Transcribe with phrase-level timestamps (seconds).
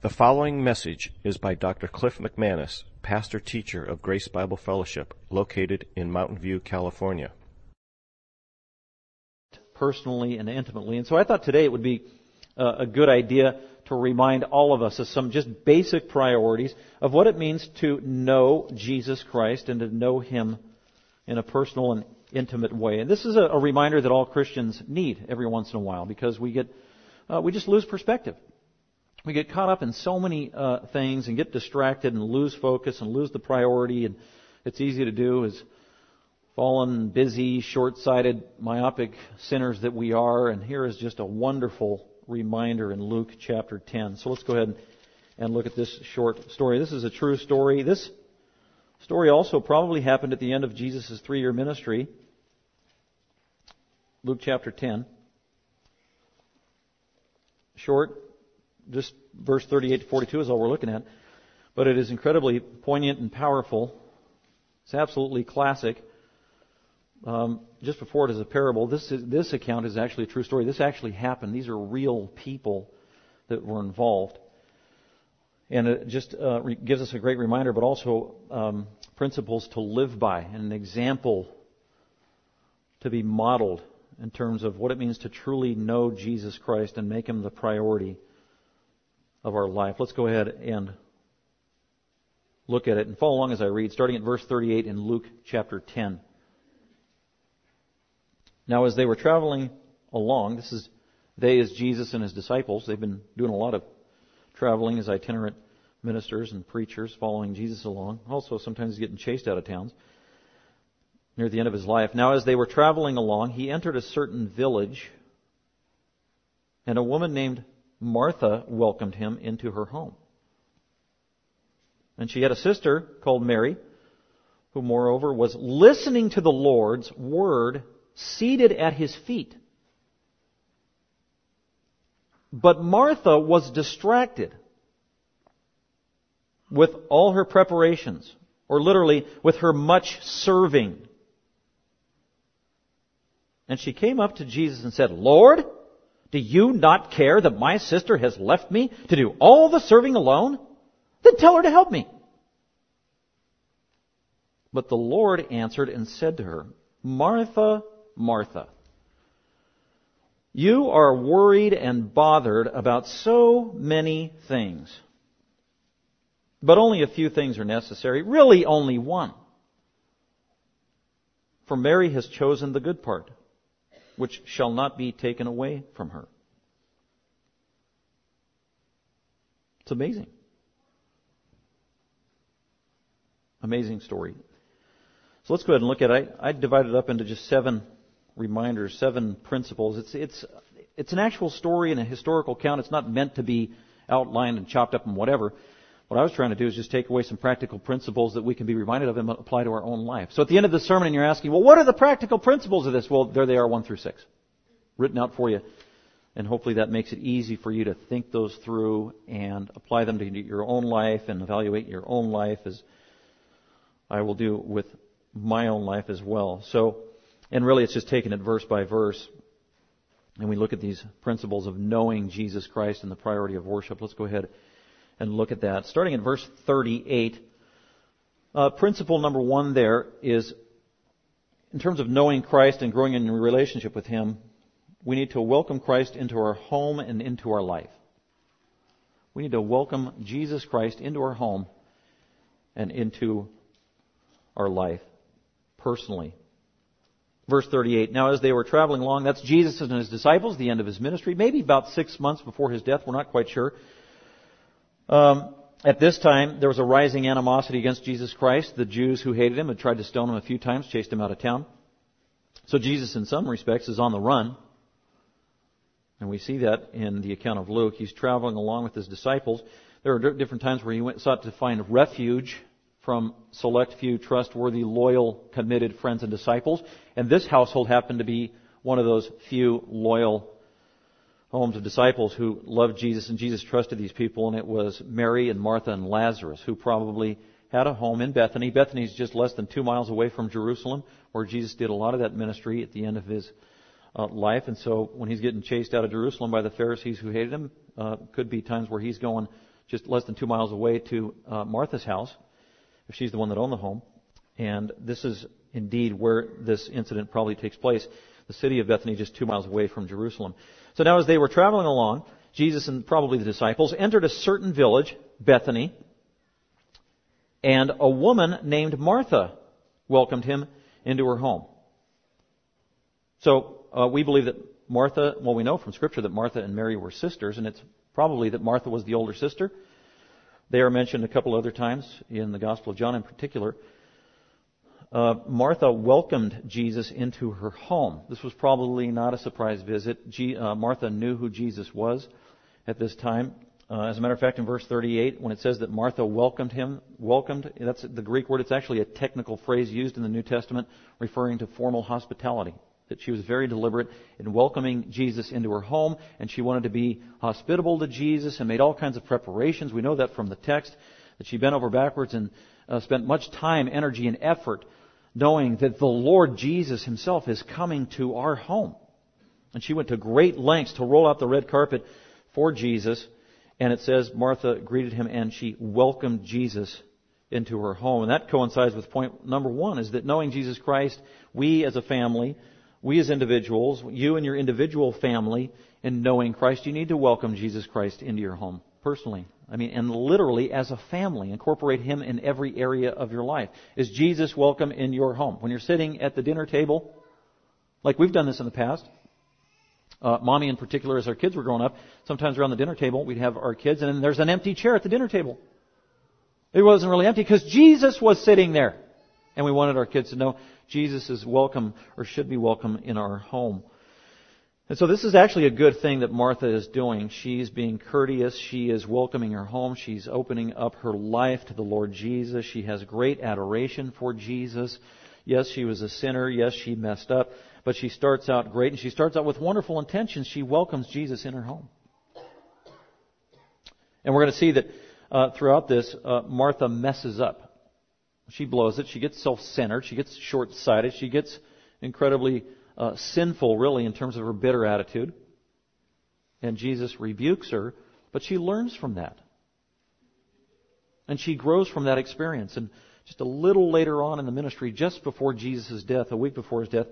[0.00, 1.88] The following message is by Dr.
[1.88, 7.32] Cliff McManus, pastor teacher of Grace Bible Fellowship, located in Mountain View, California.
[9.74, 10.98] Personally and intimately.
[10.98, 12.04] And so I thought today it would be
[12.56, 17.12] uh, a good idea to remind all of us of some just basic priorities of
[17.12, 20.58] what it means to know Jesus Christ and to know Him
[21.26, 23.00] in a personal and intimate way.
[23.00, 26.38] And this is a, reminder that all Christians need every once in a while because
[26.38, 26.72] we get,
[27.28, 28.36] uh, we just lose perspective
[29.24, 33.00] we get caught up in so many uh, things and get distracted and lose focus
[33.00, 34.04] and lose the priority.
[34.04, 34.16] And
[34.64, 35.62] it's easy to do as
[36.54, 40.48] fallen, busy, short-sighted, myopic sinners that we are.
[40.48, 44.16] And here is just a wonderful reminder in Luke chapter 10.
[44.16, 44.76] So let's go ahead
[45.36, 46.78] and look at this short story.
[46.78, 47.82] This is a true story.
[47.82, 48.10] This
[49.00, 52.08] story also probably happened at the end of Jesus' three-year ministry.
[54.24, 55.06] Luke chapter 10.
[57.76, 58.10] Short,
[58.90, 61.04] just verse 38 to 42 is all we're looking at.
[61.74, 63.94] But it is incredibly poignant and powerful.
[64.84, 66.02] It's absolutely classic.
[67.24, 70.42] Um, just before it is a parable, this is, this account is actually a true
[70.42, 70.64] story.
[70.64, 71.54] This actually happened.
[71.54, 72.90] These are real people
[73.48, 74.38] that were involved,
[75.70, 78.86] and it just uh, re- gives us a great reminder, but also um,
[79.16, 81.48] principles to live by and an example
[83.00, 83.82] to be modeled
[84.22, 87.50] in terms of what it means to truly know Jesus Christ and make Him the
[87.50, 88.16] priority
[89.48, 89.96] of our life.
[89.98, 90.92] Let's go ahead and
[92.68, 95.24] look at it and follow along as I read, starting at verse 38 in Luke
[95.44, 96.20] chapter 10.
[98.68, 99.70] Now, as they were traveling
[100.12, 100.88] along, this is
[101.38, 102.84] they as Jesus and his disciples.
[102.86, 103.82] They've been doing a lot of
[104.54, 105.56] traveling as itinerant
[106.02, 108.20] ministers and preachers, following Jesus along.
[108.28, 109.92] Also, sometimes getting chased out of towns
[111.36, 112.10] near the end of his life.
[112.14, 115.08] Now, as they were traveling along, he entered a certain village,
[116.86, 117.64] and a woman named
[118.00, 120.14] Martha welcomed him into her home.
[122.16, 123.76] And she had a sister called Mary,
[124.72, 127.82] who moreover was listening to the Lord's word
[128.14, 129.54] seated at his feet.
[132.52, 134.54] But Martha was distracted
[136.70, 138.34] with all her preparations,
[138.68, 140.98] or literally with her much serving.
[143.68, 145.64] And she came up to Jesus and said, Lord,
[146.30, 150.14] do you not care that my sister has left me to do all the serving
[150.14, 150.58] alone?
[151.22, 152.06] Then tell her to help me.
[154.72, 156.66] But the Lord answered and said to her,
[157.02, 157.82] Martha,
[158.14, 158.68] Martha,
[160.52, 164.94] you are worried and bothered about so many things.
[166.62, 169.32] But only a few things are necessary, really only one.
[171.66, 173.30] For Mary has chosen the good part
[174.18, 176.26] which shall not be taken away from her.
[179.80, 180.26] It's amazing.
[183.62, 184.34] Amazing story.
[185.44, 186.34] So let's go ahead and look at it.
[186.40, 187.82] I, I divided it up into just seven
[188.36, 189.98] reminders, seven principles.
[189.98, 190.44] It's, it's,
[190.96, 192.80] it's an actual story and a historical account.
[192.80, 193.72] It's not meant to be
[194.08, 195.54] outlined and chopped up and whatever.
[196.08, 198.54] What I was trying to do is just take away some practical principles that we
[198.54, 200.30] can be reminded of and apply to our own life.
[200.32, 202.38] So at the end of the sermon, and you're asking, well, what are the practical
[202.38, 203.10] principles of this?
[203.10, 204.24] Well, there they are, one through six,
[204.96, 205.60] written out for you.
[206.34, 210.18] And hopefully that makes it easy for you to think those through and apply them
[210.18, 212.82] to your own life and evaluate your own life as
[214.08, 214.86] I will do with
[215.34, 216.62] my own life as well.
[216.70, 216.98] So,
[217.50, 219.28] and really it's just taking it verse by verse.
[220.38, 224.00] And we look at these principles of knowing Jesus Christ and the priority of worship.
[224.00, 224.48] Let's go ahead
[225.20, 225.86] and look at that.
[225.86, 227.38] Starting at verse 38,
[228.54, 230.52] uh, principle number one there is
[231.72, 234.38] in terms of knowing Christ and growing in relationship with Him,
[235.04, 237.90] we need to welcome Christ into our home and into our life.
[239.34, 241.66] We need to welcome Jesus Christ into our home
[242.74, 243.48] and into
[244.56, 245.00] our life
[245.76, 246.34] personally.
[247.48, 248.12] Verse 38.
[248.12, 251.00] Now as they were traveling along, that's Jesus and his disciples, the end of his
[251.00, 253.74] ministry, maybe about six months before his death, we're not quite sure.
[255.08, 258.74] Um, at this time, there was a rising animosity against Jesus Christ.
[258.76, 261.20] The Jews who hated him had tried to stone him a few times, chased him
[261.20, 261.66] out of town.
[262.66, 264.56] So Jesus, in some respects, is on the run.
[266.20, 267.94] And we see that in the account of Luke.
[267.96, 269.62] He's traveling along with his disciples.
[270.02, 272.56] There are different times where he went, sought to find refuge
[273.02, 276.82] from select few trustworthy, loyal, committed friends and disciples.
[277.16, 278.52] And this household happened to be
[278.82, 280.57] one of those few loyal
[281.48, 285.50] homes of disciples who loved Jesus, and Jesus trusted these people, and it was Mary
[285.50, 287.38] and Martha and Lazarus who probably
[287.70, 288.70] had a home in Bethany.
[288.70, 291.02] Bethany is just less than two miles away from Jerusalem,
[291.32, 293.50] where Jesus did a lot of that ministry at the end of his
[294.16, 294.64] uh, life.
[294.66, 297.70] And so when he's getting chased out of Jerusalem by the Pharisees who hated him,
[297.98, 299.48] Uh, could be times where he's going
[299.90, 302.32] just less than two miles away to uh, Martha's house,
[303.08, 304.00] if she's the one that owned the home.
[304.56, 308.06] And this is indeed where this incident probably takes place.
[308.46, 310.54] The city of Bethany, just two miles away from Jerusalem.
[310.98, 314.74] So now, as they were traveling along, Jesus and probably the disciples entered a certain
[314.74, 315.94] village, Bethany,
[317.62, 319.52] and a woman named Martha
[320.08, 320.66] welcomed him
[321.04, 321.66] into her home.
[323.42, 324.56] So uh, we believe that
[324.88, 327.80] Martha, well, we know from Scripture that Martha and Mary were sisters, and it's
[328.12, 329.70] probably that Martha was the older sister.
[330.70, 333.76] They are mentioned a couple other times in the Gospel of John in particular.
[335.10, 338.20] Uh, Martha welcomed Jesus into her home.
[338.28, 340.28] This was probably not a surprise visit.
[340.28, 342.28] G, uh, Martha knew who Jesus was
[342.86, 343.54] at this time.
[343.88, 346.72] Uh, as a matter of fact, in verse 38, when it says that Martha welcomed
[346.72, 348.60] him, welcomed, that's the Greek word.
[348.60, 350.86] It's actually a technical phrase used in the New Testament
[351.18, 352.74] referring to formal hospitality.
[353.08, 354.08] That she was very deliberate
[354.38, 358.68] in welcoming Jesus into her home, and she wanted to be hospitable to Jesus and
[358.68, 359.90] made all kinds of preparations.
[359.90, 360.94] We know that from the text,
[361.38, 362.50] that she bent over backwards and
[362.90, 364.84] uh, spent much time, energy, and effort
[365.38, 368.96] knowing that the Lord Jesus himself is coming to our home.
[369.72, 372.04] And she went to great lengths to roll out the red carpet
[372.54, 373.24] for Jesus.
[373.78, 377.00] And it says Martha greeted him and she welcomed Jesus
[377.50, 378.22] into her home.
[378.22, 381.20] And that coincides with point number one is that knowing Jesus Christ,
[381.54, 382.56] we as a family,
[383.00, 385.70] we as individuals, you and your individual family,
[386.02, 389.46] in knowing Christ, you need to welcome Jesus Christ into your home personally.
[389.70, 393.68] I mean, and literally as a family, incorporate Him in every area of your life.
[393.96, 395.56] Is Jesus welcome in your home?
[395.60, 397.14] When you're sitting at the dinner table,
[398.02, 399.04] like we've done this in the past,
[400.22, 403.24] uh, mommy in particular, as our kids were growing up, sometimes around the dinner table,
[403.24, 405.58] we'd have our kids, and then there's an empty chair at the dinner table.
[406.72, 408.96] It wasn't really empty because Jesus was sitting there.
[409.56, 410.56] And we wanted our kids to know
[410.88, 413.82] Jesus is welcome or should be welcome in our home.
[414.88, 417.28] And so this is actually a good thing that Martha is doing.
[417.28, 418.58] She's being courteous.
[418.58, 419.94] She is welcoming her home.
[419.94, 422.64] She's opening up her life to the Lord Jesus.
[422.64, 424.98] She has great adoration for Jesus.
[425.44, 426.48] Yes, she was a sinner.
[426.48, 427.50] Yes, she messed up.
[427.84, 430.46] But she starts out great and she starts out with wonderful intentions.
[430.46, 431.90] She welcomes Jesus in her home.
[434.24, 434.86] And we're going to see that
[435.30, 437.84] uh, throughout this, uh, Martha messes up.
[438.50, 439.06] She blows it.
[439.08, 440.06] She gets self-centered.
[440.06, 441.12] She gets short-sighted.
[441.12, 441.58] She gets
[442.00, 442.64] incredibly
[442.98, 445.32] uh, sinful, really, in terms of her bitter attitude.
[446.60, 447.94] And Jesus rebukes her,
[448.32, 449.38] but she learns from that.
[451.28, 452.76] And she grows from that experience.
[452.76, 452.90] And
[453.26, 456.80] just a little later on in the ministry, just before Jesus' death, a week before
[456.80, 457.06] his death,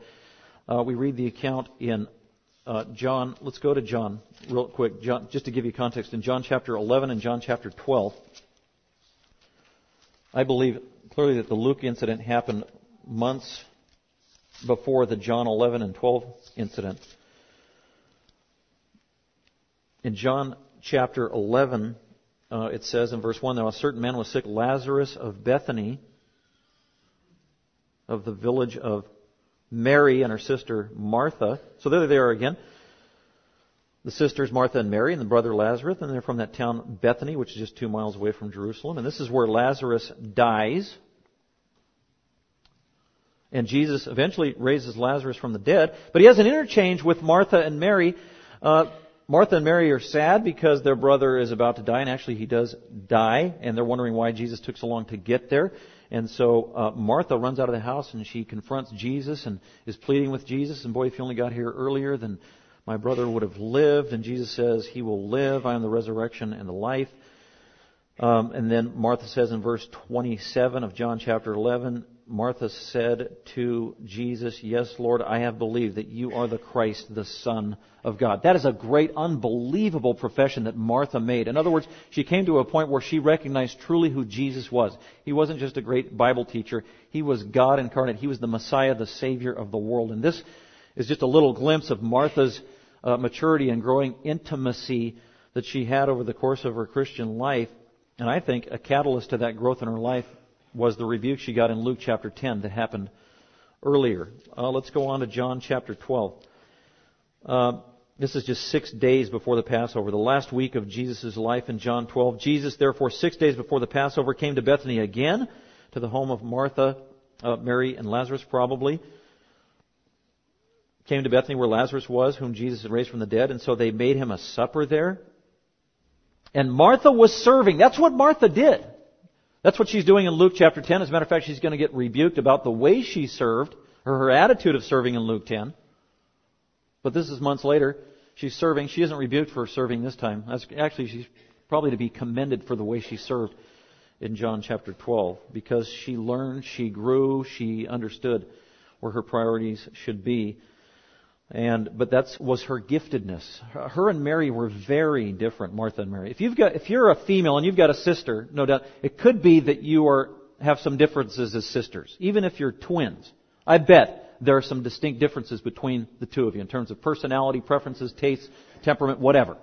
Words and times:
uh, 0.69 0.83
we 0.83 0.95
read 0.95 1.17
the 1.17 1.29
account 1.29 1.69
in 1.79 2.09
uh, 2.67 2.85
John. 2.93 3.37
Let's 3.41 3.59
go 3.59 3.73
to 3.73 3.83
John 3.83 4.21
real 4.51 4.67
quick, 4.67 5.01
John, 5.03 5.29
just 5.31 5.45
to 5.45 5.53
give 5.53 5.65
you 5.65 5.73
context. 5.73 6.13
In 6.13 6.23
John 6.23 6.43
chapter 6.43 6.75
11 6.75 7.11
and 7.11 7.21
John 7.21 7.41
chapter 7.41 7.71
12, 7.71 8.13
I 10.35 10.43
believe 10.43 10.81
clearly 11.15 11.37
that 11.37 11.49
the 11.49 11.55
Luke 11.55 11.85
incident 11.85 12.23
happened 12.23 12.65
months 13.07 13.63
before 14.65 15.07
the 15.07 15.17
John 15.17 15.47
11 15.47 15.83
and 15.83 15.95
12 15.95 16.25
incident. 16.57 16.99
In 20.05 20.15
John 20.15 20.57
chapter 20.83 21.29
11, 21.29 21.97
uh, 22.51 22.69
it 22.73 22.85
says 22.85 23.13
in 23.13 23.21
verse 23.21 23.43
1 23.43 23.57
Now 23.57 23.69
a 23.69 23.73
certain 23.73 24.01
man 24.01 24.17
was 24.17 24.29
sick, 24.29 24.45
Lazarus 24.47 25.17
of 25.17 25.43
Bethany, 25.43 25.99
of 28.09 28.25
the 28.25 28.33
village 28.33 28.77
of 28.77 29.05
Mary 29.71 30.23
and 30.23 30.31
her 30.31 30.39
sister 30.39 30.91
Martha. 30.95 31.61
So 31.81 31.91
there 31.91 32.07
they 32.07 32.17
are 32.17 32.31
again. 32.31 32.57
The 34.05 34.13
sisters 34.13 34.53
Martha 34.53 34.79
and 34.79 34.91
Mary 34.91 35.13
and 35.13 35.21
the 35.21 35.27
brother 35.27 35.53
Lazarus, 35.53 35.99
and 36.01 36.13
they're 36.13 36.23
from 36.23 36.37
that 36.37 36.55
town 36.55 36.99
Bethany, 37.03 37.35
which 37.35 37.51
is 37.51 37.57
just 37.57 37.77
two 37.77 37.89
miles 37.89 38.15
away 38.15 38.31
from 38.31 38.53
Jerusalem. 38.53 38.99
And 38.99 39.07
this 39.07 39.19
is 39.19 39.29
where 39.29 39.49
Lazarus 39.49 40.13
dies. 40.35 40.95
And 43.57 43.67
Jesus 43.67 44.07
eventually 44.07 44.55
raises 44.59 44.99
Lazarus 44.99 45.39
from 45.39 45.55
the 45.55 45.59
dead. 45.59 45.97
But 46.13 46.21
he 46.21 46.27
has 46.27 46.39
an 46.39 46.47
interchange 46.47 47.03
with 47.03 47.23
Martha 47.23 47.59
and 47.59 47.81
Mary. 47.81 48.15
Uh, 48.61 48.87
Martha 49.27 49.57
and 49.57 49.65
Mary 49.65 49.91
are 49.93 49.99
sad 49.99 50.45
because 50.45 50.83
their 50.83 50.95
brother 50.95 51.39
is 51.39 51.53
about 51.53 51.77
to 51.77 51.83
die, 51.83 52.01
and 52.01 52.11
actually 52.11 52.37
he 52.37 52.45
does 52.45 52.77
die, 53.07 53.55
and 53.63 53.75
they're 53.75 53.85
wondering 53.85 54.13
why 54.13 54.33
Jesus 54.33 54.61
took 54.61 54.77
so 54.77 54.87
long 54.87 55.07
to 55.07 55.17
get 55.17 55.49
there. 55.49 55.73
And 56.11 56.29
so 56.29 56.73
uh, 56.77 56.91
Martha 56.95 57.39
runs 57.39 57.59
out 57.59 57.71
of 57.71 57.75
the 57.75 57.81
house 57.81 58.13
and 58.13 58.27
she 58.27 58.45
confronts 58.45 58.93
Jesus 58.95 59.47
and 59.47 59.59
is 59.87 59.97
pleading 59.97 60.31
with 60.31 60.47
Jesus. 60.47 60.85
And 60.85 60.93
boy, 60.93 61.07
if 61.07 61.19
you 61.19 61.25
only 61.25 61.35
got 61.35 61.53
here 61.53 61.71
earlier, 61.71 62.19
then 62.19 62.39
my 62.87 62.99
brother 62.99 63.29
would 63.29 63.43
have 63.43 63.57
lived. 63.57 64.13
And 64.13 64.23
Jesus 64.23 64.55
says, 64.55 64.87
He 64.87 65.01
will 65.01 65.29
live. 65.29 65.65
I 65.65 65.75
am 65.75 65.83
the 65.83 65.89
resurrection 65.89 66.53
and 66.53 66.69
the 66.69 66.75
life. 66.75 67.09
Um, 68.21 68.53
and 68.53 68.71
then 68.71 68.93
Martha 68.97 69.27
says 69.27 69.51
in 69.51 69.63
verse 69.63 69.87
27 70.09 70.85
of 70.85 70.95
John 70.95 71.19
chapter 71.19 71.53
11, 71.53 72.05
Martha 72.29 72.69
said 72.69 73.37
to 73.55 73.95
Jesus, 74.05 74.59
Yes, 74.61 74.93
Lord, 74.99 75.23
I 75.23 75.41
have 75.41 75.61
believed 75.61 75.95
that 75.95 76.09
you 76.09 76.33
are 76.33 76.49
the 76.49 76.59
Christ, 76.59 77.15
the 77.15 77.25
Son 77.25 77.77
of 78.03 78.19
God. 78.19 78.43
That 78.43 78.57
is 78.57 78.65
a 78.65 78.73
great, 78.73 79.13
unbelievable 79.17 80.15
profession 80.15 80.65
that 80.65 80.77
Martha 80.77 81.21
made. 81.21 81.47
In 81.47 81.57
other 81.57 81.71
words, 81.71 81.87
she 82.11 82.25
came 82.25 82.47
to 82.47 82.59
a 82.59 82.65
point 82.65 82.89
where 82.89 83.01
she 83.01 83.21
recognized 83.21 83.79
truly 83.81 84.11
who 84.11 84.25
Jesus 84.25 84.73
was. 84.73 84.97
He 85.25 85.33
wasn't 85.33 85.61
just 85.61 85.77
a 85.77 85.83
great 85.83 86.17
Bible 86.17 86.45
teacher, 86.45 86.83
He 87.11 87.23
was 87.23 87.45
God 87.45 87.79
incarnate. 87.79 88.17
He 88.17 88.27
was 88.27 88.41
the 88.41 88.49
Messiah, 88.49 88.97
the 88.97 89.07
Savior 89.07 89.53
of 89.53 89.71
the 89.71 89.79
world. 89.79 90.11
And 90.11 90.23
this 90.23 90.43
is 90.97 91.07
just 91.07 91.23
a 91.23 91.27
little 91.27 91.53
glimpse 91.53 91.91
of 91.91 92.03
Martha's 92.03 92.61
uh, 93.05 93.17
maturity 93.17 93.71
and 93.71 93.81
growing 93.81 94.17
intimacy 94.25 95.17
that 95.55 95.65
she 95.65 95.85
had 95.85 96.09
over 96.09 96.25
the 96.25 96.35
course 96.35 96.65
of 96.65 96.75
her 96.75 96.87
Christian 96.87 97.39
life. 97.39 97.69
And 98.19 98.29
I 98.29 98.41
think 98.41 98.67
a 98.71 98.79
catalyst 98.79 99.31
to 99.31 99.39
that 99.39 99.57
growth 99.57 99.81
in 99.81 99.89
her 99.89 99.99
life 99.99 100.25
was 100.77 100.97
the 100.97 101.05
rebuke 101.05 101.39
she 101.39 101.55
got 101.55 101.71
in 101.71 101.81
Luke 101.81 101.99
chapter 102.01 102.31
10 102.31 102.63
that 102.63 102.71
happened 102.71 103.11
earlier. 103.83 104.29
Uh, 104.57 104.71
let's 104.71 104.91
go 104.91 105.09
on 105.09 105.21
to 105.21 105.27
John 105.27 105.61
chapter 105.61 105.95
12. 105.95 106.35
Uh, 107.45 107.73
this 108.19 108.35
is 108.35 108.45
just 108.45 108.69
six 108.69 108.93
days 108.93 109.31
before 109.31 109.57
the 109.57 109.63
Passover, 109.63 110.11
the 110.11 110.17
last 110.17 110.53
week 110.53 110.75
of 110.75 110.89
Jesus' 110.89 111.37
life 111.37 111.69
in 111.69 111.79
John 111.79 112.07
12. 112.07 112.41
Jesus, 112.41 112.77
therefore, 112.77 113.11
six 113.11 113.37
days 113.37 113.57
before 113.57 113.81
the 113.81 113.87
Passover, 113.87 114.35
came 114.35 114.57
to 114.57 114.63
Bethany 114.63 114.99
again, 114.99 115.49
to 115.93 116.01
the 116.01 116.09
home 116.09 116.31
of 116.31 116.43
Martha, 116.43 116.97
uh, 117.43 117.57
Mary, 117.57 117.97
and 117.97 118.07
Lazarus, 118.07 118.45
probably. 118.49 119.01
Came 121.07 121.25
to 121.25 121.31
Bethany 121.31 121.55
where 121.55 121.69
Lazarus 121.69 122.09
was, 122.09 122.37
whom 122.37 122.55
Jesus 122.55 122.83
had 122.83 122.91
raised 122.91 123.11
from 123.11 123.21
the 123.21 123.27
dead, 123.27 123.51
and 123.51 123.61
so 123.61 123.75
they 123.75 123.91
made 123.91 124.17
him 124.17 124.31
a 124.31 124.39
supper 124.39 124.87
there. 124.87 125.21
And 126.53 126.73
Martha 126.73 127.13
was 127.13 127.33
serving. 127.33 127.79
That's 127.79 127.99
what 127.99 128.13
Martha 128.13 128.49
did. 128.49 128.85
That's 129.67 129.81
what 129.81 129.89
she's 129.89 130.05
doing 130.05 130.27
in 130.27 130.33
Luke 130.33 130.53
chapter 130.55 130.81
10. 130.81 131.03
As 131.03 131.09
a 131.09 131.13
matter 131.13 131.25
of 131.25 131.29
fact, 131.29 131.45
she's 131.45 131.59
going 131.59 131.73
to 131.73 131.77
get 131.77 131.93
rebuked 131.93 132.39
about 132.39 132.63
the 132.63 132.71
way 132.71 133.03
she 133.03 133.27
served, 133.27 133.75
or 134.05 134.17
her 134.17 134.31
attitude 134.31 134.77
of 134.77 134.85
serving 134.85 135.17
in 135.17 135.23
Luke 135.23 135.45
10. 135.45 135.75
But 137.03 137.13
this 137.13 137.29
is 137.29 137.41
months 137.41 137.65
later. 137.65 137.97
she's 138.37 138.55
serving. 138.55 138.87
She 138.87 139.03
isn't 139.03 139.17
rebuked 139.17 139.51
for 139.51 139.67
serving 139.67 140.05
this 140.05 140.15
time. 140.15 140.45
That's, 140.47 140.65
actually, 140.79 141.09
she's 141.09 141.27
probably 141.69 141.91
to 141.91 141.97
be 141.97 142.09
commended 142.09 142.63
for 142.69 142.77
the 142.77 142.85
way 142.85 143.01
she 143.01 143.17
served 143.17 143.57
in 144.21 144.37
John 144.37 144.63
chapter 144.63 144.93
12 144.93 145.39
because 145.53 145.89
she 145.89 146.17
learned, 146.17 146.65
she 146.65 146.89
grew, 146.89 147.43
she 147.43 147.89
understood 147.89 148.47
where 149.01 149.11
her 149.11 149.23
priorities 149.23 149.89
should 150.05 150.23
be. 150.23 150.59
And, 151.51 151.91
but 151.95 152.11
that 152.11 152.27
was 152.41 152.65
her 152.65 152.81
giftedness. 152.81 153.45
Her 153.71 154.09
and 154.09 154.25
Mary 154.25 154.51
were 154.51 154.69
very 154.69 155.33
different, 155.33 155.75
Martha 155.75 156.03
and 156.03 156.11
Mary. 156.11 156.31
If 156.31 156.41
you've 156.41 156.57
got, 156.57 156.75
if 156.75 156.91
you're 156.91 157.11
a 157.11 157.25
female 157.25 157.57
and 157.57 157.65
you've 157.65 157.77
got 157.77 157.91
a 157.91 157.95
sister, 157.95 158.49
no 158.53 158.67
doubt, 158.67 158.83
it 159.03 159.17
could 159.17 159.43
be 159.43 159.61
that 159.61 159.83
you 159.83 160.09
are, 160.09 160.31
have 160.61 160.81
some 160.81 160.97
differences 160.97 161.55
as 161.55 161.65
sisters. 161.67 162.17
Even 162.19 162.43
if 162.45 162.59
you're 162.59 162.73
twins. 162.73 163.31
I 163.65 163.79
bet 163.79 164.35
there 164.41 164.57
are 164.57 164.63
some 164.63 164.83
distinct 164.83 165.21
differences 165.21 165.61
between 165.61 166.09
the 166.19 166.27
two 166.27 166.49
of 166.49 166.57
you 166.57 166.61
in 166.61 166.67
terms 166.67 166.91
of 166.91 167.01
personality, 167.01 167.61
preferences, 167.61 168.13
tastes, 168.13 168.49
temperament, 168.83 169.21
whatever. 169.21 169.57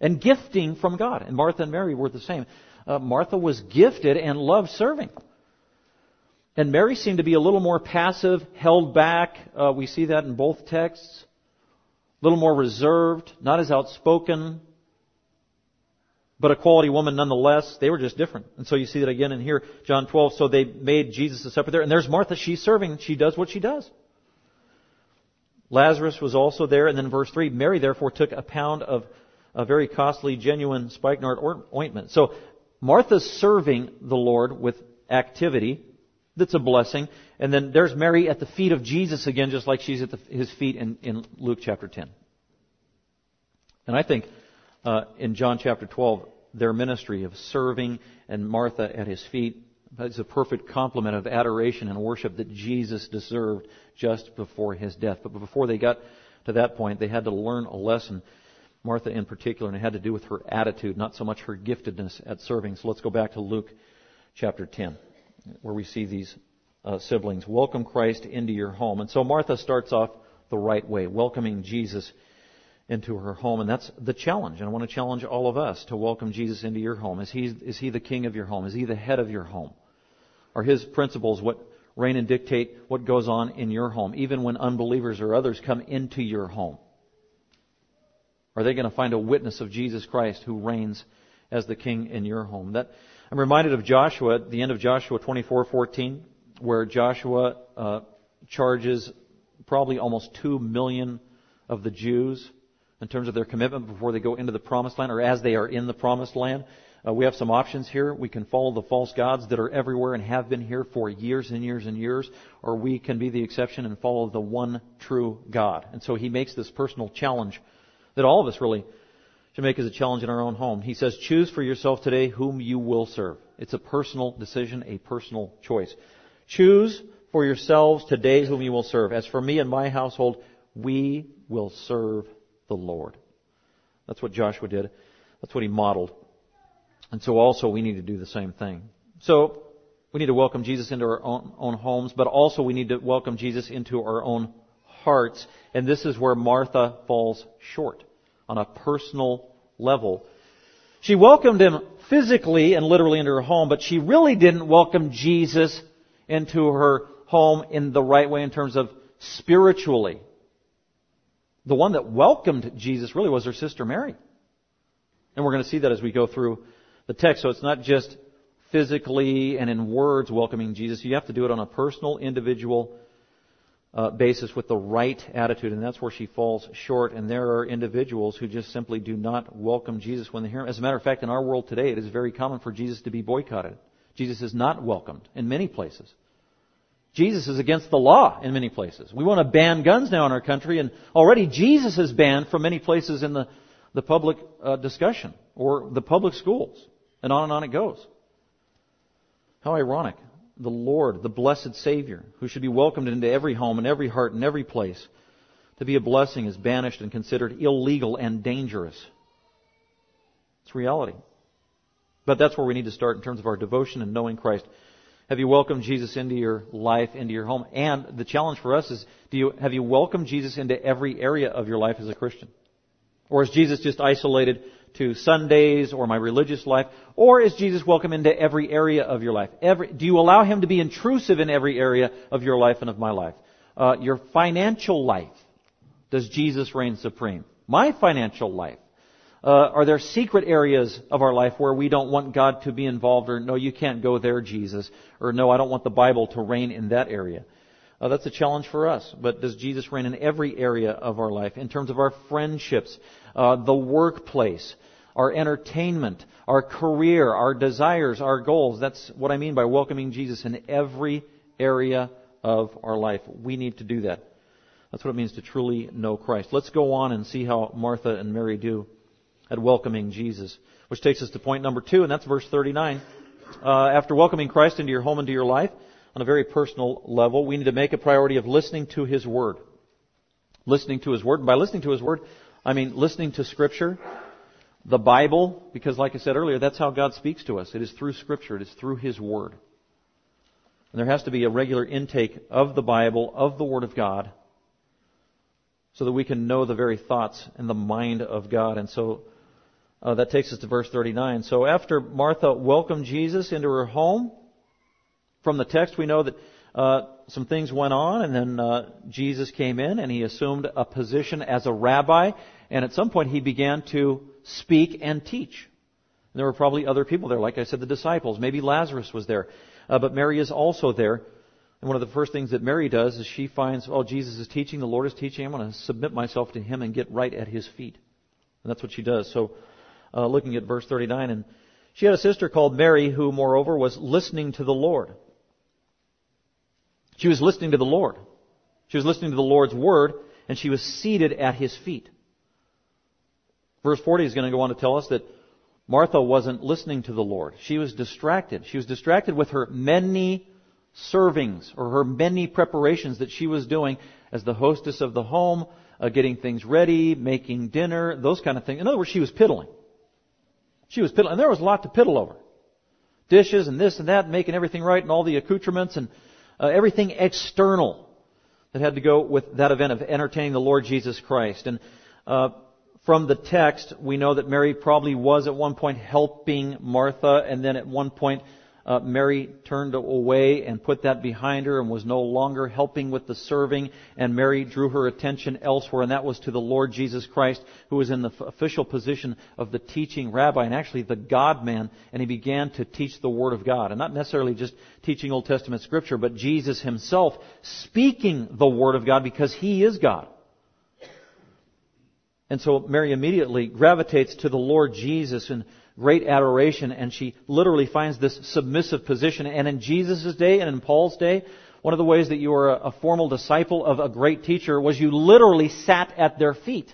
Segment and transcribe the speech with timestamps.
[0.00, 1.22] And gifting from God.
[1.22, 2.46] And Martha and Mary were the same.
[2.86, 5.10] Uh, Martha was gifted and loved serving.
[6.56, 9.36] And Mary seemed to be a little more passive, held back.
[9.58, 11.24] Uh, we see that in both texts.
[12.22, 14.60] A little more reserved, not as outspoken,
[16.38, 17.76] but a quality woman nonetheless.
[17.80, 18.46] They were just different.
[18.56, 20.34] And so you see that again in here, John 12.
[20.34, 21.82] So they made Jesus a supper there.
[21.82, 22.36] And there's Martha.
[22.36, 22.98] She's serving.
[22.98, 23.90] She does what she does.
[25.70, 26.86] Lazarus was also there.
[26.86, 29.04] And then verse 3, Mary therefore took a pound of
[29.54, 31.38] a very costly, genuine spikenard
[31.74, 32.10] ointment.
[32.10, 32.34] So
[32.80, 34.76] Martha's serving the Lord with
[35.10, 35.82] activity.
[36.36, 37.08] That's a blessing.
[37.38, 40.18] And then there's Mary at the feet of Jesus again, just like she's at the,
[40.28, 42.08] his feet in, in Luke chapter 10.
[43.86, 44.24] And I think
[44.84, 47.98] uh, in John chapter 12, their ministry of serving
[48.28, 49.58] and Martha at his feet
[49.98, 55.18] is a perfect complement of adoration and worship that Jesus deserved just before his death.
[55.22, 55.98] But before they got
[56.46, 58.22] to that point, they had to learn a lesson.
[58.82, 61.56] Martha in particular, and it had to do with her attitude, not so much her
[61.56, 62.76] giftedness at serving.
[62.76, 63.70] So let's go back to Luke
[64.34, 64.96] chapter 10,
[65.62, 66.34] where we see these
[66.84, 69.00] uh, siblings welcome Christ into your home.
[69.00, 70.10] And so Martha starts off
[70.50, 72.10] the right way, welcoming Jesus
[72.88, 73.60] into her home.
[73.60, 74.60] And that's the challenge.
[74.60, 77.20] And I want to challenge all of us to welcome Jesus into your home.
[77.20, 78.66] Is he, is he the king of your home?
[78.66, 79.72] Is he the head of your home?
[80.54, 81.58] Are his principles what
[81.96, 85.80] reign and dictate what goes on in your home, even when unbelievers or others come
[85.80, 86.78] into your home?
[88.56, 91.02] Are they going to find a witness of Jesus Christ who reigns
[91.50, 92.72] as the king in your home?
[92.72, 92.90] That
[93.34, 96.20] I'm reminded of Joshua at the end of Joshua 24:14,
[96.60, 98.00] where Joshua uh,
[98.46, 99.12] charges
[99.66, 101.18] probably almost two million
[101.68, 102.48] of the Jews
[103.00, 105.56] in terms of their commitment before they go into the promised land or as they
[105.56, 106.64] are in the promised land.
[107.04, 108.14] Uh, we have some options here.
[108.14, 111.50] We can follow the false gods that are everywhere and have been here for years
[111.50, 112.30] and years and years,
[112.62, 115.88] or we can be the exception and follow the one true God.
[115.92, 117.60] And so he makes this personal challenge
[118.14, 118.84] that all of us really
[119.54, 120.82] should make as a challenge in our own home.
[120.82, 123.36] He says, choose for yourself today whom you will serve.
[123.56, 125.94] It's a personal decision, a personal choice.
[126.48, 129.12] Choose for yourselves today whom you will serve.
[129.12, 130.42] As for me and my household,
[130.74, 132.26] we will serve
[132.68, 133.16] the Lord.
[134.08, 134.90] That's what Joshua did.
[135.40, 136.10] That's what he modeled.
[137.12, 138.82] And so also we need to do the same thing.
[139.20, 139.62] So
[140.12, 142.96] we need to welcome Jesus into our own, own homes, but also we need to
[142.96, 145.46] welcome Jesus into our own hearts.
[145.74, 148.02] And this is where Martha falls short
[148.48, 150.26] on a personal level.
[151.00, 155.80] She welcomed him physically and literally into her home, but she really didn't welcome Jesus
[156.28, 160.20] into her home in the right way in terms of spiritually
[161.66, 164.14] the one that welcomed Jesus really was her sister Mary.
[165.36, 166.64] And we're going to see that as we go through
[167.06, 167.42] the text.
[167.42, 168.16] So it's not just
[168.70, 171.04] physically and in words welcoming Jesus.
[171.04, 172.96] You have to do it on a personal, individual
[173.94, 175.72] uh, basis with the right attitude.
[175.72, 177.12] And that's where she falls short.
[177.12, 180.68] And there are individuals who just simply do not welcome Jesus when they hear him.
[180.68, 183.02] As a matter of fact, in our world today, it is very common for Jesus
[183.02, 183.78] to be boycotted.
[184.16, 186.12] Jesus is not welcomed in many places.
[187.14, 189.12] Jesus is against the law in many places.
[189.12, 192.62] We want to ban guns now in our country, and already Jesus is banned from
[192.62, 193.46] many places in the,
[193.92, 196.84] the public uh, discussion or the public schools.
[197.22, 198.04] And on and on it goes.
[199.60, 200.16] How ironic.
[200.56, 204.32] The Lord, the blessed Savior, who should be welcomed into every home and every heart
[204.32, 205.04] and every place,
[205.78, 208.94] to be a blessing is banished and considered illegal and dangerous.
[210.64, 211.14] It's reality.
[212.26, 214.64] But that's where we need to start in terms of our devotion and knowing Christ.
[215.28, 217.66] Have you welcomed Jesus into your life, into your home?
[217.72, 221.50] And the challenge for us is, do you, have you welcomed Jesus into every area
[221.50, 222.48] of your life as a Christian?
[223.28, 224.62] Or is Jesus just isolated
[224.94, 226.86] to Sundays or my religious life?
[227.16, 229.50] Or is Jesus welcome into every area of your life?
[229.60, 232.90] Every, do you allow Him to be intrusive in every area of your life and
[232.90, 233.34] of my life?
[233.76, 235.28] Uh, your financial life.
[236.10, 237.44] Does Jesus reign supreme?
[237.66, 238.78] My financial life.
[239.42, 242.86] Uh, are there secret areas of our life where we don't want God to be
[242.86, 246.28] involved or no, you can't go there, Jesus, or no, I don't want the Bible
[246.28, 247.44] to reign in that area?
[248.00, 249.14] Uh, that's a challenge for us.
[249.20, 251.56] But does Jesus reign in every area of our life?
[251.56, 252.98] In terms of our friendships,
[253.34, 254.74] uh, the workplace,
[255.16, 258.80] our entertainment, our career, our desires, our goals.
[258.80, 261.24] That's what I mean by welcoming Jesus in every
[261.58, 262.10] area
[262.42, 263.22] of our life.
[263.42, 264.20] We need to do that.
[264.90, 266.50] That's what it means to truly know Christ.
[266.52, 268.86] Let's go on and see how Martha and Mary do
[269.50, 270.56] at welcoming Jesus.
[270.88, 273.00] Which takes us to point number two, and that's verse 39.
[273.62, 275.70] Uh, after welcoming Christ into your home, and into your life,
[276.14, 279.26] on a very personal level, we need to make a priority of listening to His
[279.26, 279.56] Word.
[280.66, 281.40] Listening to His Word.
[281.40, 282.20] And by listening to His Word,
[282.64, 283.98] I mean listening to Scripture,
[284.86, 287.74] the Bible, because like I said earlier, that's how God speaks to us.
[287.74, 288.56] It is through Scripture.
[288.56, 289.52] It is through His Word.
[290.92, 293.94] And there has to be a regular intake of the Bible, of the Word of
[293.94, 294.30] God,
[295.94, 298.78] so that we can know the very thoughts and the mind of God.
[298.78, 299.22] And so
[300.02, 301.42] uh, that takes us to verse 39.
[301.42, 304.32] So after Martha welcomed Jesus into her home,
[305.42, 306.36] from the text we know that
[306.74, 310.84] uh, some things went on, and then uh, Jesus came in and he assumed a
[310.84, 312.32] position as a rabbi,
[312.70, 315.68] and at some point he began to speak and teach.
[316.32, 318.38] And there were probably other people there, like I said, the disciples.
[318.38, 319.48] Maybe Lazarus was there,
[319.88, 321.22] uh, but Mary is also there.
[321.80, 324.48] And one of the first things that Mary does is she finds, oh, Jesus is
[324.48, 327.32] teaching, the Lord is teaching, I'm going to submit myself to him and get right
[327.32, 327.98] at his feet.
[328.62, 329.30] And that's what she does.
[329.32, 329.52] So
[330.14, 331.30] uh, looking at verse 39.
[331.30, 331.44] And
[331.92, 335.10] she had a sister called Mary who, moreover, was listening to the Lord.
[337.16, 338.16] She was listening to the Lord.
[338.88, 340.14] She was listening to the Lord's word,
[340.48, 342.08] and she was seated at his feet.
[343.84, 345.22] Verse 40 is going to go on to tell us that
[345.86, 347.54] Martha wasn't listening to the Lord.
[347.60, 348.64] She was distracted.
[348.66, 350.48] She was distracted with her many
[351.12, 353.98] servings or her many preparations that she was doing
[354.32, 355.66] as the hostess of the home,
[356.00, 358.80] uh, getting things ready, making dinner, those kind of things.
[358.80, 359.68] In other words, she was piddling.
[360.88, 361.32] She was piddling.
[361.32, 362.36] And there was a lot to piddle over.
[363.28, 366.08] Dishes and this and that, making everything right and all the accoutrements and
[366.58, 368.08] uh, everything external
[368.72, 371.66] that had to go with that event of entertaining the Lord Jesus Christ.
[371.66, 371.80] And
[372.26, 372.50] uh,
[373.04, 377.62] from the text, we know that Mary probably was at one point helping Martha, and
[377.62, 378.42] then at one point
[378.86, 383.26] uh, Mary turned away and put that behind her and was no longer helping with
[383.26, 387.26] the serving, and Mary drew her attention elsewhere, and that was to the Lord Jesus
[387.26, 391.64] Christ, who was in the official position of the teaching rabbi and actually the God
[391.64, 393.90] man, and he began to teach the Word of God.
[393.90, 399.04] And not necessarily just teaching Old Testament scripture, but Jesus himself speaking the Word of
[399.04, 400.28] God because he is God.
[402.50, 405.64] And so Mary immediately gravitates to the Lord Jesus in
[405.98, 409.46] great adoration and she literally finds this submissive position.
[409.46, 411.44] And in Jesus' day and in Paul's day,
[411.82, 414.98] one of the ways that you were a formal disciple of a great teacher was
[414.98, 416.92] you literally sat at their feet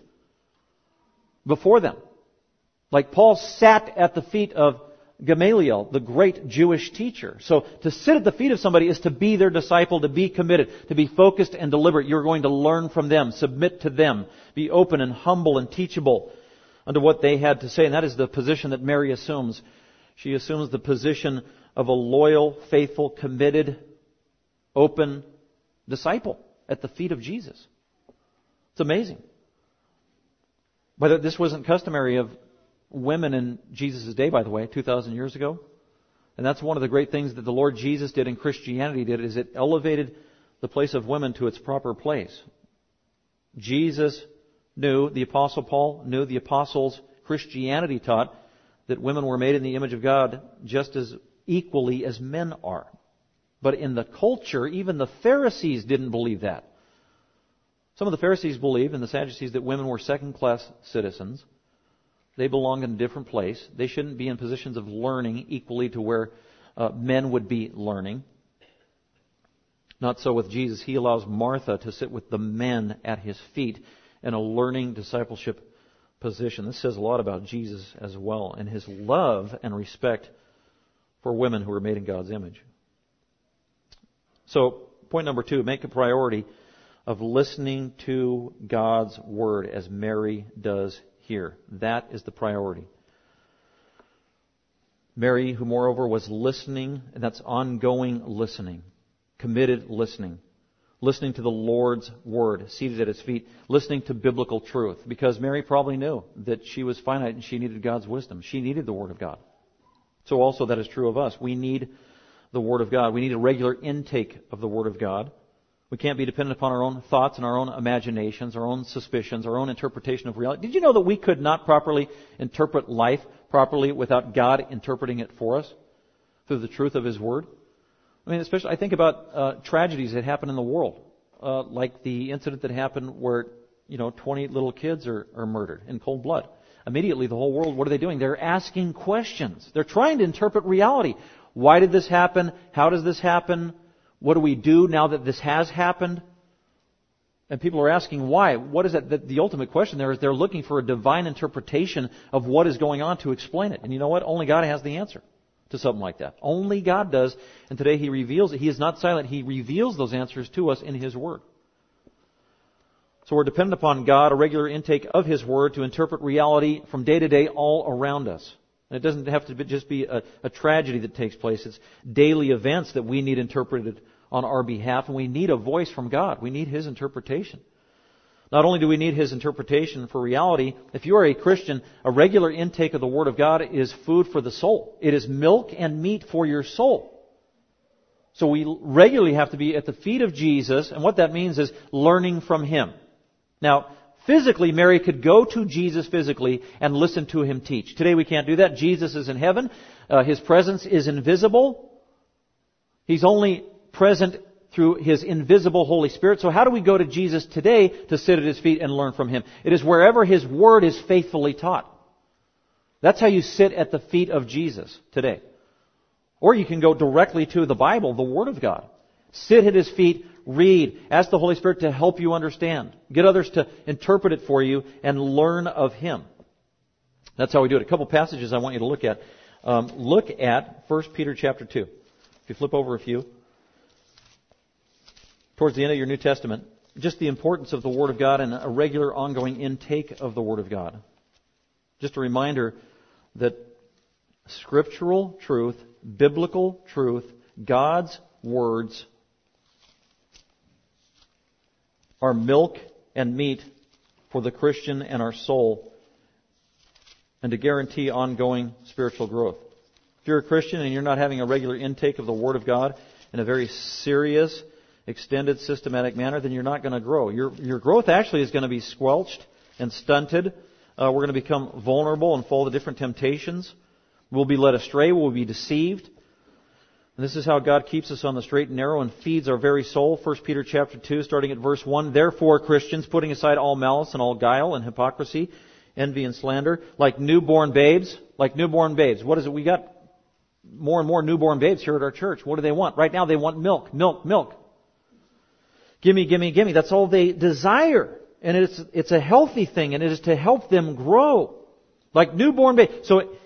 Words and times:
before 1.46 1.80
them. 1.80 1.96
Like 2.90 3.12
Paul 3.12 3.36
sat 3.36 3.96
at 3.96 4.14
the 4.14 4.22
feet 4.22 4.52
of 4.52 4.80
Gamaliel, 5.24 5.88
the 5.92 6.00
great 6.00 6.48
Jewish 6.48 6.90
teacher. 6.92 7.37
So 7.40 7.66
to 7.83 7.90
sit 7.90 8.16
at 8.16 8.24
the 8.24 8.33
feet 8.33 8.52
of 8.52 8.61
somebody 8.61 8.88
is 8.88 9.00
to 9.00 9.11
be 9.11 9.37
their 9.37 9.50
disciple, 9.50 10.00
to 10.00 10.09
be 10.09 10.28
committed, 10.30 10.70
to 10.88 10.94
be 10.94 11.06
focused 11.06 11.54
and 11.54 11.70
deliberate. 11.70 12.06
You're 12.06 12.22
going 12.22 12.42
to 12.42 12.48
learn 12.48 12.88
from 12.88 13.09
them, 13.09 13.33
submit 13.33 13.83
to 13.83 13.90
them, 13.90 14.26
be 14.54 14.70
open 14.70 15.00
and 15.00 15.12
humble 15.12 15.59
and 15.59 15.70
teachable 15.70 16.33
unto 16.87 17.00
what 17.00 17.20
they 17.20 17.37
had 17.37 17.61
to 17.61 17.68
say. 17.68 17.85
And 17.85 17.94
that 17.94 18.04
is 18.04 18.16
the 18.16 18.28
position 18.28 18.70
that 18.70 18.83
Mary 18.83 19.12
assumes. 19.12 19.61
She 20.16 20.35
assumes 20.35 20.70
the 20.70 20.78
position 20.78 21.42
of 21.76 21.88
a 21.88 21.92
loyal, 21.92 22.56
faithful, 22.70 23.11
committed, 23.11 23.78
open 24.74 25.24
disciple 25.88 26.38
at 26.68 26.83
the 26.83 26.88
feet 26.88 27.12
of 27.12 27.20
Jesus. 27.20 27.66
It's 28.72 28.80
amazing. 28.80 29.22
But 30.98 31.22
this 31.22 31.38
wasn't 31.38 31.66
customary 31.66 32.16
of 32.16 32.30
women 32.90 33.35
in 33.35 33.59
Jesus' 33.72 34.12
day, 34.14 34.31
by 34.31 34.42
the 34.42 34.50
way, 34.50 34.66
2,000 34.66 35.14
years 35.14 35.37
ago. 35.37 35.61
And 36.37 36.44
that's 36.44 36.62
one 36.62 36.76
of 36.76 36.81
the 36.81 36.88
great 36.88 37.11
things 37.11 37.35
that 37.35 37.44
the 37.44 37.53
Lord 37.53 37.76
Jesus 37.76 38.12
did 38.12 38.26
and 38.26 38.38
Christianity 38.38 39.05
did, 39.05 39.20
is 39.20 39.37
it 39.37 39.53
elevated 39.55 40.16
the 40.61 40.68
place 40.68 40.94
of 40.94 41.07
women 41.07 41.33
to 41.35 41.46
its 41.46 41.59
proper 41.59 41.94
place. 41.94 42.38
Jesus 43.57 44.22
knew, 44.76 45.11
the 45.11 45.22
Apostle 45.22 45.62
Paul 45.62 46.03
knew, 46.07 46.24
the 46.24 46.37
Apostles, 46.37 47.00
Christianity 47.24 47.98
taught 47.98 48.35
that 48.87 49.00
women 49.00 49.24
were 49.24 49.38
made 49.38 49.55
in 49.55 49.62
the 49.62 49.76
image 49.76 49.92
of 49.92 50.03
God 50.03 50.42
just 50.64 50.96
as 50.96 51.14
equally 51.46 52.05
as 52.05 52.20
men 52.20 52.55
are. 52.64 52.87
But 53.62 53.74
in 53.74 53.94
the 53.94 54.05
culture, 54.05 54.66
even 54.66 54.98
the 54.98 55.07
Pharisees 55.22 55.85
didn't 55.85 56.11
believe 56.11 56.40
that. 56.40 56.64
Some 57.96 58.07
of 58.07 58.12
the 58.12 58.18
Pharisees 58.18 58.57
believed, 58.57 58.94
and 58.94 59.03
the 59.03 59.09
Sadducees, 59.09 59.53
that 59.53 59.62
women 59.62 59.87
were 59.87 59.98
second 59.98 60.33
class 60.35 60.66
citizens. 60.85 61.44
They 62.40 62.48
belong 62.48 62.85
in 62.85 62.94
a 62.94 62.96
different 62.96 63.29
place. 63.29 63.62
They 63.76 63.87
shouldn't 63.87 64.16
be 64.16 64.26
in 64.26 64.38
positions 64.38 64.79
of 64.79 64.88
learning 64.88 65.44
equally 65.50 65.90
to 65.90 66.00
where 66.00 66.31
uh, 66.74 66.88
men 66.88 67.33
would 67.33 67.48
be 67.48 67.70
learning. 67.70 68.24
Not 70.00 70.20
so 70.20 70.33
with 70.33 70.50
Jesus. 70.50 70.83
He 70.83 70.94
allows 70.94 71.26
Martha 71.26 71.76
to 71.76 71.92
sit 71.92 72.11
with 72.11 72.31
the 72.31 72.38
men 72.38 72.96
at 73.05 73.18
his 73.18 73.38
feet 73.55 73.79
in 74.22 74.33
a 74.33 74.40
learning 74.40 74.94
discipleship 74.94 75.61
position. 76.18 76.64
This 76.64 76.81
says 76.81 76.96
a 76.96 77.00
lot 77.00 77.20
about 77.20 77.44
Jesus 77.44 77.85
as 78.00 78.16
well 78.16 78.55
and 78.57 78.66
his 78.66 78.88
love 78.88 79.55
and 79.62 79.76
respect 79.76 80.31
for 81.22 81.35
women 81.35 81.61
who 81.61 81.72
are 81.72 81.81
made 81.81 81.98
in 81.98 82.07
God's 82.07 82.31
image. 82.31 82.64
So, 84.46 84.88
point 85.11 85.26
number 85.26 85.42
two, 85.42 85.62
make 85.62 85.85
a 85.85 85.88
priority 85.88 86.46
of 87.07 87.20
listening 87.20 87.92
to 88.07 88.55
God's 88.66 89.18
Word 89.26 89.66
as 89.66 89.90
Mary 89.90 90.46
does 90.59 90.98
here. 91.30 91.56
That 91.72 92.08
is 92.12 92.22
the 92.22 92.30
priority. 92.30 92.84
Mary, 95.16 95.52
who 95.52 95.64
moreover 95.64 96.06
was 96.06 96.28
listening, 96.28 97.02
and 97.14 97.22
that's 97.22 97.40
ongoing 97.44 98.22
listening, 98.26 98.82
committed 99.38 99.88
listening 99.88 100.38
listening 101.00 101.32
to 101.34 101.42
the 101.42 101.50
Lord's 101.50 102.10
Word, 102.24 102.70
seated 102.70 103.00
at 103.00 103.08
His 103.08 103.20
feet, 103.22 103.48
listening 103.68 104.02
to 104.02 104.14
biblical 104.14 104.60
truth. 104.60 104.98
Because 105.06 105.40
Mary 105.40 105.62
probably 105.62 105.96
knew 105.96 106.24
that 106.44 106.66
she 106.66 106.82
was 106.82 106.98
finite 107.00 107.34
and 107.34 107.44
she 107.44 107.58
needed 107.58 107.82
God's 107.82 108.06
wisdom. 108.06 108.42
She 108.42 108.60
needed 108.60 108.86
the 108.86 108.92
Word 108.92 109.10
of 109.10 109.18
God. 109.18 109.38
So 110.26 110.40
also 110.40 110.66
that 110.66 110.78
is 110.78 110.88
true 110.88 111.08
of 111.08 111.16
us. 111.16 111.36
We 111.40 111.54
need 111.54 111.88
the 112.52 112.60
Word 112.60 112.80
of 112.80 112.90
God. 112.90 113.14
We 113.14 113.20
need 113.20 113.32
a 113.32 113.38
regular 113.38 113.74
intake 113.74 114.38
of 114.50 114.60
the 114.60 114.68
Word 114.68 114.86
of 114.86 114.98
God. 114.98 115.32
We 115.90 115.96
can't 115.96 116.16
be 116.16 116.24
dependent 116.24 116.57
upon 116.57 116.70
our 116.70 116.83
own 116.85 117.03
thoughts 117.11 117.37
and 117.37 117.44
our 117.44 117.59
own 117.59 117.68
imaginations, 117.68 118.55
our 118.55 118.64
own 118.64 118.85
suspicions, 118.85 119.44
our 119.44 119.59
own 119.59 119.68
interpretation 119.68 120.29
of 120.29 120.38
reality. 120.38 120.62
Did 120.62 120.74
you 120.74 120.81
know 120.81 120.92
that 120.92 121.00
we 121.00 121.16
could 121.16 121.40
not 121.40 121.64
properly 121.64 122.09
interpret 122.38 122.88
life 122.88 123.20
properly 123.50 123.90
without 123.90 124.33
God 124.33 124.68
interpreting 124.70 125.18
it 125.18 125.31
for 125.37 125.59
us 125.59 125.72
through 126.46 126.61
the 126.61 126.68
truth 126.68 126.94
of 126.94 127.03
His 127.03 127.18
Word? 127.18 127.46
I 128.24 128.31
mean, 128.31 128.40
especially 128.40 128.70
I 128.70 128.76
think 128.76 128.92
about 128.92 129.26
uh, 129.35 129.53
tragedies 129.64 130.12
that 130.12 130.22
happen 130.22 130.48
in 130.48 130.55
the 130.55 130.62
world, 130.62 131.00
uh, 131.42 131.64
like 131.64 132.05
the 132.05 132.31
incident 132.31 132.62
that 132.62 132.70
happened 132.70 133.20
where 133.20 133.46
you 133.88 133.98
know 133.98 134.11
20 134.11 134.46
little 134.46 134.72
kids 134.72 135.09
are, 135.09 135.26
are 135.35 135.46
murdered 135.46 135.83
in 135.88 135.98
cold 135.98 136.22
blood. 136.22 136.48
Immediately, 136.87 137.26
the 137.26 137.35
whole 137.35 137.53
world, 137.53 137.76
what 137.76 137.88
are 137.88 137.90
they 137.90 137.98
doing? 137.98 138.20
They're 138.20 138.40
asking 138.40 138.92
questions. 138.92 139.68
They're 139.74 139.85
trying 139.85 140.18
to 140.18 140.24
interpret 140.24 140.64
reality. 140.64 141.14
Why 141.53 141.81
did 141.81 141.90
this 141.90 142.07
happen? 142.07 142.53
How 142.70 142.90
does 142.90 143.03
this 143.03 143.18
happen? 143.18 143.74
What 144.20 144.35
do 144.35 144.40
we 144.40 144.54
do 144.54 144.87
now 144.87 145.09
that 145.09 145.24
this 145.24 145.40
has 145.40 145.68
happened? 145.68 146.22
And 147.48 147.61
people 147.61 147.80
are 147.80 147.88
asking 147.88 148.28
why. 148.28 148.56
What 148.56 148.87
is 148.87 148.92
that? 148.92 149.26
The, 149.26 149.40
ultimate 149.40 149.72
question 149.72 149.98
there 149.98 150.12
is 150.12 150.20
they're 150.20 150.33
looking 150.33 150.62
for 150.62 150.78
a 150.78 150.87
divine 150.87 151.26
interpretation 151.26 152.11
of 152.33 152.46
what 152.46 152.68
is 152.68 152.78
going 152.78 153.02
on 153.02 153.18
to 153.18 153.33
explain 153.33 153.72
it. 153.72 153.80
And 153.83 153.92
you 153.92 153.98
know 153.98 154.09
what? 154.09 154.22
Only 154.22 154.46
God 154.46 154.64
has 154.64 154.83
the 154.83 154.98
answer 154.98 155.20
to 155.70 155.78
something 155.78 156.00
like 156.00 156.18
that. 156.18 156.37
Only 156.40 156.80
God 156.80 157.11
does. 157.11 157.35
And 157.68 157.76
today 157.76 157.96
He 157.96 158.09
reveals 158.09 158.52
it. 158.52 158.61
He 158.61 158.68
is 158.68 158.78
not 158.78 159.00
silent. 159.00 159.28
He 159.28 159.42
reveals 159.42 159.96
those 159.96 160.12
answers 160.12 160.48
to 160.50 160.70
us 160.70 160.80
in 160.80 160.94
His 160.94 161.16
Word. 161.16 161.40
So 163.26 163.37
we're 163.37 163.44
dependent 163.44 163.74
upon 163.74 164.04
God, 164.04 164.33
a 164.33 164.37
regular 164.37 164.68
intake 164.68 165.06
of 165.12 165.26
His 165.26 165.44
Word 165.44 165.74
to 165.74 165.83
interpret 165.83 166.20
reality 166.20 166.83
from 166.90 167.04
day 167.04 167.18
to 167.18 167.28
day 167.28 167.48
all 167.48 167.85
around 167.88 168.28
us. 168.28 168.54
And 168.90 168.96
it 168.96 169.00
doesn't 169.00 169.26
have 169.26 169.46
to 169.46 169.64
just 169.64 169.88
be 169.88 170.04
a, 170.04 170.22
a 170.42 170.50
tragedy 170.50 171.00
that 171.00 171.14
takes 171.14 171.37
place. 171.37 171.64
It's 171.64 171.78
daily 172.12 172.50
events 172.50 172.92
that 172.92 173.04
we 173.04 173.22
need 173.22 173.38
interpreted 173.38 174.00
on 174.32 174.44
our 174.44 174.62
behalf, 174.62 175.06
and 175.06 175.16
we 175.16 175.28
need 175.28 175.50
a 175.50 175.56
voice 175.56 175.90
from 175.90 176.08
God. 176.08 176.40
We 176.40 176.50
need 176.50 176.68
His 176.68 176.86
interpretation. 176.86 177.60
Not 178.52 178.64
only 178.64 178.80
do 178.80 178.88
we 178.88 178.96
need 178.96 179.14
His 179.14 179.32
interpretation 179.32 180.08
for 180.08 180.20
reality, 180.20 180.74
if 180.92 181.06
you 181.06 181.16
are 181.16 181.24
a 181.24 181.34
Christian, 181.34 181.82
a 182.04 182.10
regular 182.10 182.50
intake 182.50 182.94
of 182.94 183.00
the 183.00 183.06
Word 183.06 183.28
of 183.28 183.36
God 183.36 183.62
is 183.72 183.94
food 184.06 184.28
for 184.28 184.40
the 184.40 184.50
soul. 184.50 184.98
It 185.00 185.14
is 185.14 185.28
milk 185.28 185.70
and 185.76 186.02
meat 186.02 186.24
for 186.30 186.46
your 186.46 186.64
soul. 186.64 187.16
So 188.32 188.48
we 188.48 188.64
regularly 188.80 189.34
have 189.34 189.50
to 189.50 189.56
be 189.56 189.76
at 189.76 189.86
the 189.86 189.92
feet 189.92 190.22
of 190.22 190.34
Jesus, 190.34 190.90
and 190.90 191.02
what 191.02 191.16
that 191.16 191.32
means 191.32 191.58
is 191.58 191.72
learning 191.92 192.40
from 192.40 192.64
Him. 192.64 192.92
Now, 193.60 193.96
physically, 194.26 194.72
Mary 194.72 195.00
could 195.00 195.22
go 195.22 195.44
to 195.44 195.64
Jesus 195.64 196.06
physically 196.08 196.62
and 196.80 196.94
listen 196.94 197.26
to 197.26 197.42
Him 197.42 197.60
teach. 197.60 197.96
Today 197.96 198.14
we 198.14 198.24
can't 198.24 198.46
do 198.46 198.56
that. 198.56 198.76
Jesus 198.76 199.14
is 199.14 199.28
in 199.28 199.36
heaven. 199.36 199.70
Uh, 200.08 200.22
His 200.22 200.40
presence 200.40 200.86
is 200.86 201.08
invisible. 201.08 201.90
He's 203.04 203.24
only 203.24 203.64
present 203.92 204.37
through 204.72 204.96
His 204.96 205.22
invisible 205.22 205.85
Holy 205.85 206.09
Spirit. 206.09 206.40
So 206.40 206.50
how 206.50 206.64
do 206.64 206.70
we 206.70 206.81
go 206.81 206.96
to 206.96 207.05
Jesus 207.05 207.46
today 207.46 207.88
to 207.88 208.18
sit 208.18 208.38
at 208.38 208.44
His 208.44 208.59
feet 208.59 208.81
and 208.81 208.92
learn 208.92 209.12
from 209.12 209.29
Him? 209.29 209.44
It 209.64 209.72
is 209.72 209.83
wherever 209.83 210.24
His 210.24 210.46
Word 210.46 210.85
is 210.85 211.00
faithfully 211.09 211.55
taught. 211.55 211.90
That's 213.00 213.20
how 213.20 213.26
you 213.26 213.42
sit 213.42 213.72
at 213.72 213.90
the 213.90 213.98
feet 213.98 214.31
of 214.31 214.46
Jesus 214.46 214.96
today. 215.12 215.40
Or 216.40 216.55
you 216.55 216.64
can 216.64 216.81
go 216.81 216.94
directly 216.94 217.46
to 217.46 217.66
the 217.66 217.74
Bible, 217.74 218.14
the 218.14 218.22
Word 218.22 218.48
of 218.48 218.61
God. 218.61 218.88
Sit 219.33 219.64
at 219.64 219.74
His 219.74 219.90
feet, 219.90 220.26
read, 220.46 221.00
ask 221.11 221.31
the 221.31 221.38
Holy 221.38 221.55
Spirit 221.55 221.81
to 221.81 221.90
help 221.90 222.20
you 222.20 222.33
understand. 222.33 222.96
Get 223.12 223.24
others 223.24 223.50
to 223.50 223.68
interpret 223.87 224.33
it 224.33 224.42
for 224.46 224.62
you 224.62 224.85
and 225.03 225.20
learn 225.20 225.66
of 225.66 225.92
Him. 225.94 226.24
That's 227.37 227.53
how 227.53 227.62
we 227.62 227.68
do 227.68 227.76
it. 227.76 227.83
A 227.83 227.87
couple 227.87 228.07
passages 228.07 228.53
I 228.53 228.59
want 228.59 228.74
you 228.74 228.81
to 228.81 228.87
look 228.87 229.05
at. 229.05 229.20
Um, 229.62 229.88
look 229.96 230.31
at 230.40 230.85
1 230.88 231.03
Peter 231.14 231.35
chapter 231.35 231.64
2. 231.64 231.81
If 231.83 231.88
you 232.48 232.55
flip 232.55 232.74
over 232.74 232.94
a 232.94 232.98
few 232.98 233.26
towards 235.61 235.77
the 235.77 235.83
end 235.83 235.92
of 235.92 235.99
your 235.99 236.07
New 236.07 236.16
Testament, 236.16 236.64
just 236.96 237.18
the 237.18 237.27
importance 237.27 237.75
of 237.75 237.83
the 237.83 237.88
Word 237.90 238.09
of 238.09 238.18
God 238.18 238.40
and 238.40 238.55
a 238.55 238.66
regular 238.66 239.14
ongoing 239.14 239.61
intake 239.61 240.18
of 240.18 240.35
the 240.35 240.40
Word 240.40 240.59
of 240.59 240.70
God. 240.70 240.99
Just 242.01 242.16
a 242.16 242.20
reminder 242.20 242.73
that 243.37 243.59
scriptural 244.46 245.38
truth, 245.42 245.77
biblical 246.16 246.83
truth, 246.94 247.31
God's 247.62 248.18
words 248.42 249.05
are 252.23 252.33
milk 252.33 252.79
and 253.14 253.37
meat 253.37 253.62
for 254.33 254.40
the 254.40 254.51
Christian 254.51 255.03
and 255.03 255.20
our 255.20 255.35
soul 255.35 255.92
and 257.42 257.51
to 257.51 257.59
guarantee 257.59 258.09
ongoing 258.09 258.75
spiritual 258.85 259.27
growth. 259.27 259.59
If 260.23 260.29
you're 260.29 260.38
a 260.38 260.42
Christian 260.42 260.81
and 260.81 260.90
you're 260.90 261.03
not 261.03 261.18
having 261.18 261.42
a 261.42 261.46
regular 261.46 261.77
intake 261.77 262.18
of 262.18 262.25
the 262.25 262.33
Word 262.33 262.57
of 262.57 262.64
God 262.64 262.94
in 263.35 263.40
a 263.40 263.44
very 263.44 263.66
serious 263.66 264.62
extended, 265.11 265.61
systematic 265.61 266.16
manner, 266.16 266.40
then 266.40 266.53
you're 266.53 266.62
not 266.62 266.83
going 266.83 266.92
to 266.92 267.01
grow. 267.01 267.29
Your, 267.29 267.53
your 267.55 267.79
growth 267.79 268.09
actually 268.09 268.42
is 268.42 268.51
going 268.51 268.62
to 268.62 268.68
be 268.68 268.81
squelched 268.81 269.44
and 269.79 269.92
stunted. 269.92 270.55
Uh, 270.96 271.11
we're 271.12 271.27
going 271.27 271.29
to 271.29 271.40
become 271.40 271.83
vulnerable 271.85 272.35
and 272.35 272.46
fall 272.46 272.64
to 272.64 272.70
different 272.70 272.99
temptations. 272.99 273.73
We'll 274.31 274.44
be 274.44 274.57
led 274.57 274.75
astray. 274.75 275.12
We'll 275.12 275.31
be 275.31 275.44
deceived. 275.44 276.09
And 277.16 277.25
this 277.25 277.37
is 277.37 277.44
how 277.44 277.59
God 277.59 277.87
keeps 277.87 278.11
us 278.11 278.25
on 278.25 278.35
the 278.35 278.42
straight 278.42 278.68
and 278.68 278.77
narrow 278.77 279.03
and 279.03 279.12
feeds 279.12 279.49
our 279.49 279.59
very 279.59 279.85
soul. 279.85 280.18
1 280.23 280.37
Peter 280.44 280.64
chapter 280.64 280.96
2, 280.96 281.23
starting 281.23 281.51
at 281.51 281.59
verse 281.59 281.85
1. 281.85 282.12
Therefore, 282.12 282.61
Christians, 282.61 283.07
putting 283.07 283.33
aside 283.33 283.59
all 283.59 283.77
malice 283.77 284.14
and 284.14 284.23
all 284.23 284.35
guile 284.35 284.75
and 284.75 284.85
hypocrisy, 284.85 285.51
envy 285.96 286.25
and 286.25 286.35
slander, 286.35 286.83
like 286.96 287.18
newborn 287.18 287.73
babes, 287.73 288.16
like 288.38 288.57
newborn 288.57 288.94
babes. 288.94 289.23
What 289.23 289.38
is 289.38 289.46
it? 289.46 289.53
We 289.53 289.64
got 289.64 289.92
more 290.64 291.01
and 291.01 291.09
more 291.09 291.23
newborn 291.23 291.59
babes 291.59 291.83
here 291.83 291.96
at 291.96 292.03
our 292.03 292.11
church. 292.11 292.44
What 292.44 292.57
do 292.57 292.62
they 292.62 292.73
want? 292.73 292.96
Right 292.96 293.12
now 293.12 293.27
they 293.27 293.37
want 293.37 293.59
milk, 293.59 293.92
milk, 293.92 294.25
milk. 294.25 294.55
Gimme, 296.00 296.26
gimme, 296.26 296.52
gimme. 296.52 296.72
That's 296.72 296.92
all 296.92 297.06
they 297.06 297.32
desire. 297.32 298.18
And 298.42 298.56
it's, 298.56 298.80
it's 298.92 299.12
a 299.12 299.20
healthy 299.20 299.66
thing 299.66 299.94
and 299.94 300.02
it 300.02 300.10
is 300.12 300.20
to 300.20 300.34
help 300.34 300.70
them 300.70 300.94
grow. 300.94 301.56
Like 302.14 302.34
newborn 302.34 302.76
baby. 302.76 303.00
So, 303.04 303.36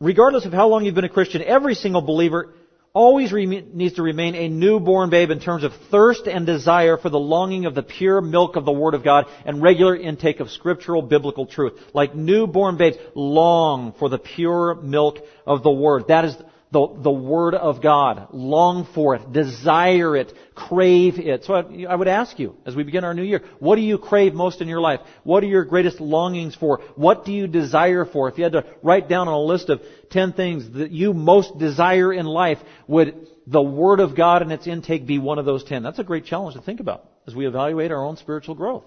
regardless 0.00 0.46
of 0.46 0.52
how 0.52 0.68
long 0.68 0.84
you've 0.84 0.94
been 0.94 1.04
a 1.04 1.08
Christian, 1.08 1.42
every 1.42 1.74
single 1.74 2.02
believer 2.02 2.54
always 2.94 3.32
re- 3.32 3.46
needs 3.46 3.94
to 3.94 4.02
remain 4.02 4.36
a 4.36 4.48
newborn 4.48 5.10
babe 5.10 5.30
in 5.30 5.40
terms 5.40 5.64
of 5.64 5.72
thirst 5.90 6.26
and 6.28 6.46
desire 6.46 6.96
for 6.96 7.10
the 7.10 7.18
longing 7.18 7.66
of 7.66 7.74
the 7.74 7.82
pure 7.82 8.20
milk 8.20 8.56
of 8.56 8.64
the 8.64 8.72
Word 8.72 8.94
of 8.94 9.02
God 9.02 9.26
and 9.44 9.60
regular 9.60 9.96
intake 9.96 10.40
of 10.40 10.50
scriptural 10.50 11.02
biblical 11.02 11.44
truth. 11.44 11.72
Like 11.92 12.14
newborn 12.14 12.76
babes 12.76 12.96
long 13.14 13.94
for 13.98 14.08
the 14.08 14.18
pure 14.18 14.76
milk 14.76 15.18
of 15.46 15.62
the 15.62 15.72
Word. 15.72 16.04
That 16.08 16.24
is 16.24 16.36
the, 16.74 16.88
the 17.02 17.10
Word 17.10 17.54
of 17.54 17.80
God. 17.80 18.28
Long 18.32 18.86
for 18.94 19.14
it. 19.14 19.32
Desire 19.32 20.16
it. 20.16 20.32
Crave 20.56 21.20
it. 21.20 21.44
So 21.44 21.54
I, 21.54 21.84
I, 21.88 21.94
would 21.94 22.08
ask 22.08 22.36
you, 22.40 22.56
as 22.66 22.74
we 22.74 22.82
begin 22.82 23.04
our 23.04 23.14
new 23.14 23.22
year, 23.22 23.42
what 23.60 23.76
do 23.76 23.82
you 23.82 23.96
crave 23.96 24.34
most 24.34 24.60
in 24.60 24.66
your 24.66 24.80
life? 24.80 24.98
What 25.22 25.44
are 25.44 25.46
your 25.46 25.64
greatest 25.64 26.00
longings 26.00 26.56
for? 26.56 26.80
What 26.96 27.24
do 27.24 27.32
you 27.32 27.46
desire 27.46 28.04
for? 28.04 28.28
If 28.28 28.38
you 28.38 28.44
had 28.44 28.54
to 28.54 28.66
write 28.82 29.08
down 29.08 29.28
on 29.28 29.34
a 29.34 29.40
list 29.40 29.70
of 29.70 29.82
10 30.10 30.32
things 30.32 30.68
that 30.72 30.90
you 30.90 31.14
most 31.14 31.56
desire 31.58 32.12
in 32.12 32.26
life, 32.26 32.58
would 32.88 33.28
the 33.46 33.62
Word 33.62 34.00
of 34.00 34.16
God 34.16 34.42
and 34.42 34.50
its 34.50 34.66
intake 34.66 35.06
be 35.06 35.20
one 35.20 35.38
of 35.38 35.46
those 35.46 35.62
10? 35.62 35.84
That's 35.84 36.00
a 36.00 36.04
great 36.04 36.24
challenge 36.24 36.56
to 36.56 36.60
think 36.60 36.80
about 36.80 37.08
as 37.28 37.36
we 37.36 37.46
evaluate 37.46 37.92
our 37.92 38.04
own 38.04 38.16
spiritual 38.16 38.56
growth. 38.56 38.82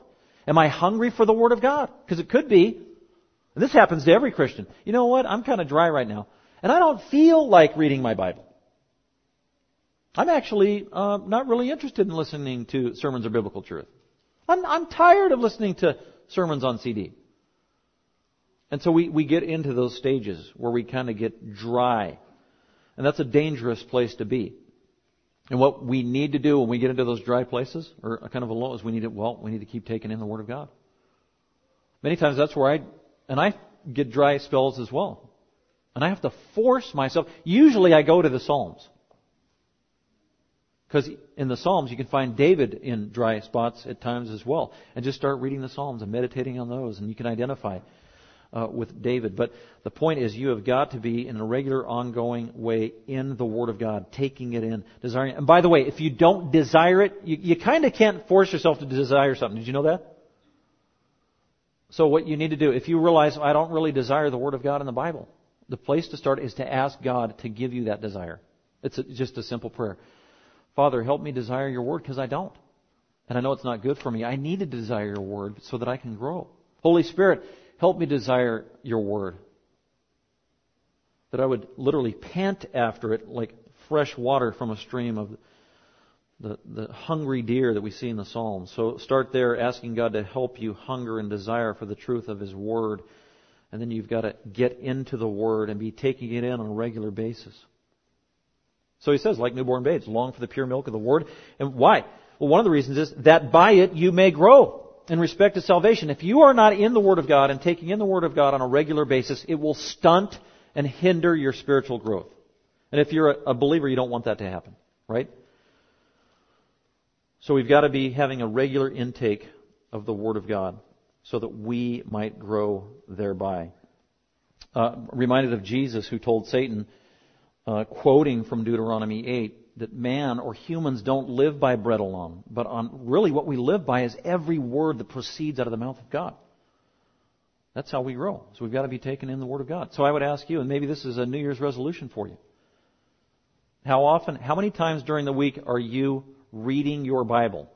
Am 0.45 0.57
I 0.57 0.67
hungry 0.67 1.09
for 1.09 1.25
the 1.25 1.33
Word 1.33 1.53
of 1.53 1.61
God? 1.61 1.89
Because 2.05 2.19
it 2.19 2.29
could 2.29 2.49
be. 2.49 2.81
And 3.55 3.63
this 3.63 3.71
happens 3.71 4.03
to 4.03 4.11
every 4.11 4.33
Christian. 4.33 4.67
You 4.83 4.91
know 4.91 5.05
what? 5.05 5.25
I'm 5.25 5.43
kind 5.43 5.61
of 5.61 5.69
dry 5.69 5.89
right 5.89 6.07
now. 6.07 6.27
And 6.61 6.71
I 6.71 6.79
don't 6.79 7.01
feel 7.03 7.47
like 7.47 7.77
reading 7.77 8.01
my 8.01 8.13
Bible. 8.13 8.45
I'm 10.15 10.29
actually 10.29 10.87
uh, 10.91 11.19
not 11.25 11.47
really 11.47 11.69
interested 11.69 12.07
in 12.07 12.13
listening 12.13 12.65
to 12.67 12.95
sermons 12.95 13.25
of 13.25 13.31
biblical 13.31 13.61
truth. 13.61 13.85
I'm, 14.49 14.65
I'm 14.65 14.87
tired 14.87 15.31
of 15.31 15.39
listening 15.39 15.75
to 15.75 15.97
sermons 16.29 16.63
on 16.63 16.79
CD. 16.79 17.13
And 18.71 18.81
so 18.81 18.91
we, 18.91 19.09
we 19.09 19.25
get 19.25 19.43
into 19.43 19.73
those 19.73 19.95
stages 19.95 20.51
where 20.55 20.71
we 20.71 20.83
kind 20.83 21.09
of 21.09 21.17
get 21.17 21.53
dry. 21.53 22.17
And 22.97 23.05
that's 23.05 23.19
a 23.19 23.25
dangerous 23.25 23.81
place 23.83 24.15
to 24.15 24.25
be. 24.25 24.55
And 25.49 25.59
what 25.59 25.85
we 25.85 26.03
need 26.03 26.33
to 26.33 26.39
do 26.39 26.59
when 26.59 26.67
we 26.67 26.79
get 26.79 26.89
into 26.89 27.05
those 27.05 27.21
dry 27.21 27.43
places, 27.43 27.89
or 28.03 28.17
kind 28.33 28.43
of 28.43 28.49
a 28.49 28.53
low, 28.53 28.73
is 28.73 28.83
we 28.83 28.91
need 28.91 29.03
to, 29.03 29.09
well, 29.09 29.39
we 29.41 29.51
need 29.51 29.59
to 29.59 29.65
keep 29.65 29.85
taking 29.85 30.11
in 30.11 30.19
the 30.19 30.25
Word 30.25 30.41
of 30.41 30.47
God. 30.47 30.67
Many 32.03 32.17
times 32.17 32.37
that's 32.37 32.55
where 32.55 32.71
I, 32.73 32.81
and 33.29 33.39
I 33.39 33.53
get 33.91 34.11
dry 34.11 34.39
spells 34.39 34.79
as 34.79 34.91
well. 34.91 35.26
And 35.97 36.05
I 36.05 36.09
have 36.09 36.21
to 36.21 36.31
force 36.53 36.93
myself. 36.93 37.25
Usually 37.43 37.91
I 37.91 38.03
go 38.03 38.21
to 38.21 38.29
the 38.29 38.39
Psalms. 38.39 38.87
Because 40.87 41.09
in 41.35 41.47
the 41.47 41.57
Psalms 41.57 41.89
you 41.89 41.97
can 41.97 42.05
find 42.05 42.35
David 42.35 42.75
in 42.75 43.09
dry 43.09 43.39
spots 43.39 43.83
at 43.89 43.99
times 43.99 44.29
as 44.29 44.45
well. 44.45 44.73
And 44.95 45.03
just 45.03 45.17
start 45.17 45.39
reading 45.39 45.59
the 45.59 45.69
Psalms 45.69 46.03
and 46.03 46.11
meditating 46.11 46.59
on 46.59 46.69
those 46.69 46.99
and 46.99 47.09
you 47.09 47.15
can 47.15 47.25
identify 47.25 47.79
uh, 48.53 48.67
with 48.71 49.01
David. 49.01 49.35
But 49.35 49.53
the 49.83 49.89
point 49.89 50.19
is 50.19 50.35
you 50.35 50.49
have 50.49 50.63
got 50.63 50.91
to 50.91 50.99
be 50.99 51.27
in 51.27 51.37
a 51.37 51.43
regular 51.43 51.83
ongoing 51.83 52.51
way 52.53 52.93
in 53.07 53.35
the 53.35 53.45
Word 53.45 53.69
of 53.69 53.79
God, 53.79 54.11
taking 54.11 54.53
it 54.53 54.63
in, 54.63 54.83
desiring 55.01 55.31
it. 55.31 55.37
And 55.39 55.47
by 55.47 55.61
the 55.61 55.69
way, 55.69 55.87
if 55.87 55.99
you 55.99 56.11
don't 56.11 56.51
desire 56.51 57.01
it, 57.01 57.21
you, 57.23 57.37
you 57.41 57.55
kind 57.55 57.85
of 57.85 57.93
can't 57.93 58.27
force 58.27 58.53
yourself 58.53 58.77
to 58.81 58.85
desire 58.85 59.33
something. 59.33 59.57
Did 59.57 59.65
you 59.65 59.73
know 59.73 59.83
that? 59.85 60.05
So 61.89 62.05
what 62.05 62.27
you 62.27 62.37
need 62.37 62.51
to 62.51 62.55
do, 62.55 62.69
if 62.69 62.87
you 62.87 62.99
realize 62.99 63.35
I 63.41 63.51
don't 63.53 63.71
really 63.71 63.91
desire 63.91 64.29
the 64.29 64.37
Word 64.37 64.53
of 64.53 64.61
God 64.61 64.79
in 64.79 64.85
the 64.85 64.93
Bible, 64.93 65.27
the 65.69 65.77
place 65.77 66.07
to 66.09 66.17
start 66.17 66.39
is 66.39 66.53
to 66.55 66.73
ask 66.73 67.01
God 67.01 67.37
to 67.39 67.49
give 67.49 67.73
you 67.73 67.85
that 67.85 68.01
desire. 68.01 68.39
It's 68.83 68.97
a, 68.97 69.03
just 69.03 69.37
a 69.37 69.43
simple 69.43 69.69
prayer. 69.69 69.97
Father, 70.75 71.03
help 71.03 71.21
me 71.21 71.31
desire 71.31 71.67
your 71.67 71.81
word 71.81 72.03
because 72.03 72.19
I 72.19 72.27
don't. 72.27 72.53
And 73.27 73.37
I 73.37 73.41
know 73.41 73.51
it's 73.51 73.63
not 73.63 73.81
good 73.81 73.97
for 73.97 74.09
me. 74.09 74.23
I 74.23 74.35
need 74.35 74.59
to 74.59 74.65
desire 74.65 75.07
your 75.07 75.23
word 75.23 75.55
so 75.63 75.77
that 75.77 75.87
I 75.87 75.97
can 75.97 76.15
grow. 76.15 76.47
Holy 76.81 77.03
Spirit, 77.03 77.43
help 77.79 77.97
me 77.97 78.05
desire 78.05 78.65
your 78.83 78.99
word. 78.99 79.37
That 81.31 81.41
I 81.41 81.45
would 81.45 81.67
literally 81.75 82.13
pant 82.13 82.65
after 82.73 83.13
it 83.13 83.27
like 83.27 83.53
fresh 83.89 84.15
water 84.17 84.53
from 84.53 84.69
a 84.69 84.77
stream 84.77 85.17
of 85.17 85.37
the, 86.39 86.57
the 86.65 86.93
hungry 86.93 87.41
deer 87.41 87.73
that 87.73 87.81
we 87.81 87.91
see 87.91 88.09
in 88.09 88.15
the 88.15 88.25
Psalms. 88.25 88.71
So 88.75 88.97
start 88.97 89.33
there 89.33 89.59
asking 89.59 89.95
God 89.95 90.13
to 90.13 90.23
help 90.23 90.61
you 90.61 90.73
hunger 90.73 91.19
and 91.19 91.29
desire 91.29 91.73
for 91.73 91.85
the 91.85 91.95
truth 91.95 92.27
of 92.27 92.39
His 92.39 92.53
Word 92.53 93.01
and 93.71 93.81
then 93.81 93.91
you've 93.91 94.09
got 94.09 94.21
to 94.21 94.35
get 94.51 94.79
into 94.79 95.17
the 95.17 95.27
Word 95.27 95.69
and 95.69 95.79
be 95.79 95.91
taking 95.91 96.33
it 96.33 96.43
in 96.43 96.53
on 96.53 96.59
a 96.59 96.73
regular 96.73 97.11
basis. 97.11 97.53
So 98.99 99.11
he 99.11 99.17
says, 99.17 99.37
like 99.37 99.53
newborn 99.53 99.83
babes, 99.83 100.07
long 100.07 100.33
for 100.33 100.39
the 100.39 100.47
pure 100.47 100.65
milk 100.65 100.87
of 100.87 100.93
the 100.93 100.99
Word. 100.99 101.25
And 101.59 101.75
why? 101.75 102.05
Well, 102.39 102.49
one 102.49 102.59
of 102.59 102.63
the 102.63 102.71
reasons 102.71 102.97
is 102.97 103.13
that 103.23 103.51
by 103.51 103.73
it 103.73 103.93
you 103.93 104.11
may 104.11 104.31
grow 104.31 104.87
in 105.09 105.19
respect 105.19 105.55
to 105.55 105.61
salvation. 105.61 106.09
If 106.09 106.23
you 106.23 106.41
are 106.41 106.53
not 106.53 106.73
in 106.73 106.93
the 106.93 106.99
Word 106.99 107.19
of 107.19 107.27
God 107.27 107.51
and 107.51 107.61
taking 107.61 107.89
in 107.89 107.99
the 107.99 108.05
Word 108.05 108.23
of 108.23 108.35
God 108.35 108.53
on 108.53 108.61
a 108.61 108.67
regular 108.67 109.05
basis, 109.05 109.45
it 109.47 109.55
will 109.55 109.73
stunt 109.73 110.37
and 110.75 110.87
hinder 110.87 111.35
your 111.35 111.53
spiritual 111.53 111.99
growth. 111.99 112.27
And 112.91 113.01
if 113.01 113.11
you're 113.11 113.35
a 113.45 113.53
believer, 113.53 113.87
you 113.87 113.95
don't 113.95 114.09
want 114.09 114.25
that 114.25 114.37
to 114.37 114.49
happen, 114.49 114.75
right? 115.07 115.29
So 117.41 117.53
we've 117.53 117.67
got 117.67 117.81
to 117.81 117.89
be 117.89 118.11
having 118.11 118.41
a 118.41 118.47
regular 118.47 118.89
intake 118.89 119.47
of 119.91 120.05
the 120.05 120.13
Word 120.13 120.37
of 120.37 120.47
God 120.47 120.79
so 121.29 121.39
that 121.39 121.49
we 121.49 122.03
might 122.09 122.39
grow 122.39 122.87
thereby. 123.07 123.71
Uh, 124.73 124.95
reminded 125.11 125.53
of 125.53 125.63
Jesus 125.63 126.07
who 126.07 126.19
told 126.19 126.47
Satan, 126.47 126.87
uh, 127.65 127.83
quoting 127.83 128.43
from 128.43 128.63
Deuteronomy 128.63 129.27
8, 129.27 129.79
that 129.79 129.93
man 129.93 130.39
or 130.39 130.53
humans 130.53 131.01
don't 131.01 131.29
live 131.29 131.59
by 131.59 131.75
bread 131.75 131.99
alone, 131.99 132.43
but 132.49 132.65
on 132.65 133.07
really 133.07 133.31
what 133.31 133.45
we 133.45 133.57
live 133.57 133.85
by 133.85 134.03
is 134.03 134.15
every 134.23 134.57
word 134.57 134.97
that 134.97 135.09
proceeds 135.09 135.59
out 135.59 135.67
of 135.67 135.71
the 135.71 135.77
mouth 135.77 135.99
of 135.99 136.09
God. 136.09 136.33
That's 137.75 137.91
how 137.91 138.01
we 138.01 138.13
grow. 138.13 138.43
So 138.53 138.65
we've 138.65 138.73
got 138.73 138.81
to 138.83 138.87
be 138.87 138.97
taken 138.97 139.29
in 139.29 139.39
the 139.39 139.45
Word 139.45 139.61
of 139.61 139.67
God. 139.67 139.93
So 139.93 140.03
I 140.03 140.11
would 140.11 140.23
ask 140.23 140.49
you, 140.49 140.61
and 140.61 140.67
maybe 140.67 140.87
this 140.87 141.05
is 141.05 141.19
a 141.19 141.27
New 141.27 141.37
Year's 141.37 141.59
resolution 141.59 142.09
for 142.09 142.27
you. 142.27 142.37
How 143.85 144.03
often, 144.05 144.35
how 144.35 144.55
many 144.55 144.71
times 144.71 145.03
during 145.03 145.25
the 145.25 145.33
week 145.33 145.59
are 145.67 145.77
you 145.77 146.25
reading 146.51 147.05
your 147.05 147.23
Bible? 147.23 147.69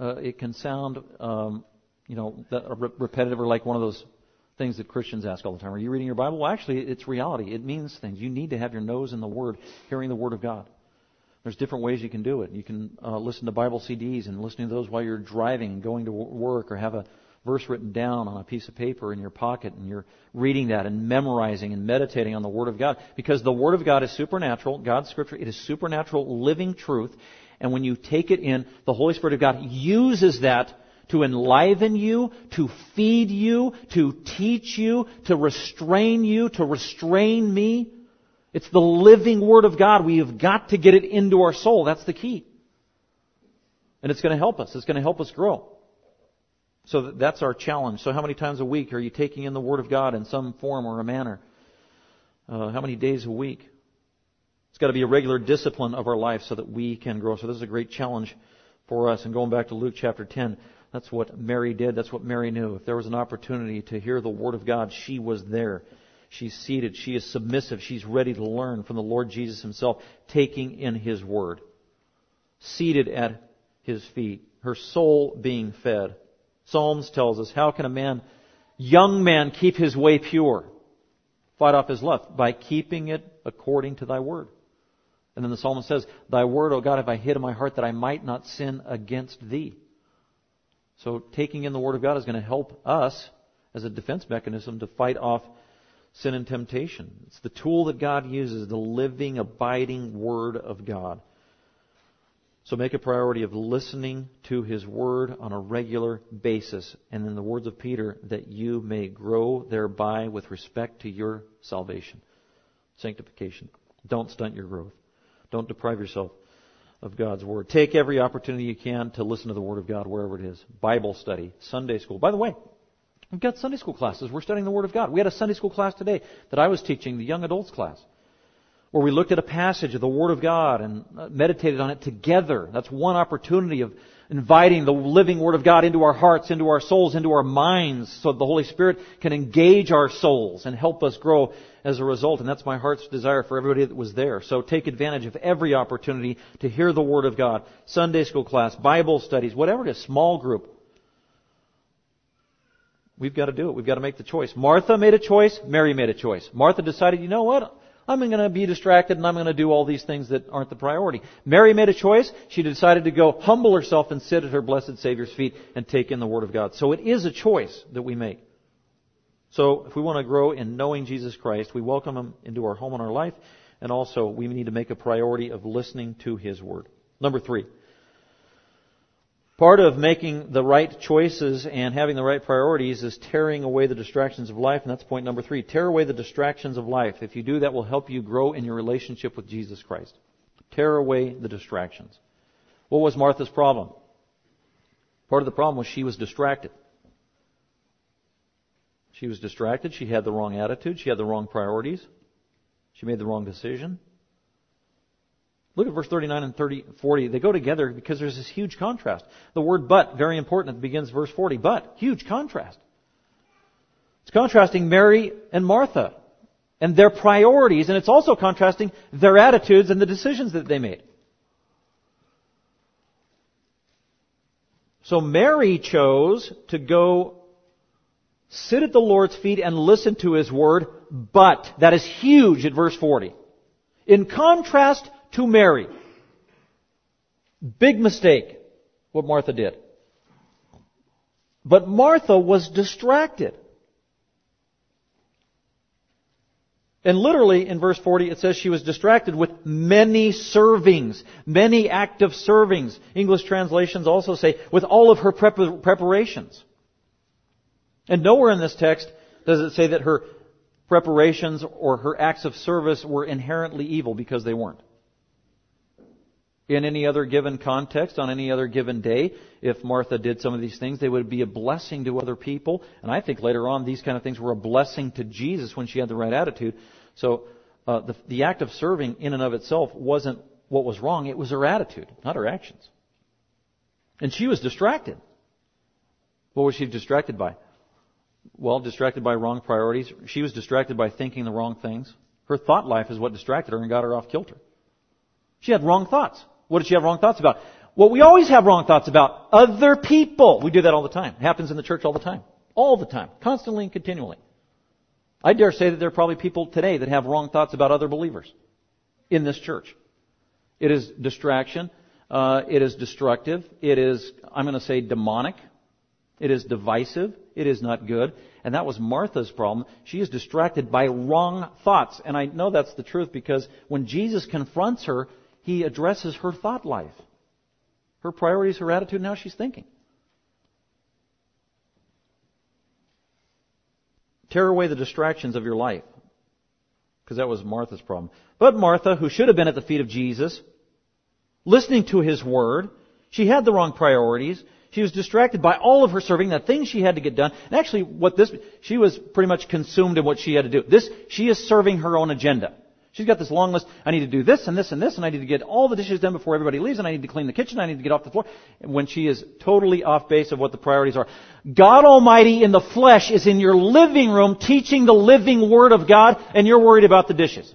Uh, 0.00 0.16
it 0.16 0.38
can 0.38 0.52
sound, 0.52 0.98
um, 1.20 1.64
you 2.06 2.16
know, 2.16 2.44
repetitive 2.98 3.40
or 3.40 3.46
like 3.46 3.66
one 3.66 3.76
of 3.76 3.82
those 3.82 4.04
things 4.56 4.76
that 4.76 4.88
Christians 4.88 5.24
ask 5.24 5.46
all 5.46 5.52
the 5.52 5.58
time. 5.58 5.72
Are 5.72 5.78
you 5.78 5.90
reading 5.90 6.06
your 6.06 6.16
Bible? 6.16 6.38
Well, 6.38 6.52
actually, 6.52 6.80
it's 6.80 7.08
reality. 7.08 7.54
It 7.54 7.64
means 7.64 7.96
things. 8.00 8.18
You 8.18 8.28
need 8.28 8.50
to 8.50 8.58
have 8.58 8.72
your 8.72 8.82
nose 8.82 9.12
in 9.12 9.20
the 9.20 9.28
Word, 9.28 9.56
hearing 9.88 10.08
the 10.08 10.16
Word 10.16 10.32
of 10.32 10.42
God. 10.42 10.66
There's 11.44 11.56
different 11.56 11.84
ways 11.84 12.02
you 12.02 12.10
can 12.10 12.22
do 12.22 12.42
it. 12.42 12.50
You 12.50 12.62
can 12.62 12.98
uh, 13.02 13.18
listen 13.18 13.46
to 13.46 13.52
Bible 13.52 13.80
CDs 13.80 14.26
and 14.26 14.42
listening 14.42 14.68
to 14.68 14.74
those 14.74 14.90
while 14.90 15.02
you're 15.02 15.18
driving 15.18 15.72
and 15.72 15.82
going 15.82 16.04
to 16.06 16.12
work, 16.12 16.70
or 16.72 16.76
have 16.76 16.94
a 16.94 17.04
verse 17.46 17.62
written 17.68 17.92
down 17.92 18.28
on 18.28 18.36
a 18.38 18.44
piece 18.44 18.68
of 18.68 18.74
paper 18.74 19.12
in 19.12 19.20
your 19.20 19.30
pocket, 19.30 19.72
and 19.72 19.88
you're 19.88 20.04
reading 20.34 20.68
that 20.68 20.84
and 20.84 21.08
memorizing 21.08 21.72
and 21.72 21.86
meditating 21.86 22.34
on 22.34 22.42
the 22.42 22.48
Word 22.48 22.68
of 22.68 22.78
God. 22.78 22.98
Because 23.16 23.42
the 23.42 23.52
Word 23.52 23.74
of 23.74 23.84
God 23.84 24.02
is 24.02 24.14
supernatural. 24.16 24.78
God's 24.78 25.08
Scripture, 25.08 25.36
it 25.36 25.48
is 25.48 25.56
supernatural, 25.66 26.42
living 26.42 26.74
truth. 26.74 27.16
And 27.60 27.72
when 27.72 27.84
you 27.84 27.96
take 27.96 28.30
it 28.30 28.40
in, 28.40 28.66
the 28.84 28.94
Holy 28.94 29.14
Spirit 29.14 29.34
of 29.34 29.40
God 29.40 29.62
uses 29.62 30.40
that 30.40 30.72
to 31.08 31.22
enliven 31.22 31.96
you, 31.96 32.32
to 32.50 32.68
feed 32.94 33.30
you, 33.30 33.72
to 33.94 34.12
teach 34.12 34.78
you, 34.78 35.08
to 35.24 35.36
restrain 35.36 36.24
you, 36.24 36.48
to 36.50 36.64
restrain 36.64 37.52
me. 37.52 37.92
It's 38.52 38.68
the 38.70 38.80
living 38.80 39.40
Word 39.40 39.64
of 39.64 39.78
God. 39.78 40.04
We 40.04 40.18
have 40.18 40.38
got 40.38 40.70
to 40.70 40.78
get 40.78 40.94
it 40.94 41.04
into 41.04 41.42
our 41.42 41.52
soul. 41.52 41.84
That's 41.84 42.04
the 42.04 42.12
key. 42.12 42.46
And 44.02 44.12
it's 44.12 44.20
going 44.20 44.32
to 44.32 44.38
help 44.38 44.60
us. 44.60 44.74
It's 44.74 44.84
going 44.84 44.96
to 44.96 45.02
help 45.02 45.20
us 45.20 45.30
grow. 45.30 45.70
So 46.84 47.10
that's 47.10 47.42
our 47.42 47.52
challenge. 47.52 48.00
So 48.00 48.12
how 48.12 48.22
many 48.22 48.34
times 48.34 48.60
a 48.60 48.64
week 48.64 48.92
are 48.92 48.98
you 48.98 49.10
taking 49.10 49.44
in 49.44 49.52
the 49.52 49.60
Word 49.60 49.80
of 49.80 49.90
God 49.90 50.14
in 50.14 50.24
some 50.24 50.54
form 50.54 50.86
or 50.86 51.00
a 51.00 51.04
manner? 51.04 51.40
Uh, 52.48 52.70
how 52.70 52.80
many 52.80 52.96
days 52.96 53.26
a 53.26 53.30
week? 53.30 53.68
It's 54.78 54.82
got 54.82 54.86
to 54.86 54.92
be 54.92 55.02
a 55.02 55.08
regular 55.08 55.40
discipline 55.40 55.96
of 55.96 56.06
our 56.06 56.16
life 56.16 56.42
so 56.42 56.54
that 56.54 56.70
we 56.70 56.94
can 56.94 57.18
grow. 57.18 57.34
So 57.34 57.48
this 57.48 57.56
is 57.56 57.62
a 57.62 57.66
great 57.66 57.90
challenge 57.90 58.36
for 58.86 59.10
us. 59.10 59.24
And 59.24 59.34
going 59.34 59.50
back 59.50 59.66
to 59.68 59.74
Luke 59.74 59.94
chapter 59.96 60.24
10, 60.24 60.56
that's 60.92 61.10
what 61.10 61.36
Mary 61.36 61.74
did. 61.74 61.96
That's 61.96 62.12
what 62.12 62.22
Mary 62.22 62.52
knew. 62.52 62.76
If 62.76 62.84
there 62.84 62.94
was 62.94 63.06
an 63.06 63.14
opportunity 63.16 63.82
to 63.82 63.98
hear 63.98 64.20
the 64.20 64.28
Word 64.28 64.54
of 64.54 64.64
God, 64.64 64.92
she 64.92 65.18
was 65.18 65.44
there. 65.44 65.82
She's 66.28 66.54
seated. 66.54 66.94
She 66.96 67.16
is 67.16 67.28
submissive. 67.32 67.80
She's 67.82 68.04
ready 68.04 68.34
to 68.34 68.44
learn 68.44 68.84
from 68.84 68.94
the 68.94 69.02
Lord 69.02 69.30
Jesus 69.30 69.60
Himself, 69.60 70.00
taking 70.28 70.78
in 70.78 70.94
His 70.94 71.24
Word. 71.24 71.60
Seated 72.60 73.08
at 73.08 73.50
His 73.82 74.04
feet. 74.14 74.46
Her 74.60 74.76
soul 74.76 75.36
being 75.40 75.74
fed. 75.82 76.14
Psalms 76.66 77.10
tells 77.10 77.40
us, 77.40 77.50
how 77.52 77.72
can 77.72 77.84
a 77.84 77.88
man, 77.88 78.22
young 78.76 79.24
man, 79.24 79.50
keep 79.50 79.74
his 79.74 79.96
way 79.96 80.20
pure? 80.20 80.66
Fight 81.58 81.74
off 81.74 81.88
his 81.88 82.00
lust 82.00 82.36
by 82.36 82.52
keeping 82.52 83.08
it 83.08 83.26
according 83.44 83.96
to 83.96 84.06
thy 84.06 84.20
word. 84.20 84.46
And 85.38 85.44
then 85.44 85.52
the 85.52 85.56
psalmist 85.56 85.86
says, 85.86 86.04
Thy 86.28 86.44
word, 86.46 86.72
O 86.72 86.80
God, 86.80 86.96
have 86.96 87.08
I 87.08 87.14
hid 87.14 87.36
in 87.36 87.42
my 87.42 87.52
heart 87.52 87.76
that 87.76 87.84
I 87.84 87.92
might 87.92 88.24
not 88.24 88.44
sin 88.44 88.82
against 88.84 89.38
thee. 89.40 89.76
So 90.96 91.20
taking 91.20 91.62
in 91.62 91.72
the 91.72 91.78
Word 91.78 91.94
of 91.94 92.02
God 92.02 92.16
is 92.16 92.24
going 92.24 92.34
to 92.34 92.40
help 92.40 92.84
us 92.84 93.30
as 93.72 93.84
a 93.84 93.88
defense 93.88 94.28
mechanism 94.28 94.80
to 94.80 94.88
fight 94.88 95.16
off 95.16 95.42
sin 96.14 96.34
and 96.34 96.44
temptation. 96.44 97.12
It's 97.28 97.38
the 97.38 97.50
tool 97.50 97.84
that 97.84 98.00
God 98.00 98.28
uses, 98.28 98.66
the 98.66 98.76
living, 98.76 99.38
abiding 99.38 100.18
Word 100.18 100.56
of 100.56 100.84
God. 100.84 101.20
So 102.64 102.74
make 102.74 102.94
a 102.94 102.98
priority 102.98 103.44
of 103.44 103.52
listening 103.52 104.28
to 104.48 104.64
His 104.64 104.84
Word 104.84 105.36
on 105.38 105.52
a 105.52 105.60
regular 105.60 106.20
basis. 106.42 106.96
And 107.12 107.28
in 107.28 107.36
the 107.36 107.42
words 107.42 107.68
of 107.68 107.78
Peter, 107.78 108.18
that 108.24 108.48
you 108.48 108.80
may 108.80 109.06
grow 109.06 109.64
thereby 109.70 110.26
with 110.26 110.50
respect 110.50 111.02
to 111.02 111.08
your 111.08 111.44
salvation. 111.60 112.22
Sanctification. 112.96 113.68
Don't 114.04 114.32
stunt 114.32 114.56
your 114.56 114.66
growth. 114.66 114.97
Don't 115.50 115.68
deprive 115.68 115.98
yourself 115.98 116.32
of 117.00 117.16
God's 117.16 117.44
Word. 117.44 117.68
Take 117.68 117.94
every 117.94 118.20
opportunity 118.20 118.64
you 118.64 118.76
can 118.76 119.10
to 119.12 119.24
listen 119.24 119.48
to 119.48 119.54
the 119.54 119.60
Word 119.60 119.78
of 119.78 119.86
God 119.86 120.06
wherever 120.06 120.38
it 120.38 120.44
is. 120.44 120.62
Bible 120.80 121.14
study, 121.14 121.52
Sunday 121.60 121.98
school. 121.98 122.18
By 122.18 122.30
the 122.30 122.36
way, 122.36 122.54
we've 123.30 123.40
got 123.40 123.56
Sunday 123.58 123.76
school 123.76 123.94
classes. 123.94 124.30
We're 124.30 124.42
studying 124.42 124.64
the 124.64 124.70
Word 124.70 124.84
of 124.84 124.92
God. 124.92 125.10
We 125.10 125.20
had 125.20 125.26
a 125.26 125.32
Sunday 125.32 125.54
school 125.54 125.70
class 125.70 125.94
today 125.94 126.22
that 126.50 126.58
I 126.58 126.68
was 126.68 126.82
teaching, 126.82 127.18
the 127.18 127.24
young 127.24 127.44
adults 127.44 127.70
class, 127.70 127.98
where 128.90 129.02
we 129.02 129.10
looked 129.10 129.32
at 129.32 129.38
a 129.38 129.42
passage 129.42 129.94
of 129.94 130.00
the 130.00 130.08
Word 130.08 130.32
of 130.32 130.42
God 130.42 130.80
and 130.80 131.04
uh, 131.16 131.28
meditated 131.28 131.80
on 131.80 131.90
it 131.90 132.02
together. 132.02 132.68
That's 132.72 132.90
one 132.90 133.16
opportunity 133.16 133.82
of 133.82 133.92
inviting 134.30 134.84
the 134.84 134.92
living 134.92 135.40
Word 135.40 135.54
of 135.54 135.64
God 135.64 135.84
into 135.84 136.02
our 136.02 136.12
hearts, 136.12 136.50
into 136.50 136.68
our 136.68 136.80
souls, 136.80 137.14
into 137.14 137.32
our 137.32 137.42
minds, 137.42 138.12
so 138.22 138.32
the 138.32 138.44
Holy 138.44 138.64
Spirit 138.64 138.98
can 139.20 139.32
engage 139.32 139.92
our 139.92 140.10
souls 140.10 140.66
and 140.66 140.76
help 140.76 141.02
us 141.02 141.16
grow 141.16 141.54
as 141.88 142.00
a 142.00 142.04
result. 142.04 142.40
And 142.40 142.48
that's 142.48 142.66
my 142.66 142.76
heart's 142.76 143.08
desire 143.08 143.42
for 143.42 143.56
everybody 143.56 143.86
that 143.86 143.96
was 143.96 144.12
there. 144.12 144.42
So 144.42 144.60
take 144.60 144.86
advantage 144.86 145.24
of 145.24 145.36
every 145.36 145.74
opportunity 145.74 146.36
to 146.60 146.68
hear 146.68 146.92
the 146.92 147.02
Word 147.02 147.24
of 147.24 147.36
God. 147.36 147.62
Sunday 147.86 148.24
school 148.24 148.44
class, 148.44 148.76
Bible 148.76 149.20
studies, 149.20 149.54
whatever 149.54 149.86
it 149.86 149.90
is, 149.90 150.02
small 150.02 150.36
group. 150.38 150.68
We've 153.18 153.34
got 153.34 153.46
to 153.46 153.52
do 153.52 153.70
it. 153.70 153.72
We've 153.72 153.86
got 153.86 153.94
to 153.94 154.02
make 154.02 154.18
the 154.18 154.22
choice. 154.22 154.52
Martha 154.54 154.98
made 154.98 155.14
a 155.14 155.18
choice. 155.18 155.58
Mary 155.66 155.94
made 155.94 156.10
a 156.10 156.14
choice. 156.14 156.48
Martha 156.52 156.82
decided, 156.82 157.20
you 157.20 157.28
know 157.28 157.44
what? 157.44 157.74
I'm 158.06 158.20
going 158.20 158.30
to 158.38 158.50
be 158.50 158.66
distracted 158.66 159.16
and 159.16 159.26
I'm 159.26 159.34
going 159.34 159.46
to 159.46 159.54
do 159.54 159.70
all 159.70 159.84
these 159.86 160.04
things 160.04 160.28
that 160.28 160.48
aren't 160.50 160.70
the 160.70 160.76
priority. 160.76 161.22
Mary 161.44 161.72
made 161.72 161.88
a 161.88 161.94
choice. 161.94 162.30
She 162.48 162.62
decided 162.62 163.04
to 163.04 163.10
go 163.10 163.32
humble 163.32 163.74
herself 163.74 164.10
and 164.10 164.20
sit 164.20 164.44
at 164.44 164.52
her 164.52 164.62
blessed 164.62 164.98
Savior's 164.98 165.32
feet 165.32 165.54
and 165.74 165.88
take 165.88 166.10
in 166.10 166.20
the 166.20 166.26
Word 166.26 166.44
of 166.44 166.52
God. 166.52 166.74
So 166.74 166.92
it 166.92 167.00
is 167.00 167.24
a 167.24 167.32
choice 167.32 167.82
that 167.92 168.02
we 168.02 168.14
make. 168.14 168.40
So 169.50 169.86
if 169.86 169.96
we 169.96 170.02
want 170.02 170.18
to 170.18 170.24
grow 170.24 170.52
in 170.52 170.76
knowing 170.76 171.06
Jesus 171.06 171.36
Christ, 171.36 171.74
we 171.74 171.80
welcome 171.80 172.16
Him 172.16 172.34
into 172.44 172.64
our 172.66 172.74
home 172.74 172.92
and 172.92 173.02
our 173.02 173.10
life, 173.10 173.34
and 173.80 173.90
also 173.90 174.26
we 174.26 174.46
need 174.48 174.66
to 174.66 174.72
make 174.72 174.90
a 174.90 174.96
priority 174.96 175.50
of 175.50 175.64
listening 175.64 176.16
to 176.24 176.36
His 176.36 176.60
Word. 176.62 176.86
Number 177.20 177.40
three. 177.40 177.66
Part 179.56 179.80
of 179.80 179.96
making 179.96 180.52
the 180.52 180.62
right 180.62 181.00
choices 181.00 181.66
and 181.66 181.92
having 181.92 182.14
the 182.14 182.22
right 182.22 182.44
priorities 182.44 183.02
is 183.02 183.18
tearing 183.32 183.64
away 183.64 183.88
the 183.88 183.94
distractions 183.96 184.50
of 184.50 184.56
life, 184.56 184.82
and 184.82 184.90
that's 184.92 185.02
point 185.02 185.24
number 185.24 185.42
three. 185.42 185.64
Tear 185.64 185.86
away 185.86 186.04
the 186.04 186.12
distractions 186.12 186.76
of 186.76 186.86
life. 186.86 187.16
If 187.22 187.34
you 187.34 187.42
do, 187.42 187.58
that 187.60 187.72
will 187.72 187.82
help 187.82 188.08
you 188.08 188.22
grow 188.22 188.52
in 188.52 188.64
your 188.64 188.76
relationship 188.76 189.36
with 189.36 189.48
Jesus 189.48 189.82
Christ. 189.82 190.16
Tear 190.70 190.94
away 190.94 191.34
the 191.34 191.48
distractions. 191.48 192.16
What 192.88 193.00
was 193.00 193.16
Martha's 193.16 193.48
problem? 193.48 193.90
Part 195.28 195.42
of 195.42 195.46
the 195.46 195.52
problem 195.52 195.76
was 195.76 195.88
she 195.88 196.04
was 196.04 196.16
distracted. 196.16 196.70
She 199.18 199.26
was 199.26 199.40
distracted. 199.40 199.94
She 199.94 200.06
had 200.06 200.24
the 200.24 200.32
wrong 200.32 200.58
attitude. 200.58 201.00
She 201.00 201.08
had 201.08 201.18
the 201.18 201.24
wrong 201.24 201.48
priorities. 201.48 202.00
She 202.94 203.06
made 203.06 203.18
the 203.18 203.26
wrong 203.26 203.44
decision. 203.44 203.98
Look 205.74 205.88
at 205.88 205.94
verse 205.94 206.08
39 206.08 206.42
and 206.42 206.56
30, 206.56 206.84
40. 207.00 207.28
They 207.28 207.40
go 207.40 207.52
together 207.52 207.90
because 207.90 208.20
there's 208.20 208.36
this 208.36 208.48
huge 208.48 208.78
contrast. 208.78 209.24
The 209.54 209.60
word 209.60 209.88
but, 209.88 210.16
very 210.16 210.38
important, 210.38 210.76
it 210.76 210.80
begins 210.80 211.10
verse 211.10 211.30
40. 211.30 211.56
But, 211.56 211.94
huge 211.96 212.26
contrast. 212.26 212.78
It's 214.22 214.30
contrasting 214.30 214.88
Mary 214.88 215.32
and 215.52 215.64
Martha 215.66 216.14
and 216.80 216.94
their 216.94 217.10
priorities, 217.10 217.88
and 217.88 217.98
it's 217.98 218.08
also 218.08 218.36
contrasting 218.36 218.92
their 219.12 219.36
attitudes 219.36 219.90
and 219.90 220.00
the 220.00 220.06
decisions 220.06 220.52
that 220.52 220.68
they 220.68 220.78
made. 220.78 221.02
So 225.02 225.20
Mary 225.20 225.78
chose 225.78 226.52
to 226.68 226.78
go 226.78 227.38
sit 228.48 228.82
at 228.82 228.92
the 228.92 229.00
Lord's 229.00 229.36
feet 229.36 229.60
and 229.60 229.76
listen 229.78 230.14
to 230.16 230.32
His 230.32 230.50
Word, 230.50 230.86
but, 231.10 231.66
that 231.78 231.94
is 231.94 232.04
huge 232.04 232.64
at 232.64 232.74
verse 232.74 232.96
40. 232.96 233.34
In 234.06 234.26
contrast 234.26 235.08
to 235.32 235.46
Mary. 235.46 235.86
Big 237.78 237.98
mistake, 237.98 238.58
what 239.12 239.24
Martha 239.24 239.52
did. 239.52 239.76
But 241.64 241.88
Martha 241.88 242.38
was 242.38 242.68
distracted. 242.68 243.54
And 247.04 247.18
literally 247.18 247.68
in 247.68 247.80
verse 247.80 247.98
40 247.98 248.30
it 248.30 248.38
says 248.38 248.56
she 248.56 248.68
was 248.68 248.82
distracted 248.82 249.34
with 249.34 249.50
many 249.64 250.32
servings, 250.32 251.22
many 251.46 251.88
active 251.88 252.32
servings. 252.32 252.98
English 253.14 253.44
translations 253.44 254.06
also 254.06 254.34
say 254.34 254.56
with 254.72 254.84
all 254.84 255.10
of 255.10 255.18
her 255.18 255.32
preparations. 255.32 256.62
And 258.08 258.22
nowhere 258.22 258.50
in 258.50 258.60
this 258.60 258.74
text 258.74 259.10
does 259.46 259.60
it 259.60 259.74
say 259.74 259.88
that 259.88 260.02
her 260.02 260.22
preparations 260.88 261.64
or 261.78 261.98
her 261.98 262.20
acts 262.20 262.44
of 262.44 262.54
service 262.54 263.04
were 263.04 263.24
inherently 263.24 263.84
evil 263.84 264.14
because 264.14 264.44
they 264.44 264.54
weren't. 264.54 264.80
In 266.68 266.84
any 266.84 267.06
other 267.06 267.24
given 267.24 267.56
context, 267.56 268.18
on 268.18 268.28
any 268.28 268.50
other 268.50 268.66
given 268.66 269.00
day, 269.00 269.34
if 269.62 269.82
Martha 269.82 270.18
did 270.18 270.42
some 270.42 270.52
of 270.52 270.60
these 270.60 270.78
things, 270.78 270.98
they 270.98 271.08
would 271.08 271.30
be 271.30 271.40
a 271.40 271.46
blessing 271.46 272.04
to 272.04 272.18
other 272.18 272.36
people. 272.36 272.82
And 273.02 273.10
I 273.10 273.22
think 273.22 273.40
later 273.40 273.66
on, 273.68 273.86
these 273.86 274.02
kind 274.02 274.18
of 274.18 274.22
things 274.22 274.38
were 274.38 274.52
a 274.52 274.56
blessing 274.56 275.12
to 275.12 275.24
Jesus 275.24 275.74
when 275.74 275.86
she 275.86 275.98
had 275.98 276.08
the 276.08 276.14
right 276.14 276.32
attitude. 276.32 276.74
So 277.14 277.44
uh, 277.86 278.00
the, 278.00 278.16
the 278.28 278.42
act 278.44 278.60
of 278.60 278.70
serving 278.70 279.16
in 279.18 279.32
and 279.32 279.42
of 279.42 279.54
itself 279.54 279.94
wasn't 279.94 280.40
what 280.68 280.84
was 280.84 281.00
wrong. 281.00 281.26
It 281.26 281.38
was 281.38 281.50
her 281.50 281.64
attitude, 281.64 282.08
not 282.22 282.36
her 282.36 282.46
actions. 282.46 282.86
And 284.20 284.30
she 284.30 284.46
was 284.46 284.60
distracted. 284.60 285.18
What 286.52 286.64
was 286.64 286.74
she 286.74 286.84
distracted 286.84 287.38
by? 287.38 287.56
Well, 288.56 288.80
distracted 288.80 289.22
by 289.22 289.34
wrong 289.34 289.60
priorities. 289.60 290.12
She 290.26 290.42
was 290.42 290.52
distracted 290.52 290.96
by 290.96 291.10
thinking 291.10 291.44
the 291.44 291.52
wrong 291.52 291.76
things. 291.80 292.12
Her 292.46 292.58
thought 292.58 292.86
life 292.86 293.10
is 293.10 293.18
what 293.18 293.32
distracted 293.32 293.72
her 293.72 293.78
and 293.78 293.88
got 293.88 294.04
her 294.04 294.14
off 294.14 294.28
kilter. 294.28 294.56
She 295.60 295.72
had 295.72 295.84
wrong 295.84 296.06
thoughts. 296.06 296.42
What 296.68 296.80
did 296.80 296.88
she 296.88 296.94
have 296.94 297.04
wrong 297.04 297.18
thoughts 297.18 297.40
about? 297.40 297.58
Well, 297.94 298.10
we 298.10 298.20
always 298.20 298.48
have 298.48 298.64
wrong 298.64 298.86
thoughts 298.86 299.08
about 299.08 299.48
other 299.52 299.96
people. 299.96 300.60
We 300.60 300.70
do 300.70 300.82
that 300.82 300.94
all 300.94 301.02
the 301.02 301.08
time. 301.08 301.34
It 301.38 301.42
happens 301.42 301.70
in 301.70 301.76
the 301.76 301.82
church 301.82 302.04
all 302.04 302.12
the 302.12 302.20
time. 302.20 302.42
All 302.74 302.96
the 302.96 303.06
time. 303.06 303.28
Constantly 303.42 303.84
and 303.84 303.92
continually. 303.92 304.36
I 305.42 305.52
dare 305.52 305.72
say 305.72 305.90
that 305.90 305.96
there 305.96 306.08
are 306.08 306.12
probably 306.12 306.36
people 306.36 306.66
today 306.66 306.98
that 306.98 307.08
have 307.08 307.26
wrong 307.26 307.50
thoughts 307.50 307.74
about 307.74 307.90
other 307.90 308.08
believers 308.08 308.52
in 309.30 309.44
this 309.44 309.58
church. 309.58 309.94
It 310.80 310.90
is 310.90 311.08
distraction. 311.08 311.90
Uh, 312.30 312.62
it 312.68 312.82
is 312.82 312.94
destructive. 312.94 313.64
It 313.80 313.98
is, 313.98 314.32
I'm 314.52 314.64
going 314.64 314.74
to 314.74 314.80
say, 314.80 315.00
demonic. 315.00 315.56
It 316.40 316.50
is 316.50 316.64
divisive. 316.64 317.34
It 317.58 317.66
is 317.66 317.82
not 317.82 318.06
good. 318.06 318.34
And 318.62 318.74
that 318.76 318.86
was 318.86 319.00
Martha's 319.00 319.50
problem. 319.50 319.84
She 320.04 320.20
is 320.20 320.28
distracted 320.28 320.92
by 320.92 321.08
wrong 321.08 321.68
thoughts. 321.82 322.20
And 322.24 322.36
I 322.36 322.46
know 322.46 322.70
that's 322.70 322.94
the 322.94 323.02
truth 323.02 323.32
because 323.32 323.66
when 323.88 324.06
Jesus 324.06 324.46
confronts 324.46 325.06
her, 325.06 325.28
he 325.62 325.82
addresses 325.82 326.36
her 326.36 326.52
thought 326.52 326.86
life, 326.86 327.14
her 328.20 328.30
priorities, 328.30 328.78
her 328.78 328.92
attitude, 328.92 329.16
and 329.16 329.26
how 329.26 329.34
she's 329.34 329.56
thinking. 329.56 329.86
Tear 334.50 334.68
away 334.68 334.86
the 334.86 334.94
distractions 334.94 335.56
of 335.56 335.64
your 335.64 335.74
life. 335.74 336.04
Because 337.24 337.38
that 337.38 337.48
was 337.48 337.64
Martha's 337.64 338.00
problem. 338.00 338.30
But 338.60 338.76
Martha, 338.76 339.16
who 339.16 339.28
should 339.28 339.48
have 339.48 339.56
been 339.56 339.68
at 339.68 339.74
the 339.74 339.82
feet 339.82 340.00
of 340.00 340.06
Jesus, 340.06 340.60
listening 341.64 342.06
to 342.06 342.20
his 342.20 342.44
word, 342.44 342.90
she 343.30 343.48
had 343.48 343.64
the 343.64 343.72
wrong 343.72 343.94
priorities. 343.94 344.62
She 344.90 345.02
was 345.02 345.12
distracted 345.12 345.60
by 345.60 345.76
all 345.76 346.04
of 346.04 346.12
her 346.12 346.20
serving, 346.20 346.48
the 346.48 346.60
things 346.60 346.88
she 346.88 347.02
had 347.02 347.16
to 347.16 347.20
get 347.20 347.34
done. 347.34 347.52
And 347.66 347.74
actually, 347.74 348.02
what 348.02 348.36
this, 348.36 348.50
she 348.80 348.96
was 348.96 349.18
pretty 349.18 349.48
much 349.48 349.68
consumed 349.68 350.16
in 350.16 350.24
what 350.24 350.38
she 350.38 350.54
had 350.54 350.62
to 350.62 350.70
do. 350.70 350.82
This, 350.82 351.08
she 351.28 351.48
is 351.48 351.58
serving 351.68 351.98
her 351.98 352.16
own 352.16 352.30
agenda. 352.30 352.74
She's 353.12 353.26
got 353.26 353.38
this 353.38 353.50
long 353.50 353.72
list. 353.72 353.86
I 354.06 354.12
need 354.12 354.20
to 354.20 354.26
do 354.26 354.42
this 354.42 354.66
and 354.68 354.78
this 354.78 354.92
and 354.92 355.02
this, 355.02 355.16
and 355.16 355.24
I 355.24 355.30
need 355.30 355.40
to 355.40 355.46
get 355.46 355.62
all 355.62 355.88
the 355.88 355.96
dishes 355.96 356.20
done 356.20 356.32
before 356.32 356.54
everybody 356.54 356.78
leaves, 356.78 356.98
and 356.98 357.08
I 357.08 357.10
need 357.10 357.22
to 357.22 357.28
clean 357.28 357.46
the 357.46 357.52
kitchen, 357.52 357.80
I 357.80 357.86
need 357.86 357.96
to 357.96 358.02
get 358.02 358.12
off 358.12 358.22
the 358.22 358.30
floor. 358.30 358.44
When 358.80 359.06
she 359.06 359.26
is 359.26 359.44
totally 359.60 360.04
off 360.04 360.28
base 360.28 360.52
of 360.52 360.58
what 360.58 360.72
the 360.72 360.78
priorities 360.78 361.16
are. 361.16 361.26
God 361.74 362.04
Almighty 362.04 362.62
in 362.62 362.70
the 362.70 362.80
flesh 362.80 363.30
is 363.30 363.46
in 363.46 363.60
your 363.60 363.74
living 363.74 364.30
room 364.30 364.56
teaching 364.56 365.04
the 365.04 365.14
living 365.14 365.68
Word 365.68 365.92
of 365.92 366.06
God, 366.06 366.42
and 366.54 366.66
you're 366.66 366.78
worried 366.78 367.04
about 367.04 367.28
the 367.28 367.34
dishes. 367.34 367.74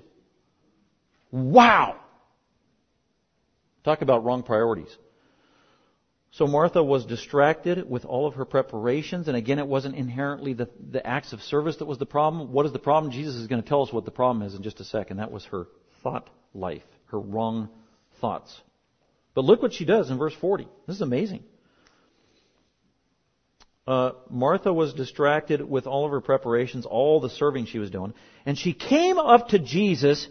Wow! 1.30 1.98
Talk 3.84 4.02
about 4.02 4.24
wrong 4.24 4.44
priorities. 4.44 4.96
So 6.34 6.48
Martha 6.48 6.84
was 6.84 7.06
distracted 7.06 7.88
with 7.88 8.06
all 8.06 8.26
of 8.26 8.34
her 8.36 8.46
preparations, 8.46 9.28
and 9.28 9.38
again, 9.38 9.60
it 9.60 9.68
wasn't 9.68 9.96
inherently 9.96 10.54
the, 10.54 10.68
the 10.90 11.06
acts 11.06 11.32
of 11.32 11.42
service 11.42 11.78
that 11.78 11.86
was 11.86 12.00
the 12.00 12.08
problem. 12.08 12.52
What 12.52 12.66
is 12.66 12.74
the 12.74 12.80
problem? 12.80 13.12
Jesus 13.12 13.36
is 13.36 13.46
going 13.46 13.62
to 13.62 13.68
tell 13.68 13.84
us 13.84 13.94
what 13.94 14.04
the 14.04 14.12
problem 14.12 14.44
is 14.44 14.56
in 14.56 14.64
just 14.64 14.80
a 14.80 14.84
second. 14.84 15.18
That 15.18 15.32
was 15.32 15.46
her 15.46 15.68
thought 16.02 16.32
life, 16.56 16.82
her 17.12 17.20
wrong 17.20 17.70
thoughts. 18.20 18.60
But 19.36 19.46
look 19.46 19.62
what 19.62 19.74
she 19.74 19.86
does 19.86 20.10
in 20.10 20.18
verse 20.18 20.34
40. 20.42 20.68
This 20.88 20.96
is 20.96 21.02
amazing. 21.04 21.44
Uh, 23.86 24.14
Martha 24.28 24.74
was 24.74 24.92
distracted 24.96 25.62
with 25.62 25.86
all 25.86 26.04
of 26.04 26.12
her 26.12 26.22
preparations, 26.22 26.88
all 26.88 27.20
the 27.20 27.30
serving 27.30 27.68
she 27.68 27.78
was 27.78 27.92
doing, 27.92 28.12
and 28.44 28.58
she 28.58 28.74
came 28.74 29.20
up 29.20 29.50
to 29.50 29.60
Jesus 29.60 30.28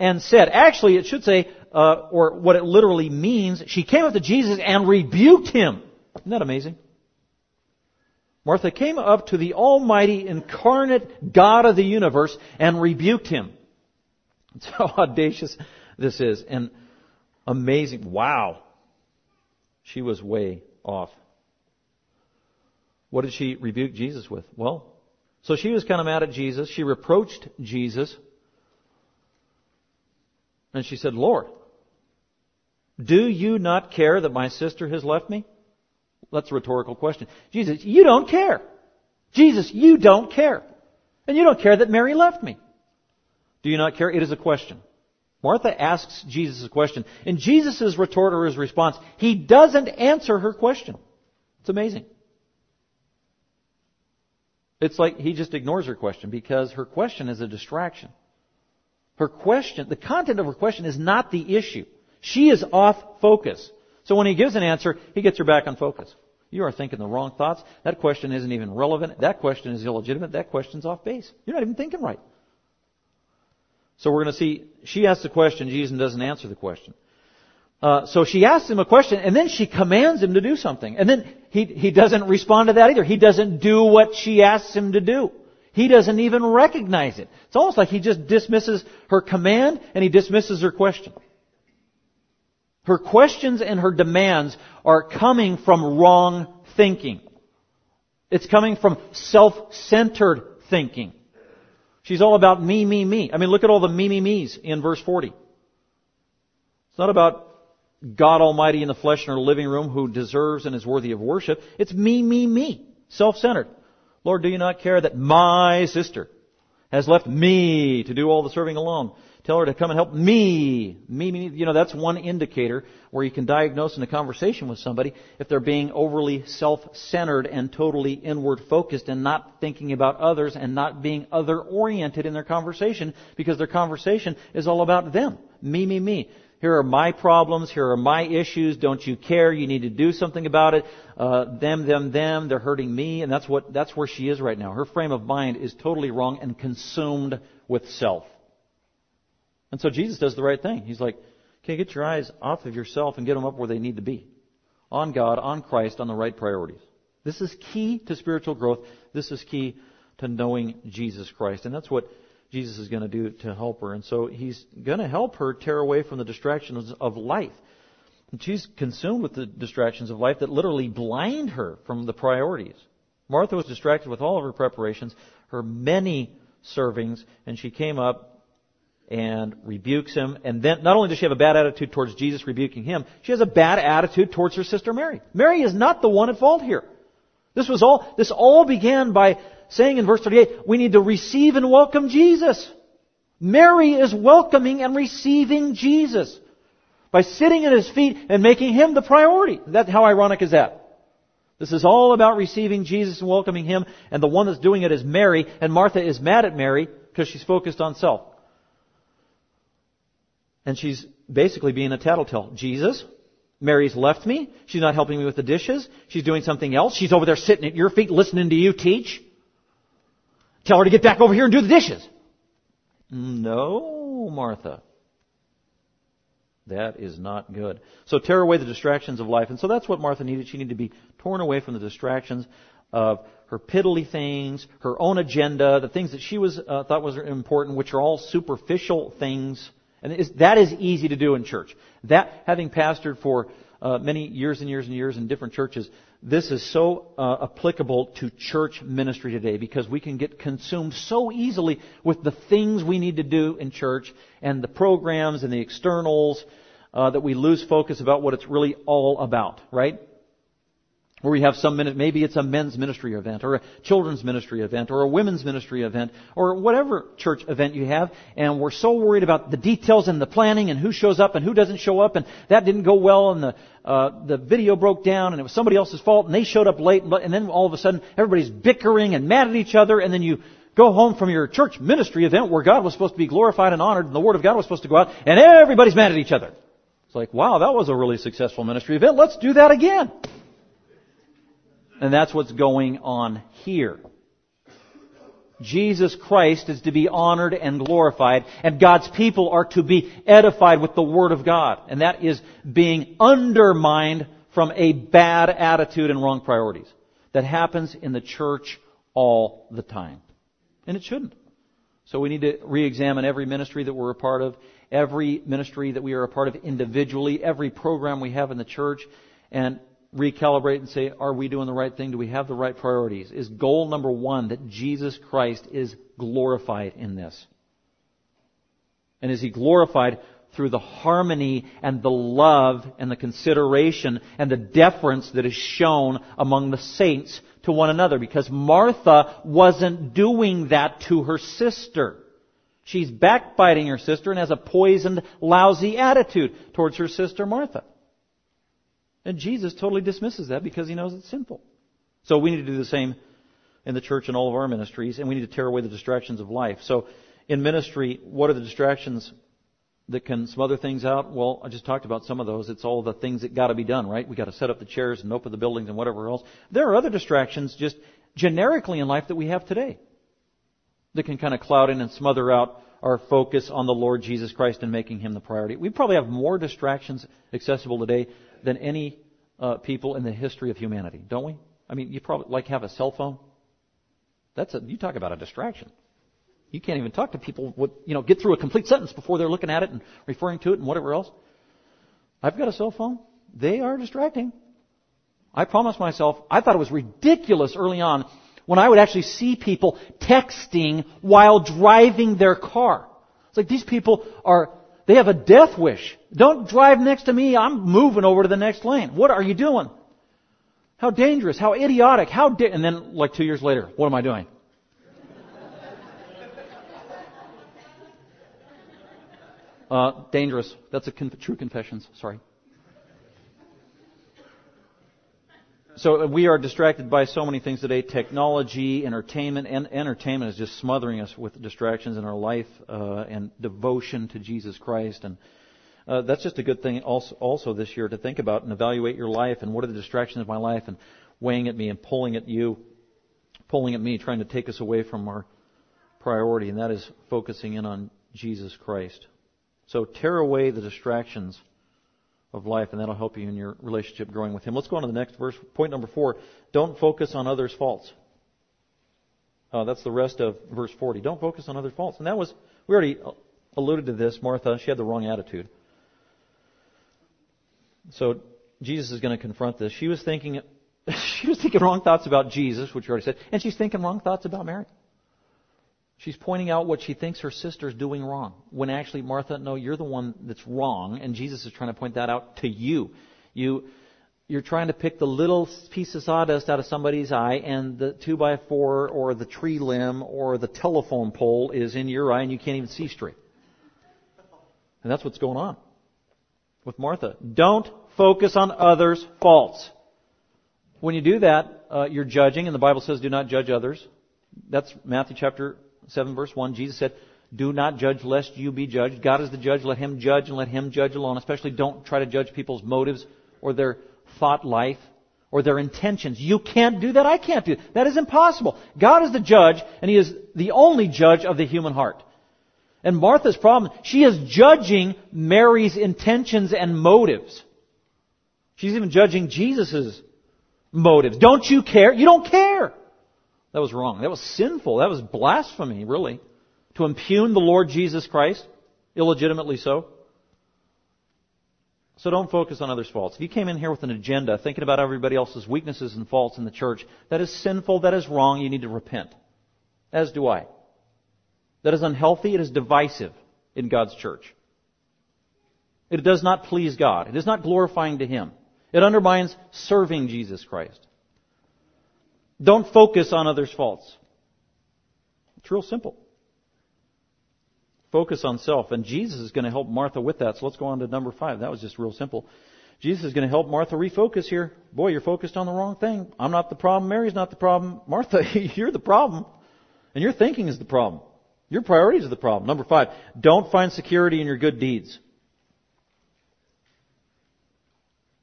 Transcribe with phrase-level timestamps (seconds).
[0.00, 4.14] and said, actually it should say, uh, or what it literally means, she came up
[4.14, 5.82] to Jesus and rebuked him.
[6.18, 6.76] Isn't that amazing?
[8.44, 13.52] Martha came up to the almighty incarnate God of the universe and rebuked him.
[14.54, 15.56] That's how audacious
[15.98, 16.70] this is and
[17.46, 18.10] amazing.
[18.10, 18.62] Wow.
[19.82, 21.10] She was way off.
[23.10, 24.44] What did she rebuke Jesus with?
[24.56, 24.86] Well,
[25.42, 26.70] so she was kind of mad at Jesus.
[26.70, 28.16] She reproached Jesus
[30.72, 31.46] and she said, Lord,
[33.02, 35.44] do you not care that my sister has left me?
[36.32, 37.28] That's a rhetorical question.
[37.52, 38.60] Jesus, you don't care.
[39.32, 40.62] Jesus, you don't care.
[41.26, 42.58] And you don't care that Mary left me.
[43.62, 44.10] Do you not care?
[44.10, 44.80] It is a question.
[45.42, 47.04] Martha asks Jesus a question.
[47.24, 50.96] And Jesus' retort or his response, he doesn't answer her question.
[51.60, 52.04] It's amazing.
[54.80, 58.10] It's like he just ignores her question because her question is a distraction.
[59.20, 61.84] Her question, the content of her question is not the issue.
[62.22, 63.70] She is off focus.
[64.04, 66.14] So when he gives an answer, he gets her back on focus.
[66.48, 67.62] You are thinking the wrong thoughts.
[67.84, 69.20] That question isn't even relevant.
[69.20, 70.32] That question is illegitimate.
[70.32, 71.30] That question's off base.
[71.44, 72.18] You're not even thinking right.
[73.98, 76.94] So we're going to see, she asks the question, Jesus doesn't answer the question.
[77.82, 80.96] Uh, so she asks him a question, and then she commands him to do something.
[80.96, 83.04] And then he, he doesn't respond to that either.
[83.04, 85.30] He doesn't do what she asks him to do.
[85.72, 87.28] He doesn't even recognize it.
[87.46, 91.12] It's almost like he just dismisses her command and he dismisses her question.
[92.84, 97.20] Her questions and her demands are coming from wrong thinking.
[98.30, 101.12] It's coming from self-centered thinking.
[102.02, 103.30] She's all about me, me, me.
[103.32, 105.28] I mean, look at all the me, me, me's in verse 40.
[105.28, 107.46] It's not about
[108.16, 111.20] God Almighty in the flesh in her living room who deserves and is worthy of
[111.20, 111.60] worship.
[111.78, 112.86] It's me, me, me.
[113.10, 113.68] Self-centered.
[114.24, 116.28] Lord, do you not care that my sister
[116.92, 119.12] has left me to do all the serving alone?
[119.44, 120.98] Tell her to come and help me.
[121.08, 124.78] Me, me, you know, that's one indicator where you can diagnose in a conversation with
[124.78, 130.56] somebody if they're being overly self-centered and totally inward focused and not thinking about others
[130.56, 135.38] and not being other oriented in their conversation because their conversation is all about them.
[135.62, 136.30] Me, me, me.
[136.60, 137.70] Here are my problems.
[137.70, 138.76] Here are my issues.
[138.76, 139.50] Don't you care?
[139.50, 140.84] You need to do something about it.
[141.16, 142.48] Uh, them, them, them.
[142.48, 144.72] They're hurting me, and that's what that's where she is right now.
[144.72, 148.24] Her frame of mind is totally wrong and consumed with self.
[149.72, 150.82] And so Jesus does the right thing.
[150.82, 151.16] He's like,
[151.64, 154.02] okay, get your eyes off of yourself and get them up where they need to
[154.02, 154.26] be.
[154.92, 156.80] On God, on Christ, on the right priorities.
[157.24, 158.80] This is key to spiritual growth.
[159.14, 159.76] This is key
[160.18, 161.64] to knowing Jesus Christ.
[161.64, 162.08] And that's what
[162.50, 163.94] Jesus is going to do to help her.
[163.94, 167.52] And so he's going to help her tear away from the distractions of life.
[168.32, 172.76] And she's consumed with the distractions of life that literally blind her from the priorities.
[173.28, 175.14] Martha was distracted with all of her preparations,
[175.48, 176.32] her many
[176.76, 178.44] servings, and she came up
[179.08, 180.38] and rebukes him.
[180.44, 183.32] And then not only does she have a bad attitude towards Jesus rebuking him, she
[183.32, 185.20] has a bad attitude towards her sister Mary.
[185.34, 186.84] Mary is not the one at fault here.
[187.54, 189.38] This was all, this all began by
[189.70, 192.70] saying in verse 38, we need to receive and welcome Jesus.
[193.40, 196.38] Mary is welcoming and receiving Jesus
[197.10, 199.60] by sitting at his feet and making him the priority.
[199.68, 200.76] That, how ironic is that?
[201.58, 204.92] This is all about receiving Jesus and welcoming him, and the one that's doing it
[204.92, 208.22] is Mary, and Martha is mad at Mary because she's focused on self.
[210.64, 212.52] And she's basically being a tattletale.
[212.54, 213.04] Jesus,
[213.60, 214.50] Mary's left me.
[214.66, 215.88] She's not helping me with the dishes.
[216.08, 216.94] She's doing something else.
[216.94, 219.22] She's over there sitting at your feet listening to you teach.
[220.64, 222.06] Tell her to get back over here and do the dishes.
[223.10, 224.82] No, Martha.
[226.66, 227.80] That is not good.
[228.04, 229.50] So tear away the distractions of life.
[229.50, 230.48] And so that's what Martha needed.
[230.48, 232.46] She needed to be torn away from the distractions
[232.92, 237.16] of her piddly things, her own agenda, the things that she was uh, thought was
[237.16, 239.70] important, which are all superficial things.
[240.02, 241.76] And that is easy to do in church.
[242.04, 243.48] That, having pastored for
[243.82, 245.88] uh, many years and years and years in different churches,
[246.22, 251.32] this is so uh, applicable to church ministry today because we can get consumed so
[251.32, 254.12] easily with the things we need to do in church
[254.42, 256.44] and the programs and the externals
[256.92, 259.98] uh, that we lose focus about what it's really all about, right?
[261.22, 264.62] Where we have some minute, maybe it's a men's ministry event or a children's ministry
[264.62, 268.94] event or a women's ministry event or whatever church event you have and we're so
[268.94, 272.00] worried about the details and the planning and who shows up and who doesn't show
[272.00, 273.54] up and that didn't go well and the,
[273.84, 276.80] uh, the video broke down and it was somebody else's fault and they showed up
[276.80, 280.14] late and then all of a sudden everybody's bickering and mad at each other and
[280.14, 280.38] then you
[280.74, 283.82] go home from your church ministry event where God was supposed to be glorified and
[283.82, 286.18] honored and the Word of God was supposed to go out and everybody's mad at
[286.18, 286.54] each other.
[287.08, 289.16] It's like, wow, that was a really successful ministry event.
[289.16, 290.12] Let's do that again.
[292.00, 294.00] And that's what's going on here.
[295.60, 300.80] Jesus Christ is to be honored and glorified, and God's people are to be edified
[300.80, 301.80] with the Word of God.
[301.88, 302.40] And that is
[302.70, 306.88] being undermined from a bad attitude and wrong priorities.
[307.32, 308.80] That happens in the church
[309.12, 310.22] all the time.
[310.86, 311.34] And it shouldn't.
[312.06, 314.56] So we need to re-examine every ministry that we're a part of,
[314.90, 318.64] every ministry that we are a part of individually, every program we have in the
[318.64, 319.02] church,
[319.52, 319.78] and
[320.14, 322.10] recalibrate and say, are we doing the right thing?
[322.10, 323.30] Do we have the right priorities?
[323.30, 327.46] Is goal number one that Jesus Christ is glorified in this?
[329.22, 330.18] And is He glorified
[330.54, 336.18] through the harmony and the love and the consideration and the deference that is shown
[336.36, 338.18] among the saints to one another?
[338.18, 342.16] Because Martha wasn't doing that to her sister.
[342.82, 347.84] She's backbiting her sister and has a poisoned, lousy attitude towards her sister Martha.
[349.24, 351.62] And Jesus totally dismisses that because he knows it's sinful.
[352.24, 353.14] So we need to do the same
[353.84, 355.88] in the church and all of our ministries, and we need to tear away the
[355.88, 356.78] distractions of life.
[356.82, 357.08] So
[357.48, 359.32] in ministry, what are the distractions
[360.08, 361.32] that can smother things out?
[361.32, 362.68] Well, I just talked about some of those.
[362.68, 364.28] It's all the things that got to be done, right?
[364.28, 366.42] We got to set up the chairs and open the buildings and whatever else.
[366.70, 367.96] There are other distractions just
[368.36, 369.98] generically in life that we have today
[371.14, 374.52] that can kind of cloud in and smother out our focus on the Lord Jesus
[374.52, 375.76] Christ and making Him the priority.
[375.76, 378.28] We probably have more distractions accessible today
[378.64, 379.18] than any
[379.58, 381.56] uh, people in the history of humanity, don't we?
[381.88, 383.38] I mean, you probably like have a cell phone.
[384.54, 385.90] That's a you talk about a distraction.
[386.70, 389.38] You can't even talk to people with you know get through a complete sentence before
[389.38, 391.30] they're looking at it and referring to it and whatever else.
[392.42, 393.18] I've got a cell phone.
[393.54, 394.52] They are distracting.
[395.52, 396.38] I promised myself.
[396.50, 398.24] I thought it was ridiculous early on
[398.66, 403.08] when I would actually see people texting while driving their car.
[403.48, 404.70] It's like these people are
[405.06, 406.16] they have a death wish.
[406.32, 407.56] Don't drive next to me.
[407.56, 409.14] I'm moving over to the next lane.
[409.16, 409.90] What are you doing?
[410.96, 411.58] How dangerous.
[411.58, 412.28] How idiotic.
[412.28, 412.54] How?
[412.54, 414.46] And then, like two years later, what am I doing?
[419.90, 420.72] Uh, dangerous.
[420.92, 422.00] That's a con- true confession.
[422.20, 422.38] Sorry.
[426.00, 430.78] So we are distracted by so many things today: technology, entertainment, and entertainment is just
[430.78, 435.24] smothering us with distractions in our life uh, and devotion to Jesus Christ.
[435.24, 435.36] And
[436.08, 439.16] uh, that's just a good thing also, also this year to think about and evaluate
[439.16, 440.96] your life and what are the distractions of my life and
[441.38, 442.78] weighing at me and pulling at you,
[443.68, 445.44] pulling at me, trying to take us away from our
[446.18, 449.26] priority, and that is focusing in on Jesus Christ.
[449.88, 451.60] So tear away the distractions
[452.52, 454.74] of life, and that'll help you in your relationship growing with Him.
[454.74, 455.54] Let's go on to the next verse.
[455.74, 456.36] Point number four.
[456.72, 458.12] Don't focus on others' faults.
[459.72, 461.20] Uh, that's the rest of verse 40.
[461.20, 462.18] Don't focus on others' faults.
[462.18, 462.52] And that was,
[462.86, 463.18] we already
[463.76, 464.38] alluded to this.
[464.42, 465.68] Martha, she had the wrong attitude.
[468.12, 468.40] So
[468.82, 469.92] Jesus is going to confront this.
[469.92, 470.60] She was thinking,
[471.08, 474.20] she was thinking wrong thoughts about Jesus, which we already said, and she's thinking wrong
[474.20, 474.86] thoughts about Mary.
[476.20, 478.52] She's pointing out what she thinks her sister's doing wrong.
[478.68, 482.16] When actually, Martha, no, you're the one that's wrong, and Jesus is trying to point
[482.16, 483.12] that out to you.
[483.54, 483.84] You,
[484.46, 488.12] you're trying to pick the little piece of sawdust out of somebody's eye, and the
[488.12, 492.42] two by four, or the tree limb, or the telephone pole is in your eye,
[492.42, 493.36] and you can't even see straight.
[495.02, 495.78] And that's what's going on
[496.84, 497.36] with Martha.
[497.54, 499.88] Don't focus on others' faults.
[501.00, 504.06] When you do that, uh, you're judging, and the Bible says, "Do not judge others."
[504.68, 505.78] That's Matthew chapter
[506.10, 507.12] 7 verse 1, Jesus said,
[507.54, 509.22] do not judge lest you be judged.
[509.22, 509.82] God is the judge.
[509.82, 511.36] Let Him judge and let Him judge alone.
[511.36, 513.26] Especially don't try to judge people's motives
[513.60, 513.98] or their
[514.38, 514.98] thought life
[515.50, 516.38] or their intentions.
[516.38, 517.26] You can't do that.
[517.26, 517.94] I can't do that.
[517.94, 518.78] That is impossible.
[518.96, 522.22] God is the judge and He is the only judge of the human heart.
[523.02, 527.64] And Martha's problem, she is judging Mary's intentions and motives.
[528.76, 530.20] She's even judging Jesus'
[530.92, 531.38] motives.
[531.38, 532.12] Don't you care?
[532.12, 532.92] You don't care.
[533.72, 534.20] That was wrong.
[534.20, 534.98] That was sinful.
[534.98, 536.40] That was blasphemy, really.
[536.96, 538.66] To impugn the Lord Jesus Christ,
[539.14, 540.06] illegitimately so.
[542.16, 543.36] So don't focus on others' faults.
[543.36, 546.58] If you came in here with an agenda, thinking about everybody else's weaknesses and faults
[546.58, 549.34] in the church, that is sinful, that is wrong, you need to repent.
[550.12, 550.66] As do I.
[551.82, 553.32] That is unhealthy, it is divisive
[553.74, 554.54] in God's church.
[556.10, 557.28] It does not please God.
[557.28, 558.50] It is not glorifying to Him.
[558.92, 561.06] It undermines serving Jesus Christ.
[562.62, 564.16] Don't focus on others' faults.
[565.58, 566.16] It's real simple.
[568.12, 568.90] Focus on self.
[568.90, 570.56] And Jesus is going to help Martha with that.
[570.56, 571.60] So let's go on to number five.
[571.60, 572.46] That was just real simple.
[573.00, 574.72] Jesus is going to help Martha refocus here.
[574.92, 576.30] Boy, you're focused on the wrong thing.
[576.38, 577.08] I'm not the problem.
[577.08, 578.00] Mary's not the problem.
[578.06, 578.42] Martha,
[578.74, 579.46] you're the problem.
[580.14, 581.22] And your thinking is the problem.
[581.68, 582.66] Your priorities are the problem.
[582.66, 583.08] Number five,
[583.38, 585.18] don't find security in your good deeds.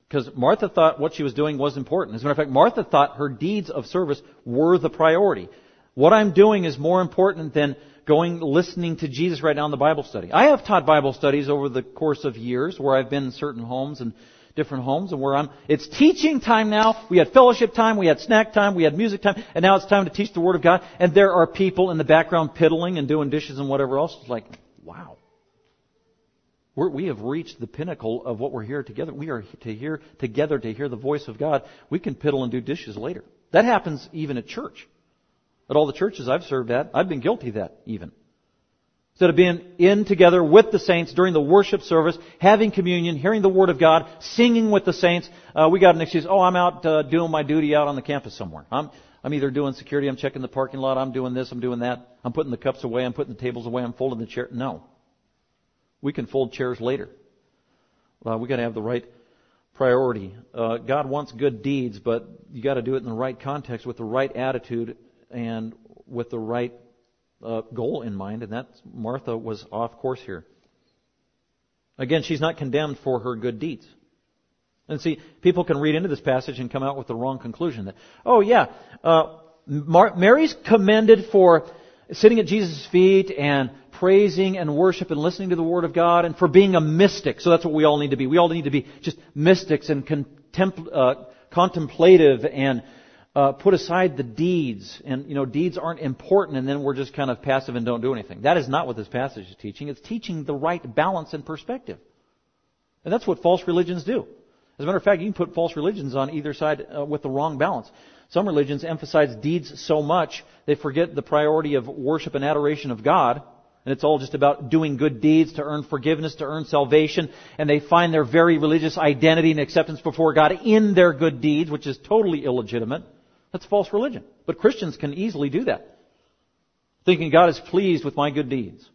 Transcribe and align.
Because 0.07 0.29
Martha 0.35 0.69
thought 0.69 0.99
what 0.99 1.13
she 1.13 1.23
was 1.23 1.33
doing 1.33 1.57
was 1.57 1.75
important. 1.75 2.15
As 2.15 2.21
a 2.21 2.25
matter 2.25 2.31
of 2.31 2.37
fact, 2.37 2.49
Martha 2.49 2.83
thought 2.83 3.17
her 3.17 3.27
deeds 3.27 3.69
of 3.69 3.85
service 3.85 4.21
were 4.45 4.77
the 4.77 4.89
priority. 4.89 5.49
What 5.95 6.13
I'm 6.13 6.33
doing 6.33 6.63
is 6.63 6.77
more 6.77 7.01
important 7.01 7.53
than 7.53 7.75
going 8.05 8.39
listening 8.39 8.97
to 8.97 9.09
Jesus 9.09 9.43
right 9.43 9.55
now 9.55 9.65
in 9.65 9.71
the 9.71 9.77
Bible 9.77 10.03
study. 10.03 10.31
I 10.31 10.45
have 10.45 10.65
taught 10.65 10.85
Bible 10.85 11.11
studies 11.11 11.49
over 11.49 11.67
the 11.67 11.83
course 11.83 12.23
of 12.23 12.37
years 12.37 12.79
where 12.79 12.95
I've 12.95 13.09
been 13.09 13.25
in 13.25 13.31
certain 13.31 13.63
homes 13.63 13.99
and 13.99 14.13
different 14.55 14.85
homes 14.85 15.11
and 15.11 15.21
where 15.21 15.35
I'm, 15.35 15.49
it's 15.67 15.87
teaching 15.87 16.39
time 16.39 16.69
now. 16.69 17.05
We 17.09 17.17
had 17.17 17.33
fellowship 17.33 17.73
time, 17.73 17.97
we 17.97 18.07
had 18.07 18.19
snack 18.21 18.53
time, 18.53 18.75
we 18.75 18.83
had 18.83 18.97
music 18.97 19.21
time, 19.21 19.43
and 19.53 19.61
now 19.61 19.75
it's 19.75 19.85
time 19.85 20.05
to 20.05 20.11
teach 20.11 20.33
the 20.33 20.39
Word 20.39 20.55
of 20.55 20.61
God. 20.61 20.83
And 20.99 21.13
there 21.13 21.33
are 21.33 21.45
people 21.45 21.91
in 21.91 21.97
the 21.97 22.05
background 22.05 22.55
piddling 22.55 22.97
and 22.97 23.07
doing 23.09 23.29
dishes 23.29 23.59
and 23.59 23.67
whatever 23.67 23.97
else. 23.97 24.17
It's 24.21 24.29
like, 24.29 24.45
wow. 24.83 25.16
We're, 26.77 26.89
we 26.89 27.05
have 27.07 27.21
reached 27.21 27.59
the 27.59 27.65
pinnacle 27.65 28.23
of 28.23 28.39
what 28.39 28.51
we're 28.51 28.63
here 28.63 28.83
together. 28.83 29.11
We 29.11 29.29
are 29.29 29.43
to 29.61 29.73
hear 29.73 29.99
together 30.19 30.59
to 30.59 30.71
hear 30.71 30.87
the 30.87 30.95
voice 30.95 31.27
of 31.27 31.39
God. 31.39 31.63
We 31.89 31.97
can 31.97 32.13
piddle 32.13 32.43
and 32.43 32.51
do 32.51 32.61
dishes 32.61 32.95
later. 32.95 33.23
That 33.51 33.65
happens 33.65 34.07
even 34.13 34.37
at 34.37 34.45
church. 34.45 34.87
At 35.71 35.75
all 35.75 35.87
the 35.87 35.93
churches 35.93 36.29
I've 36.29 36.43
served 36.43 36.69
at, 36.69 36.91
I've 36.93 37.09
been 37.09 37.19
guilty 37.19 37.49
of 37.49 37.55
that 37.55 37.79
even. 37.87 38.11
Instead 39.13 39.31
of 39.31 39.35
being 39.35 39.59
in 39.79 40.05
together 40.05 40.43
with 40.43 40.71
the 40.71 40.77
saints 40.77 41.15
during 41.15 41.33
the 41.33 41.41
worship 41.41 41.81
service, 41.81 42.15
having 42.39 42.69
communion, 42.69 43.15
hearing 43.15 43.41
the 43.41 43.49
Word 43.49 43.69
of 43.69 43.79
God, 43.79 44.07
singing 44.19 44.69
with 44.69 44.85
the 44.85 44.93
saints, 44.93 45.27
uh, 45.55 45.67
we 45.71 45.79
got 45.79 45.95
an 45.95 46.01
excuse, 46.01 46.27
oh, 46.29 46.41
I'm 46.41 46.55
out 46.55 46.85
uh, 46.85 47.01
doing 47.01 47.31
my 47.31 47.41
duty 47.41 47.73
out 47.73 47.87
on 47.87 47.95
the 47.95 48.03
campus 48.03 48.37
somewhere. 48.37 48.67
I'm, 48.71 48.91
I'm 49.23 49.33
either 49.33 49.49
doing 49.49 49.73
security, 49.73 50.07
I'm 50.09 50.17
checking 50.17 50.43
the 50.43 50.47
parking 50.47 50.79
lot, 50.79 50.99
I'm 50.99 51.11
doing 51.11 51.33
this, 51.33 51.51
I'm 51.51 51.59
doing 51.59 51.79
that, 51.79 52.07
I'm 52.23 52.33
putting 52.33 52.51
the 52.51 52.57
cups 52.57 52.83
away, 52.83 53.03
I'm 53.03 53.13
putting 53.13 53.33
the 53.33 53.41
tables 53.41 53.65
away, 53.65 53.81
I'm 53.81 53.93
folding 53.93 54.19
the 54.19 54.27
chair. 54.27 54.47
No. 54.51 54.83
We 56.01 56.13
can 56.13 56.27
fold 56.27 56.53
chairs 56.53 56.79
later. 56.79 57.09
Uh, 58.25 58.37
we 58.37 58.47
got 58.47 58.57
to 58.57 58.63
have 58.63 58.73
the 58.73 58.81
right 58.81 59.05
priority. 59.73 60.35
Uh, 60.53 60.77
God 60.77 61.07
wants 61.07 61.31
good 61.31 61.61
deeds, 61.61 61.99
but 61.99 62.27
you 62.51 62.61
got 62.61 62.75
to 62.75 62.81
do 62.81 62.95
it 62.95 62.97
in 62.97 63.05
the 63.05 63.13
right 63.13 63.39
context 63.39 63.85
with 63.85 63.97
the 63.97 64.03
right 64.03 64.35
attitude 64.35 64.97
and 65.29 65.73
with 66.07 66.29
the 66.29 66.39
right 66.39 66.73
uh, 67.43 67.61
goal 67.73 68.01
in 68.01 68.15
mind. 68.15 68.43
And 68.43 68.53
that 68.53 68.67
Martha 68.91 69.37
was 69.37 69.65
off 69.71 69.97
course 69.97 70.19
here. 70.25 70.45
Again, 71.97 72.23
she's 72.23 72.41
not 72.41 72.57
condemned 72.57 72.99
for 73.03 73.19
her 73.19 73.35
good 73.35 73.59
deeds. 73.59 73.85
And 74.87 75.01
see, 75.01 75.19
people 75.41 75.63
can 75.63 75.77
read 75.77 75.95
into 75.95 76.09
this 76.09 76.21
passage 76.21 76.59
and 76.59 76.71
come 76.71 76.83
out 76.83 76.97
with 76.97 77.07
the 77.07 77.15
wrong 77.15 77.39
conclusion 77.39 77.85
that, 77.85 77.95
oh 78.25 78.39
yeah, 78.39 78.67
uh, 79.03 79.39
Mar- 79.65 80.15
Mary's 80.15 80.55
commended 80.65 81.25
for 81.31 81.67
sitting 82.11 82.39
at 82.39 82.45
Jesus' 82.45 82.85
feet 82.91 83.31
and 83.31 83.71
praising 83.91 84.57
and 84.57 84.75
worship 84.75 85.11
and 85.11 85.19
listening 85.19 85.49
to 85.49 85.55
the 85.55 85.63
Word 85.63 85.83
of 85.83 85.93
God 85.93 86.25
and 86.25 86.37
for 86.37 86.47
being 86.47 86.75
a 86.75 86.81
mystic. 86.81 87.41
So 87.41 87.49
that's 87.49 87.65
what 87.65 87.73
we 87.73 87.83
all 87.83 87.97
need 87.97 88.11
to 88.11 88.17
be. 88.17 88.27
We 88.27 88.37
all 88.37 88.49
need 88.49 88.65
to 88.65 88.71
be 88.71 88.85
just 89.01 89.17
mystics 89.33 89.89
and 89.89 90.05
contempl- 90.05 90.89
uh, 90.93 91.15
contemplative 91.51 92.45
and 92.45 92.83
uh, 93.35 93.51
put 93.51 93.73
aside 93.73 94.17
the 94.17 94.23
deeds. 94.23 95.01
And, 95.05 95.27
you 95.27 95.35
know, 95.35 95.45
deeds 95.45 95.77
aren't 95.77 95.99
important 95.99 96.57
and 96.57 96.67
then 96.67 96.83
we're 96.83 96.95
just 96.95 97.13
kind 97.13 97.29
of 97.29 97.41
passive 97.41 97.75
and 97.75 97.85
don't 97.85 98.01
do 98.01 98.13
anything. 98.13 98.41
That 98.41 98.57
is 98.57 98.67
not 98.67 98.87
what 98.87 98.95
this 98.95 99.07
passage 99.07 99.47
is 99.47 99.55
teaching. 99.59 99.89
It's 99.89 100.01
teaching 100.01 100.43
the 100.43 100.55
right 100.55 100.95
balance 100.95 101.33
and 101.33 101.45
perspective. 101.45 101.99
And 103.03 103.13
that's 103.13 103.27
what 103.27 103.41
false 103.41 103.61
religions 103.67 104.03
do. 104.03 104.27
As 104.79 104.83
a 104.83 104.85
matter 104.85 104.97
of 104.97 105.03
fact, 105.03 105.21
you 105.21 105.27
can 105.27 105.33
put 105.33 105.55
false 105.55 105.75
religions 105.75 106.15
on 106.15 106.29
either 106.29 106.53
side 106.53 106.85
uh, 106.95 107.03
with 107.03 107.23
the 107.23 107.29
wrong 107.29 107.57
balance. 107.57 107.89
Some 108.29 108.47
religions 108.47 108.83
emphasize 108.83 109.35
deeds 109.35 109.81
so 109.81 110.01
much 110.01 110.43
they 110.65 110.75
forget 110.75 111.15
the 111.15 111.21
priority 111.21 111.75
of 111.75 111.87
worship 111.87 112.35
and 112.35 112.43
adoration 112.43 112.91
of 112.91 113.03
God 113.03 113.41
and 113.87 113.93
it's 113.93 114.03
all 114.03 114.19
just 114.19 114.33
about 114.33 114.69
doing 114.69 114.97
good 114.97 115.21
deeds 115.21 115.53
to 115.53 115.63
earn 115.63 115.85
forgiveness, 115.85 116.35
to 116.35 116.43
earn 116.43 116.65
salvation. 116.65 117.29
And 117.57 117.69
they 117.69 117.79
find 117.79 118.13
their 118.13 118.25
very 118.25 118.57
religious 118.57 118.97
identity 118.97 119.51
and 119.51 119.61
acceptance 119.61 120.01
before 120.01 120.33
God 120.33 120.51
in 120.65 120.93
their 120.93 121.13
good 121.13 121.39
deeds, 121.39 121.71
which 121.71 121.87
is 121.87 121.97
totally 121.97 122.43
illegitimate. 122.43 123.03
That's 123.53 123.65
false 123.65 123.93
religion. 123.93 124.25
But 124.45 124.57
Christians 124.57 124.97
can 124.97 125.13
easily 125.13 125.49
do 125.49 125.63
that. 125.63 125.99
Thinking 127.05 127.31
God 127.31 127.47
is 127.47 127.61
pleased 127.61 128.03
with 128.03 128.17
my 128.17 128.29
good 128.29 128.49
deeds. 128.49 128.85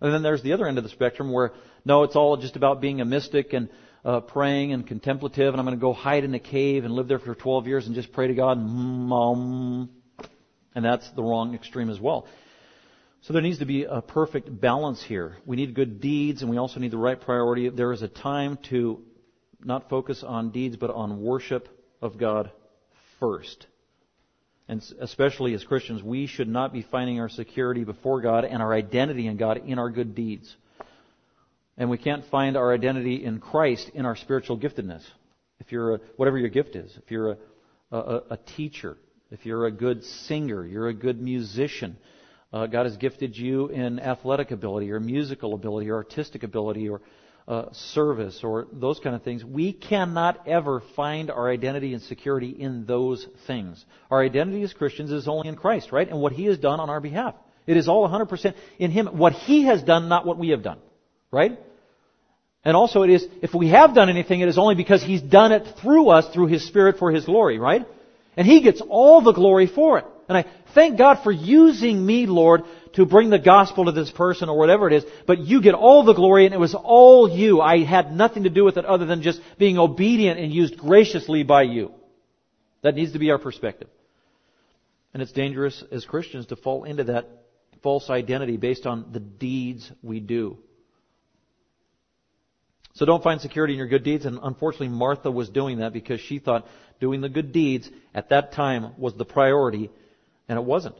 And 0.00 0.12
then 0.12 0.24
there's 0.24 0.42
the 0.42 0.54
other 0.54 0.66
end 0.66 0.76
of 0.76 0.82
the 0.82 0.90
spectrum 0.90 1.30
where, 1.30 1.52
no, 1.84 2.02
it's 2.02 2.16
all 2.16 2.36
just 2.36 2.56
about 2.56 2.80
being 2.80 3.00
a 3.00 3.04
mystic 3.04 3.52
and 3.52 3.68
uh, 4.04 4.20
praying 4.20 4.72
and 4.72 4.86
contemplative, 4.86 5.52
and 5.52 5.60
I'm 5.60 5.66
going 5.66 5.76
to 5.76 5.80
go 5.80 5.92
hide 5.92 6.24
in 6.24 6.34
a 6.34 6.38
cave 6.38 6.84
and 6.84 6.94
live 6.94 7.08
there 7.08 7.18
for 7.18 7.34
12 7.34 7.66
years 7.66 7.86
and 7.86 7.94
just 7.94 8.12
pray 8.12 8.28
to 8.28 8.34
God. 8.34 8.58
And 8.58 9.88
that's 10.84 11.10
the 11.10 11.22
wrong 11.22 11.54
extreme 11.54 11.90
as 11.90 12.00
well. 12.00 12.26
So 13.22 13.34
there 13.34 13.42
needs 13.42 13.58
to 13.58 13.66
be 13.66 13.84
a 13.84 14.00
perfect 14.00 14.60
balance 14.60 15.02
here. 15.02 15.36
We 15.44 15.56
need 15.56 15.74
good 15.74 16.00
deeds 16.00 16.40
and 16.40 16.50
we 16.50 16.56
also 16.56 16.80
need 16.80 16.90
the 16.90 16.98
right 16.98 17.20
priority. 17.20 17.68
There 17.68 17.92
is 17.92 18.00
a 18.00 18.08
time 18.08 18.58
to 18.70 19.02
not 19.62 19.90
focus 19.90 20.22
on 20.22 20.50
deeds 20.50 20.76
but 20.76 20.90
on 20.90 21.20
worship 21.20 21.68
of 22.00 22.16
God 22.16 22.50
first. 23.18 23.66
And 24.68 24.82
especially 25.00 25.52
as 25.52 25.64
Christians, 25.64 26.02
we 26.02 26.26
should 26.26 26.48
not 26.48 26.72
be 26.72 26.80
finding 26.80 27.20
our 27.20 27.28
security 27.28 27.84
before 27.84 28.22
God 28.22 28.44
and 28.46 28.62
our 28.62 28.72
identity 28.72 29.26
in 29.26 29.36
God 29.36 29.66
in 29.66 29.78
our 29.78 29.90
good 29.90 30.14
deeds. 30.14 30.56
And 31.80 31.88
we 31.88 31.96
can't 31.96 32.26
find 32.26 32.58
our 32.58 32.74
identity 32.74 33.24
in 33.24 33.40
Christ 33.40 33.90
in 33.94 34.04
our 34.04 34.14
spiritual 34.14 34.58
giftedness. 34.58 35.02
If 35.60 35.72
you're 35.72 35.94
a, 35.94 36.00
whatever 36.16 36.36
your 36.36 36.50
gift 36.50 36.76
is, 36.76 36.94
if 36.94 37.10
you're 37.10 37.30
a, 37.30 37.36
a, 37.90 38.22
a 38.32 38.36
teacher, 38.36 38.98
if 39.30 39.46
you're 39.46 39.64
a 39.64 39.70
good 39.70 40.04
singer, 40.04 40.66
you're 40.66 40.88
a 40.88 40.94
good 40.94 41.22
musician, 41.22 41.96
uh, 42.52 42.66
God 42.66 42.84
has 42.84 42.98
gifted 42.98 43.34
you 43.34 43.68
in 43.68 43.98
athletic 43.98 44.50
ability 44.50 44.92
or 44.92 45.00
musical 45.00 45.54
ability 45.54 45.88
or 45.88 45.96
artistic 45.96 46.42
ability 46.42 46.90
or 46.90 47.00
uh, 47.48 47.72
service 47.72 48.40
or 48.44 48.66
those 48.70 49.00
kind 49.00 49.16
of 49.16 49.22
things. 49.22 49.42
We 49.42 49.72
cannot 49.72 50.46
ever 50.46 50.82
find 50.96 51.30
our 51.30 51.50
identity 51.50 51.94
and 51.94 52.02
security 52.02 52.50
in 52.50 52.84
those 52.84 53.26
things. 53.46 53.82
Our 54.10 54.22
identity 54.22 54.60
as 54.64 54.74
Christians 54.74 55.12
is 55.12 55.26
only 55.26 55.48
in 55.48 55.56
Christ, 55.56 55.92
right? 55.92 56.06
And 56.06 56.20
what 56.20 56.34
He 56.34 56.44
has 56.44 56.58
done 56.58 56.78
on 56.78 56.90
our 56.90 57.00
behalf. 57.00 57.36
It 57.66 57.78
is 57.78 57.88
all 57.88 58.06
100% 58.06 58.54
in 58.78 58.90
Him. 58.90 59.06
What 59.06 59.32
He 59.32 59.64
has 59.64 59.82
done, 59.82 60.10
not 60.10 60.26
what 60.26 60.36
we 60.36 60.50
have 60.50 60.62
done. 60.62 60.78
Right? 61.32 61.58
And 62.64 62.76
also 62.76 63.02
it 63.02 63.10
is, 63.10 63.26
if 63.42 63.54
we 63.54 63.68
have 63.68 63.94
done 63.94 64.10
anything, 64.10 64.40
it 64.40 64.48
is 64.48 64.58
only 64.58 64.74
because 64.74 65.02
He's 65.02 65.22
done 65.22 65.52
it 65.52 65.66
through 65.80 66.10
us, 66.10 66.32
through 66.32 66.46
His 66.46 66.66
Spirit 66.66 66.98
for 66.98 67.10
His 67.10 67.24
glory, 67.24 67.58
right? 67.58 67.86
And 68.36 68.46
He 68.46 68.60
gets 68.60 68.80
all 68.80 69.22
the 69.22 69.32
glory 69.32 69.66
for 69.66 69.98
it. 69.98 70.04
And 70.28 70.36
I 70.36 70.44
thank 70.74 70.98
God 70.98 71.24
for 71.24 71.32
using 71.32 72.04
me, 72.04 72.26
Lord, 72.26 72.62
to 72.92 73.06
bring 73.06 73.30
the 73.30 73.38
gospel 73.38 73.86
to 73.86 73.92
this 73.92 74.10
person 74.10 74.48
or 74.48 74.58
whatever 74.58 74.86
it 74.88 74.92
is, 74.92 75.04
but 75.26 75.38
you 75.38 75.62
get 75.62 75.74
all 75.74 76.04
the 76.04 76.12
glory 76.12 76.44
and 76.44 76.54
it 76.54 76.60
was 76.60 76.74
all 76.74 77.28
you. 77.28 77.60
I 77.60 77.84
had 77.84 78.12
nothing 78.12 78.44
to 78.44 78.50
do 78.50 78.64
with 78.64 78.76
it 78.76 78.84
other 78.84 79.06
than 79.06 79.22
just 79.22 79.40
being 79.58 79.78
obedient 79.78 80.38
and 80.38 80.52
used 80.52 80.76
graciously 80.76 81.42
by 81.42 81.62
you. 81.62 81.92
That 82.82 82.94
needs 82.94 83.12
to 83.12 83.18
be 83.18 83.30
our 83.30 83.38
perspective. 83.38 83.88
And 85.12 85.22
it's 85.22 85.32
dangerous 85.32 85.82
as 85.90 86.04
Christians 86.04 86.46
to 86.46 86.56
fall 86.56 86.84
into 86.84 87.04
that 87.04 87.28
false 87.82 88.10
identity 88.10 88.56
based 88.56 88.86
on 88.86 89.12
the 89.12 89.20
deeds 89.20 89.90
we 90.02 90.20
do. 90.20 90.58
So 93.00 93.06
don't 93.06 93.24
find 93.24 93.40
security 93.40 93.72
in 93.72 93.78
your 93.78 93.88
good 93.88 94.04
deeds. 94.04 94.26
And 94.26 94.38
unfortunately, 94.42 94.88
Martha 94.88 95.30
was 95.30 95.48
doing 95.48 95.78
that 95.78 95.94
because 95.94 96.20
she 96.20 96.38
thought 96.38 96.66
doing 97.00 97.22
the 97.22 97.30
good 97.30 97.50
deeds 97.50 97.88
at 98.14 98.28
that 98.28 98.52
time 98.52 98.92
was 98.98 99.14
the 99.14 99.24
priority, 99.24 99.88
and 100.50 100.58
it 100.58 100.62
wasn't. 100.62 100.96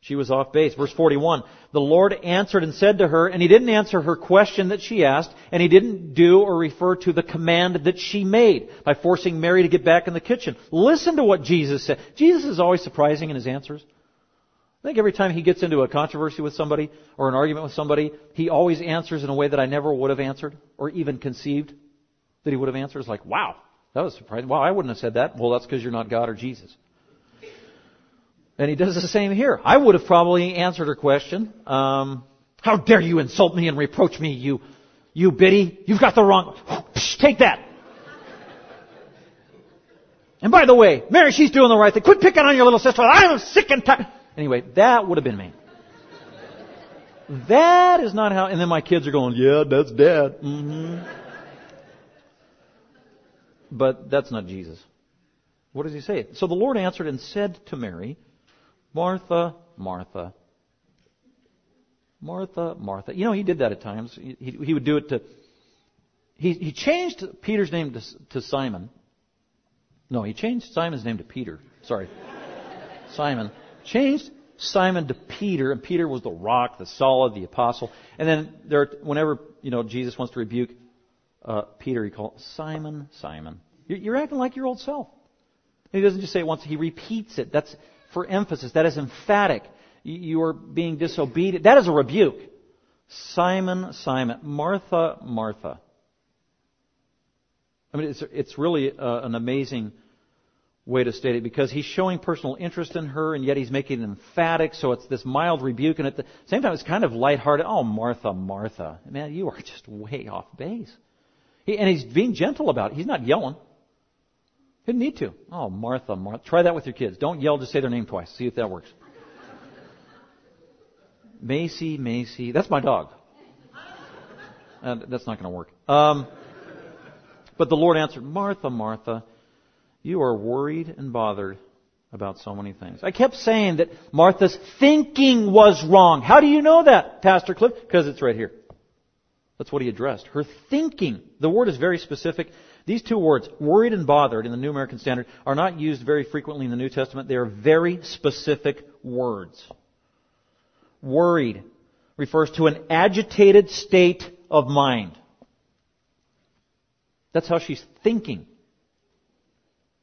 She 0.00 0.14
was 0.14 0.30
off 0.30 0.50
base. 0.50 0.72
Verse 0.72 0.90
41. 0.90 1.42
The 1.72 1.82
Lord 1.82 2.14
answered 2.14 2.62
and 2.62 2.72
said 2.72 2.98
to 2.98 3.08
her, 3.08 3.28
and 3.28 3.42
He 3.42 3.48
didn't 3.48 3.68
answer 3.68 4.00
her 4.00 4.16
question 4.16 4.70
that 4.70 4.80
she 4.80 5.04
asked, 5.04 5.30
and 5.50 5.60
He 5.60 5.68
didn't 5.68 6.14
do 6.14 6.40
or 6.40 6.56
refer 6.56 6.96
to 6.96 7.12
the 7.12 7.22
command 7.22 7.84
that 7.84 7.98
she 7.98 8.24
made 8.24 8.70
by 8.86 8.94
forcing 8.94 9.38
Mary 9.38 9.64
to 9.64 9.68
get 9.68 9.84
back 9.84 10.08
in 10.08 10.14
the 10.14 10.20
kitchen. 10.20 10.56
Listen 10.70 11.16
to 11.16 11.24
what 11.24 11.42
Jesus 11.42 11.84
said. 11.84 11.98
Jesus 12.16 12.46
is 12.46 12.58
always 12.58 12.80
surprising 12.80 13.28
in 13.28 13.36
His 13.36 13.46
answers. 13.46 13.84
I 14.82 14.88
think 14.88 14.98
every 14.98 15.12
time 15.12 15.32
he 15.32 15.42
gets 15.42 15.62
into 15.62 15.82
a 15.82 15.88
controversy 15.88 16.42
with 16.42 16.54
somebody 16.54 16.90
or 17.16 17.28
an 17.28 17.34
argument 17.34 17.64
with 17.64 17.72
somebody, 17.72 18.12
he 18.34 18.48
always 18.48 18.80
answers 18.80 19.22
in 19.22 19.30
a 19.30 19.34
way 19.34 19.46
that 19.46 19.60
I 19.60 19.66
never 19.66 19.94
would 19.94 20.10
have 20.10 20.18
answered 20.18 20.56
or 20.76 20.90
even 20.90 21.18
conceived 21.18 21.72
that 22.42 22.50
he 22.50 22.56
would 22.56 22.66
have 22.66 22.74
answered. 22.74 22.98
It's 22.98 23.08
like, 23.08 23.24
wow, 23.24 23.54
that 23.94 24.02
was 24.02 24.16
surprising. 24.16 24.48
Wow, 24.48 24.60
I 24.60 24.72
wouldn't 24.72 24.90
have 24.90 24.98
said 24.98 25.14
that. 25.14 25.38
Well, 25.38 25.50
that's 25.50 25.64
because 25.64 25.84
you're 25.84 25.92
not 25.92 26.10
God 26.10 26.28
or 26.28 26.34
Jesus. 26.34 26.74
And 28.58 28.68
he 28.68 28.74
does 28.74 28.96
the 28.96 29.02
same 29.02 29.32
here. 29.32 29.60
I 29.64 29.76
would 29.76 29.94
have 29.94 30.06
probably 30.06 30.56
answered 30.56 30.88
her 30.88 30.96
question. 30.96 31.52
Um, 31.64 32.24
how 32.60 32.76
dare 32.76 33.00
you 33.00 33.20
insult 33.20 33.54
me 33.54 33.68
and 33.68 33.78
reproach 33.78 34.18
me, 34.18 34.32
you, 34.32 34.60
you 35.12 35.30
biddy? 35.30 35.78
You've 35.86 36.00
got 36.00 36.16
the 36.16 36.24
wrong. 36.24 36.56
Take 37.20 37.38
that. 37.38 37.60
And 40.40 40.50
by 40.50 40.66
the 40.66 40.74
way, 40.74 41.04
Mary, 41.08 41.30
she's 41.30 41.52
doing 41.52 41.68
the 41.68 41.76
right 41.76 41.94
thing. 41.94 42.02
Quit 42.02 42.20
picking 42.20 42.42
on 42.42 42.56
your 42.56 42.64
little 42.64 42.80
sister. 42.80 43.00
I'm 43.00 43.38
sick 43.38 43.70
and 43.70 43.84
tired. 43.84 44.08
Anyway, 44.36 44.62
that 44.74 45.06
would 45.06 45.18
have 45.18 45.24
been 45.24 45.36
me. 45.36 45.52
That 47.48 48.00
is 48.00 48.14
not 48.14 48.32
how. 48.32 48.46
And 48.46 48.60
then 48.60 48.68
my 48.68 48.80
kids 48.80 49.06
are 49.06 49.10
going, 49.10 49.34
"Yeah, 49.36 49.64
that's 49.68 49.90
dad." 49.90 50.40
Mm-hmm. 50.42 51.02
But 53.70 54.10
that's 54.10 54.30
not 54.30 54.46
Jesus. 54.46 54.78
What 55.72 55.84
does 55.84 55.94
he 55.94 56.00
say? 56.00 56.26
So 56.34 56.46
the 56.46 56.54
Lord 56.54 56.76
answered 56.76 57.06
and 57.06 57.18
said 57.18 57.58
to 57.66 57.76
Mary, 57.76 58.18
Martha, 58.92 59.54
Martha. 59.78 60.34
Martha, 62.20 62.76
Martha. 62.78 63.16
You 63.16 63.24
know, 63.24 63.32
he 63.32 63.42
did 63.42 63.60
that 63.60 63.72
at 63.72 63.80
times. 63.80 64.14
He, 64.14 64.36
he 64.38 64.74
would 64.74 64.84
do 64.84 64.98
it 64.98 65.08
to. 65.08 65.22
He, 66.34 66.52
he 66.52 66.72
changed 66.72 67.24
Peter's 67.40 67.72
name 67.72 67.94
to, 67.94 68.02
to 68.30 68.42
Simon. 68.42 68.90
No, 70.10 70.22
he 70.22 70.34
changed 70.34 70.72
Simon's 70.72 71.04
name 71.04 71.18
to 71.18 71.24
Peter. 71.24 71.58
Sorry. 71.82 72.10
Simon 73.14 73.50
changed 73.84 74.30
Simon 74.56 75.08
to 75.08 75.14
Peter, 75.14 75.72
and 75.72 75.82
Peter 75.82 76.06
was 76.06 76.22
the 76.22 76.30
rock, 76.30 76.78
the 76.78 76.86
solid, 76.86 77.34
the 77.34 77.44
apostle. 77.44 77.90
And 78.18 78.28
then 78.28 78.54
there, 78.64 78.90
whenever 79.02 79.40
you 79.60 79.70
know 79.70 79.82
Jesus 79.82 80.16
wants 80.16 80.34
to 80.34 80.40
rebuke 80.40 80.70
uh, 81.44 81.62
Peter, 81.78 82.04
he 82.04 82.10
calls 82.10 82.42
Simon, 82.54 83.08
Simon. 83.20 83.60
You're, 83.88 83.98
you're 83.98 84.16
acting 84.16 84.38
like 84.38 84.56
your 84.56 84.66
old 84.66 84.80
self. 84.80 85.08
And 85.92 86.00
he 86.00 86.06
doesn't 86.06 86.20
just 86.20 86.32
say 86.32 86.40
it 86.40 86.46
once; 86.46 86.62
he 86.62 86.76
repeats 86.76 87.38
it. 87.38 87.52
That's 87.52 87.74
for 88.12 88.26
emphasis. 88.26 88.72
That 88.72 88.86
is 88.86 88.96
emphatic. 88.96 89.64
You 90.04 90.42
are 90.42 90.52
being 90.52 90.96
disobedient. 90.96 91.64
That 91.64 91.78
is 91.78 91.88
a 91.88 91.92
rebuke. 91.92 92.38
Simon, 93.08 93.92
Simon, 93.92 94.38
Martha, 94.42 95.18
Martha. 95.22 95.80
I 97.92 97.96
mean, 97.96 98.08
it's 98.08 98.22
it's 98.32 98.58
really 98.58 98.96
uh, 98.96 99.20
an 99.26 99.34
amazing 99.34 99.92
way 100.84 101.04
to 101.04 101.12
state 101.12 101.36
it 101.36 101.42
because 101.44 101.70
he's 101.70 101.84
showing 101.84 102.18
personal 102.18 102.56
interest 102.58 102.96
in 102.96 103.06
her 103.06 103.36
and 103.36 103.44
yet 103.44 103.56
he's 103.56 103.70
making 103.70 104.00
it 104.00 104.04
emphatic 104.04 104.74
so 104.74 104.90
it's 104.90 105.06
this 105.06 105.24
mild 105.24 105.62
rebuke 105.62 105.98
and 106.00 106.08
at 106.08 106.16
the 106.16 106.24
same 106.46 106.60
time 106.60 106.72
it's 106.72 106.82
kind 106.82 107.04
of 107.04 107.12
lighthearted 107.12 107.64
oh 107.64 107.84
martha 107.84 108.32
martha 108.32 108.98
man 109.08 109.32
you 109.32 109.48
are 109.48 109.56
just 109.58 109.86
way 109.86 110.26
off 110.28 110.46
base. 110.56 110.90
He, 111.64 111.78
and 111.78 111.88
he's 111.88 112.02
being 112.02 112.34
gentle 112.34 112.68
about 112.68 112.90
it. 112.90 112.96
He's 112.96 113.06
not 113.06 113.24
yelling. 113.24 113.54
He 114.84 114.92
didn't 114.92 114.98
need 114.98 115.18
to. 115.18 115.32
Oh 115.52 115.70
martha 115.70 116.16
martha 116.16 116.44
try 116.44 116.62
that 116.62 116.74
with 116.74 116.86
your 116.86 116.94
kids. 116.94 117.16
Don't 117.16 117.40
yell 117.40 117.58
just 117.58 117.70
say 117.70 117.80
their 117.80 117.90
name 117.90 118.06
twice. 118.06 118.28
See 118.36 118.48
if 118.48 118.56
that 118.56 118.68
works. 118.68 118.88
Macy 121.40 121.96
macy 121.96 122.50
that's 122.50 122.68
my 122.68 122.80
dog. 122.80 123.10
Uh, 124.82 124.96
that's 125.08 125.28
not 125.28 125.38
going 125.38 125.44
to 125.44 125.56
work. 125.56 125.70
Um, 125.86 126.26
but 127.56 127.68
the 127.68 127.76
lord 127.76 127.96
answered 127.96 128.24
martha 128.24 128.68
martha 128.68 129.22
you 130.02 130.22
are 130.22 130.36
worried 130.36 130.94
and 130.96 131.12
bothered 131.12 131.58
about 132.12 132.38
so 132.38 132.54
many 132.54 132.72
things. 132.72 133.00
I 133.02 133.10
kept 133.10 133.34
saying 133.36 133.76
that 133.76 133.88
Martha's 134.12 134.56
thinking 134.78 135.50
was 135.50 135.84
wrong. 135.84 136.20
How 136.20 136.40
do 136.40 136.46
you 136.46 136.60
know 136.60 136.84
that, 136.84 137.22
Pastor 137.22 137.54
Cliff? 137.54 137.72
Because 137.80 138.06
it's 138.06 138.20
right 138.20 138.36
here. 138.36 138.52
That's 139.58 139.72
what 139.72 139.82
he 139.82 139.88
addressed. 139.88 140.26
Her 140.28 140.44
thinking. 140.70 141.20
The 141.40 141.48
word 141.48 141.68
is 141.68 141.76
very 141.76 141.98
specific. 141.98 142.48
These 142.84 143.02
two 143.02 143.18
words, 143.18 143.48
worried 143.60 143.92
and 143.92 144.06
bothered 144.06 144.44
in 144.44 144.50
the 144.50 144.58
New 144.58 144.70
American 144.70 144.98
Standard, 144.98 145.26
are 145.46 145.54
not 145.54 145.78
used 145.78 146.04
very 146.04 146.24
frequently 146.24 146.64
in 146.64 146.70
the 146.70 146.76
New 146.76 146.88
Testament. 146.88 147.28
They 147.28 147.36
are 147.36 147.46
very 147.46 148.02
specific 148.02 148.84
words. 149.02 149.64
Worried 151.00 151.62
refers 152.16 152.50
to 152.52 152.66
an 152.66 152.84
agitated 152.90 153.70
state 153.70 154.22
of 154.50 154.66
mind. 154.66 155.16
That's 157.32 157.48
how 157.48 157.58
she's 157.58 157.82
thinking. 158.02 158.46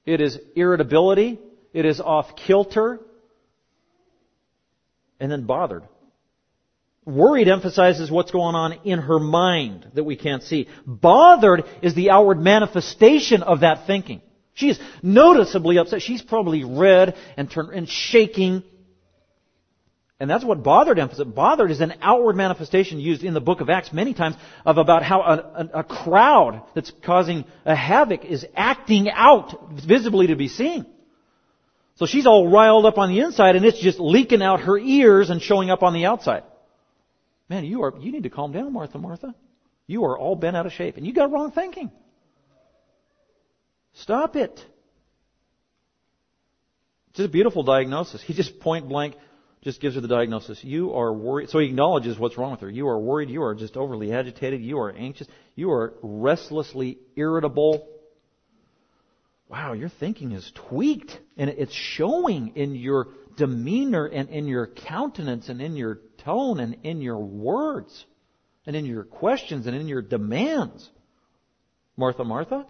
It 0.05 0.21
is 0.21 0.37
irritability. 0.55 1.39
It 1.73 1.85
is 1.85 1.99
off 1.99 2.35
kilter. 2.35 2.99
And 5.19 5.31
then 5.31 5.45
bothered. 5.45 5.83
Worried 7.05 7.47
emphasizes 7.47 8.11
what's 8.11 8.31
going 8.31 8.55
on 8.55 8.73
in 8.83 8.99
her 8.99 9.19
mind 9.19 9.91
that 9.95 10.03
we 10.03 10.15
can't 10.15 10.43
see. 10.43 10.67
Bothered 10.85 11.63
is 11.81 11.95
the 11.95 12.11
outward 12.11 12.39
manifestation 12.39 13.41
of 13.41 13.61
that 13.61 13.87
thinking. 13.87 14.21
She 14.53 14.69
is 14.69 14.79
noticeably 15.01 15.77
upset. 15.77 16.01
She's 16.01 16.21
probably 16.21 16.63
red 16.63 17.15
and, 17.37 17.49
turn, 17.49 17.71
and 17.73 17.87
shaking 17.89 18.63
and 20.19 20.29
that's 20.29 20.43
what 20.43 20.63
bothered 20.63 20.99
emphasizes. 20.99 21.33
Bothered 21.33 21.71
is 21.71 21.79
an 21.79 21.93
outward 22.01 22.35
manifestation 22.35 22.99
used 22.99 23.23
in 23.23 23.33
the 23.33 23.39
book 23.39 23.61
of 23.61 23.69
Acts 23.69 23.93
many 23.93 24.13
times 24.13 24.35
of 24.65 24.77
about 24.77 25.01
how 25.01 25.21
a, 25.21 25.35
a, 25.35 25.79
a, 25.79 25.83
crowd 25.83 26.61
that's 26.75 26.91
causing 27.03 27.45
a 27.65 27.73
havoc 27.73 28.25
is 28.25 28.45
acting 28.53 29.09
out 29.09 29.71
visibly 29.85 30.27
to 30.27 30.35
be 30.35 30.49
seen. 30.49 30.85
So 31.95 32.05
she's 32.05 32.27
all 32.27 32.49
riled 32.49 32.85
up 32.85 32.97
on 32.97 33.09
the 33.09 33.21
inside 33.21 33.55
and 33.55 33.63
it's 33.63 33.79
just 33.79 33.99
leaking 33.99 34.41
out 34.41 34.61
her 34.61 34.77
ears 34.77 35.29
and 35.29 35.41
showing 35.41 35.69
up 35.69 35.83
on 35.83 35.93
the 35.93 36.05
outside. 36.05 36.43
Man, 37.47 37.63
you 37.63 37.83
are, 37.83 37.93
you 37.97 38.11
need 38.11 38.23
to 38.23 38.29
calm 38.29 38.51
down, 38.51 38.73
Martha, 38.73 38.97
Martha. 38.97 39.33
You 39.87 40.03
are 40.05 40.17
all 40.17 40.35
bent 40.35 40.55
out 40.55 40.65
of 40.65 40.73
shape 40.73 40.97
and 40.97 41.07
you 41.07 41.13
got 41.13 41.31
wrong 41.31 41.51
thinking. 41.51 41.91
Stop 43.93 44.35
it. 44.35 44.51
It's 47.09 47.17
just 47.17 47.29
a 47.29 47.31
beautiful 47.31 47.63
diagnosis. 47.63 48.21
He 48.21 48.33
just 48.33 48.59
point 48.59 48.87
blank 48.87 49.15
just 49.61 49.81
gives 49.81 49.95
her 49.95 50.01
the 50.01 50.07
diagnosis. 50.07 50.63
You 50.63 50.93
are 50.93 51.11
worried. 51.11 51.49
So 51.49 51.59
he 51.59 51.67
acknowledges 51.67 52.17
what's 52.17 52.37
wrong 52.37 52.51
with 52.51 52.61
her. 52.61 52.69
You 52.69 52.87
are 52.87 52.99
worried. 52.99 53.29
You 53.29 53.43
are 53.43 53.55
just 53.55 53.75
overly 53.75 54.13
agitated. 54.13 54.61
You 54.61 54.79
are 54.79 54.91
anxious. 54.91 55.27
You 55.55 55.71
are 55.71 55.95
restlessly 56.01 56.99
irritable. 57.15 57.87
Wow, 59.49 59.73
your 59.73 59.89
thinking 59.89 60.31
is 60.31 60.49
tweaked. 60.69 61.19
And 61.35 61.49
it's 61.49 61.73
showing 61.73 62.55
in 62.55 62.75
your 62.75 63.07
demeanor 63.37 64.05
and 64.05 64.29
in 64.29 64.47
your 64.47 64.67
countenance 64.67 65.49
and 65.49 65.61
in 65.61 65.75
your 65.75 65.99
tone 66.23 66.59
and 66.59 66.77
in 66.83 67.01
your 67.01 67.19
words. 67.19 68.05
and 68.69 68.75
in 68.75 68.85
your 68.85 69.03
questions 69.03 69.65
and 69.65 69.75
in 69.75 69.87
your 69.87 70.03
demands. 70.03 70.87
Martha, 71.97 72.23
Martha? 72.23 72.67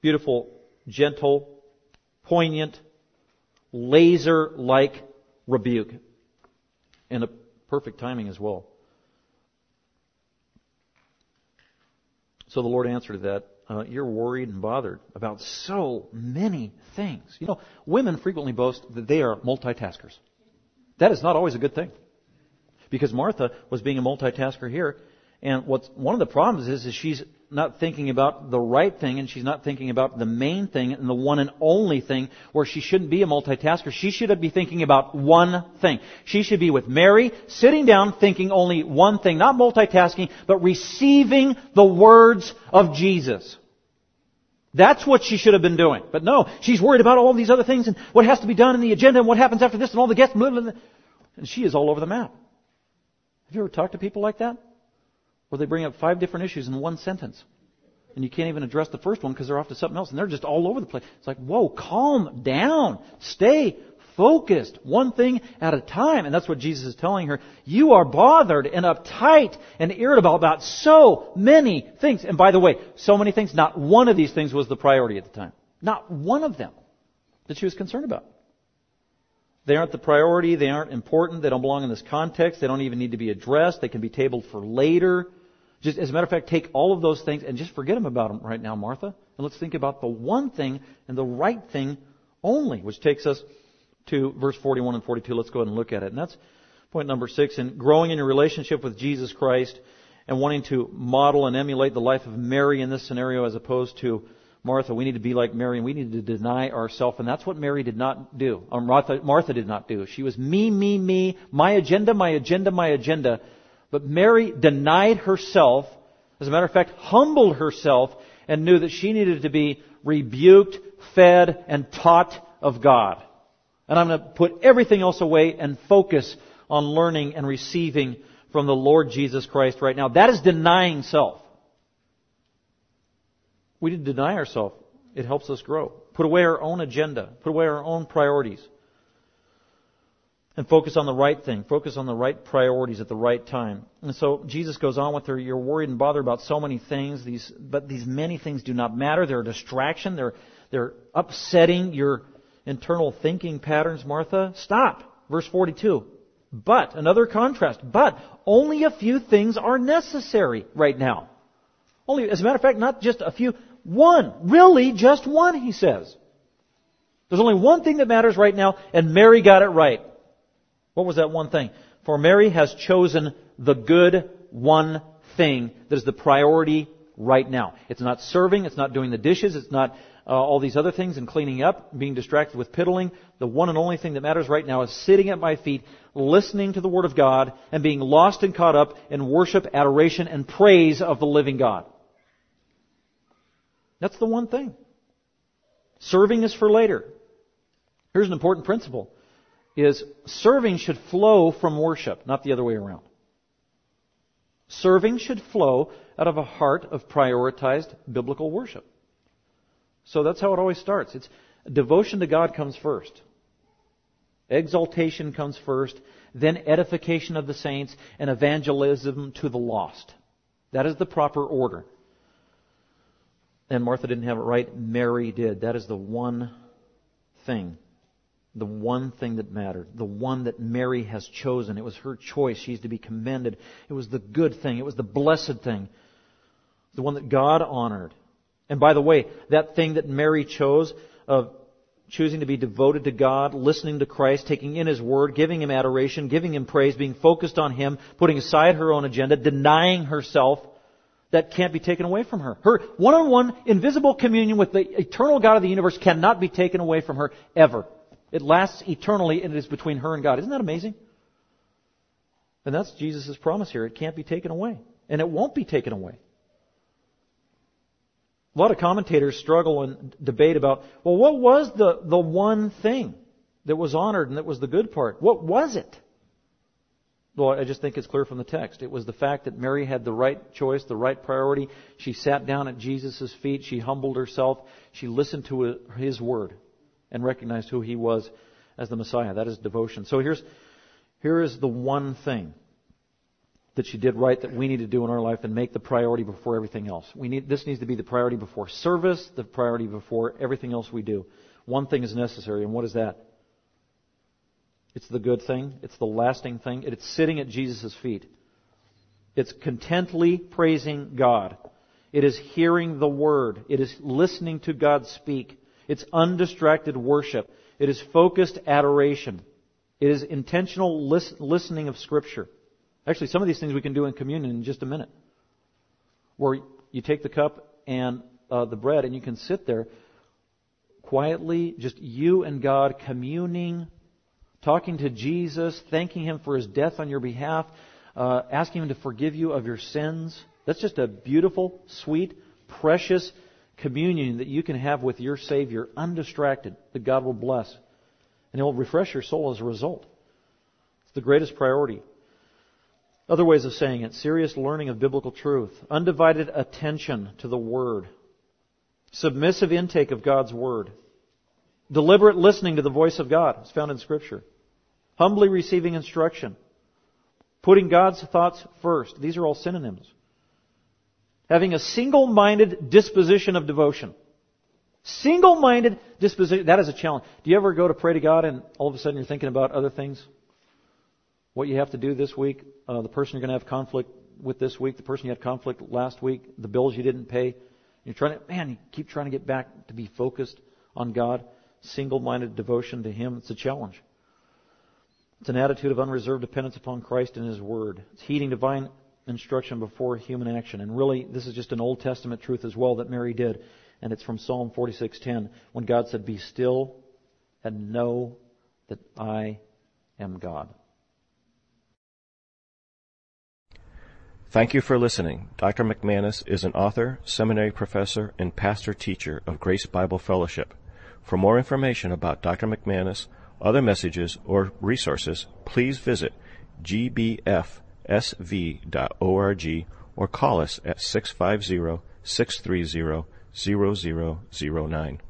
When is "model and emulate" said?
100.90-101.92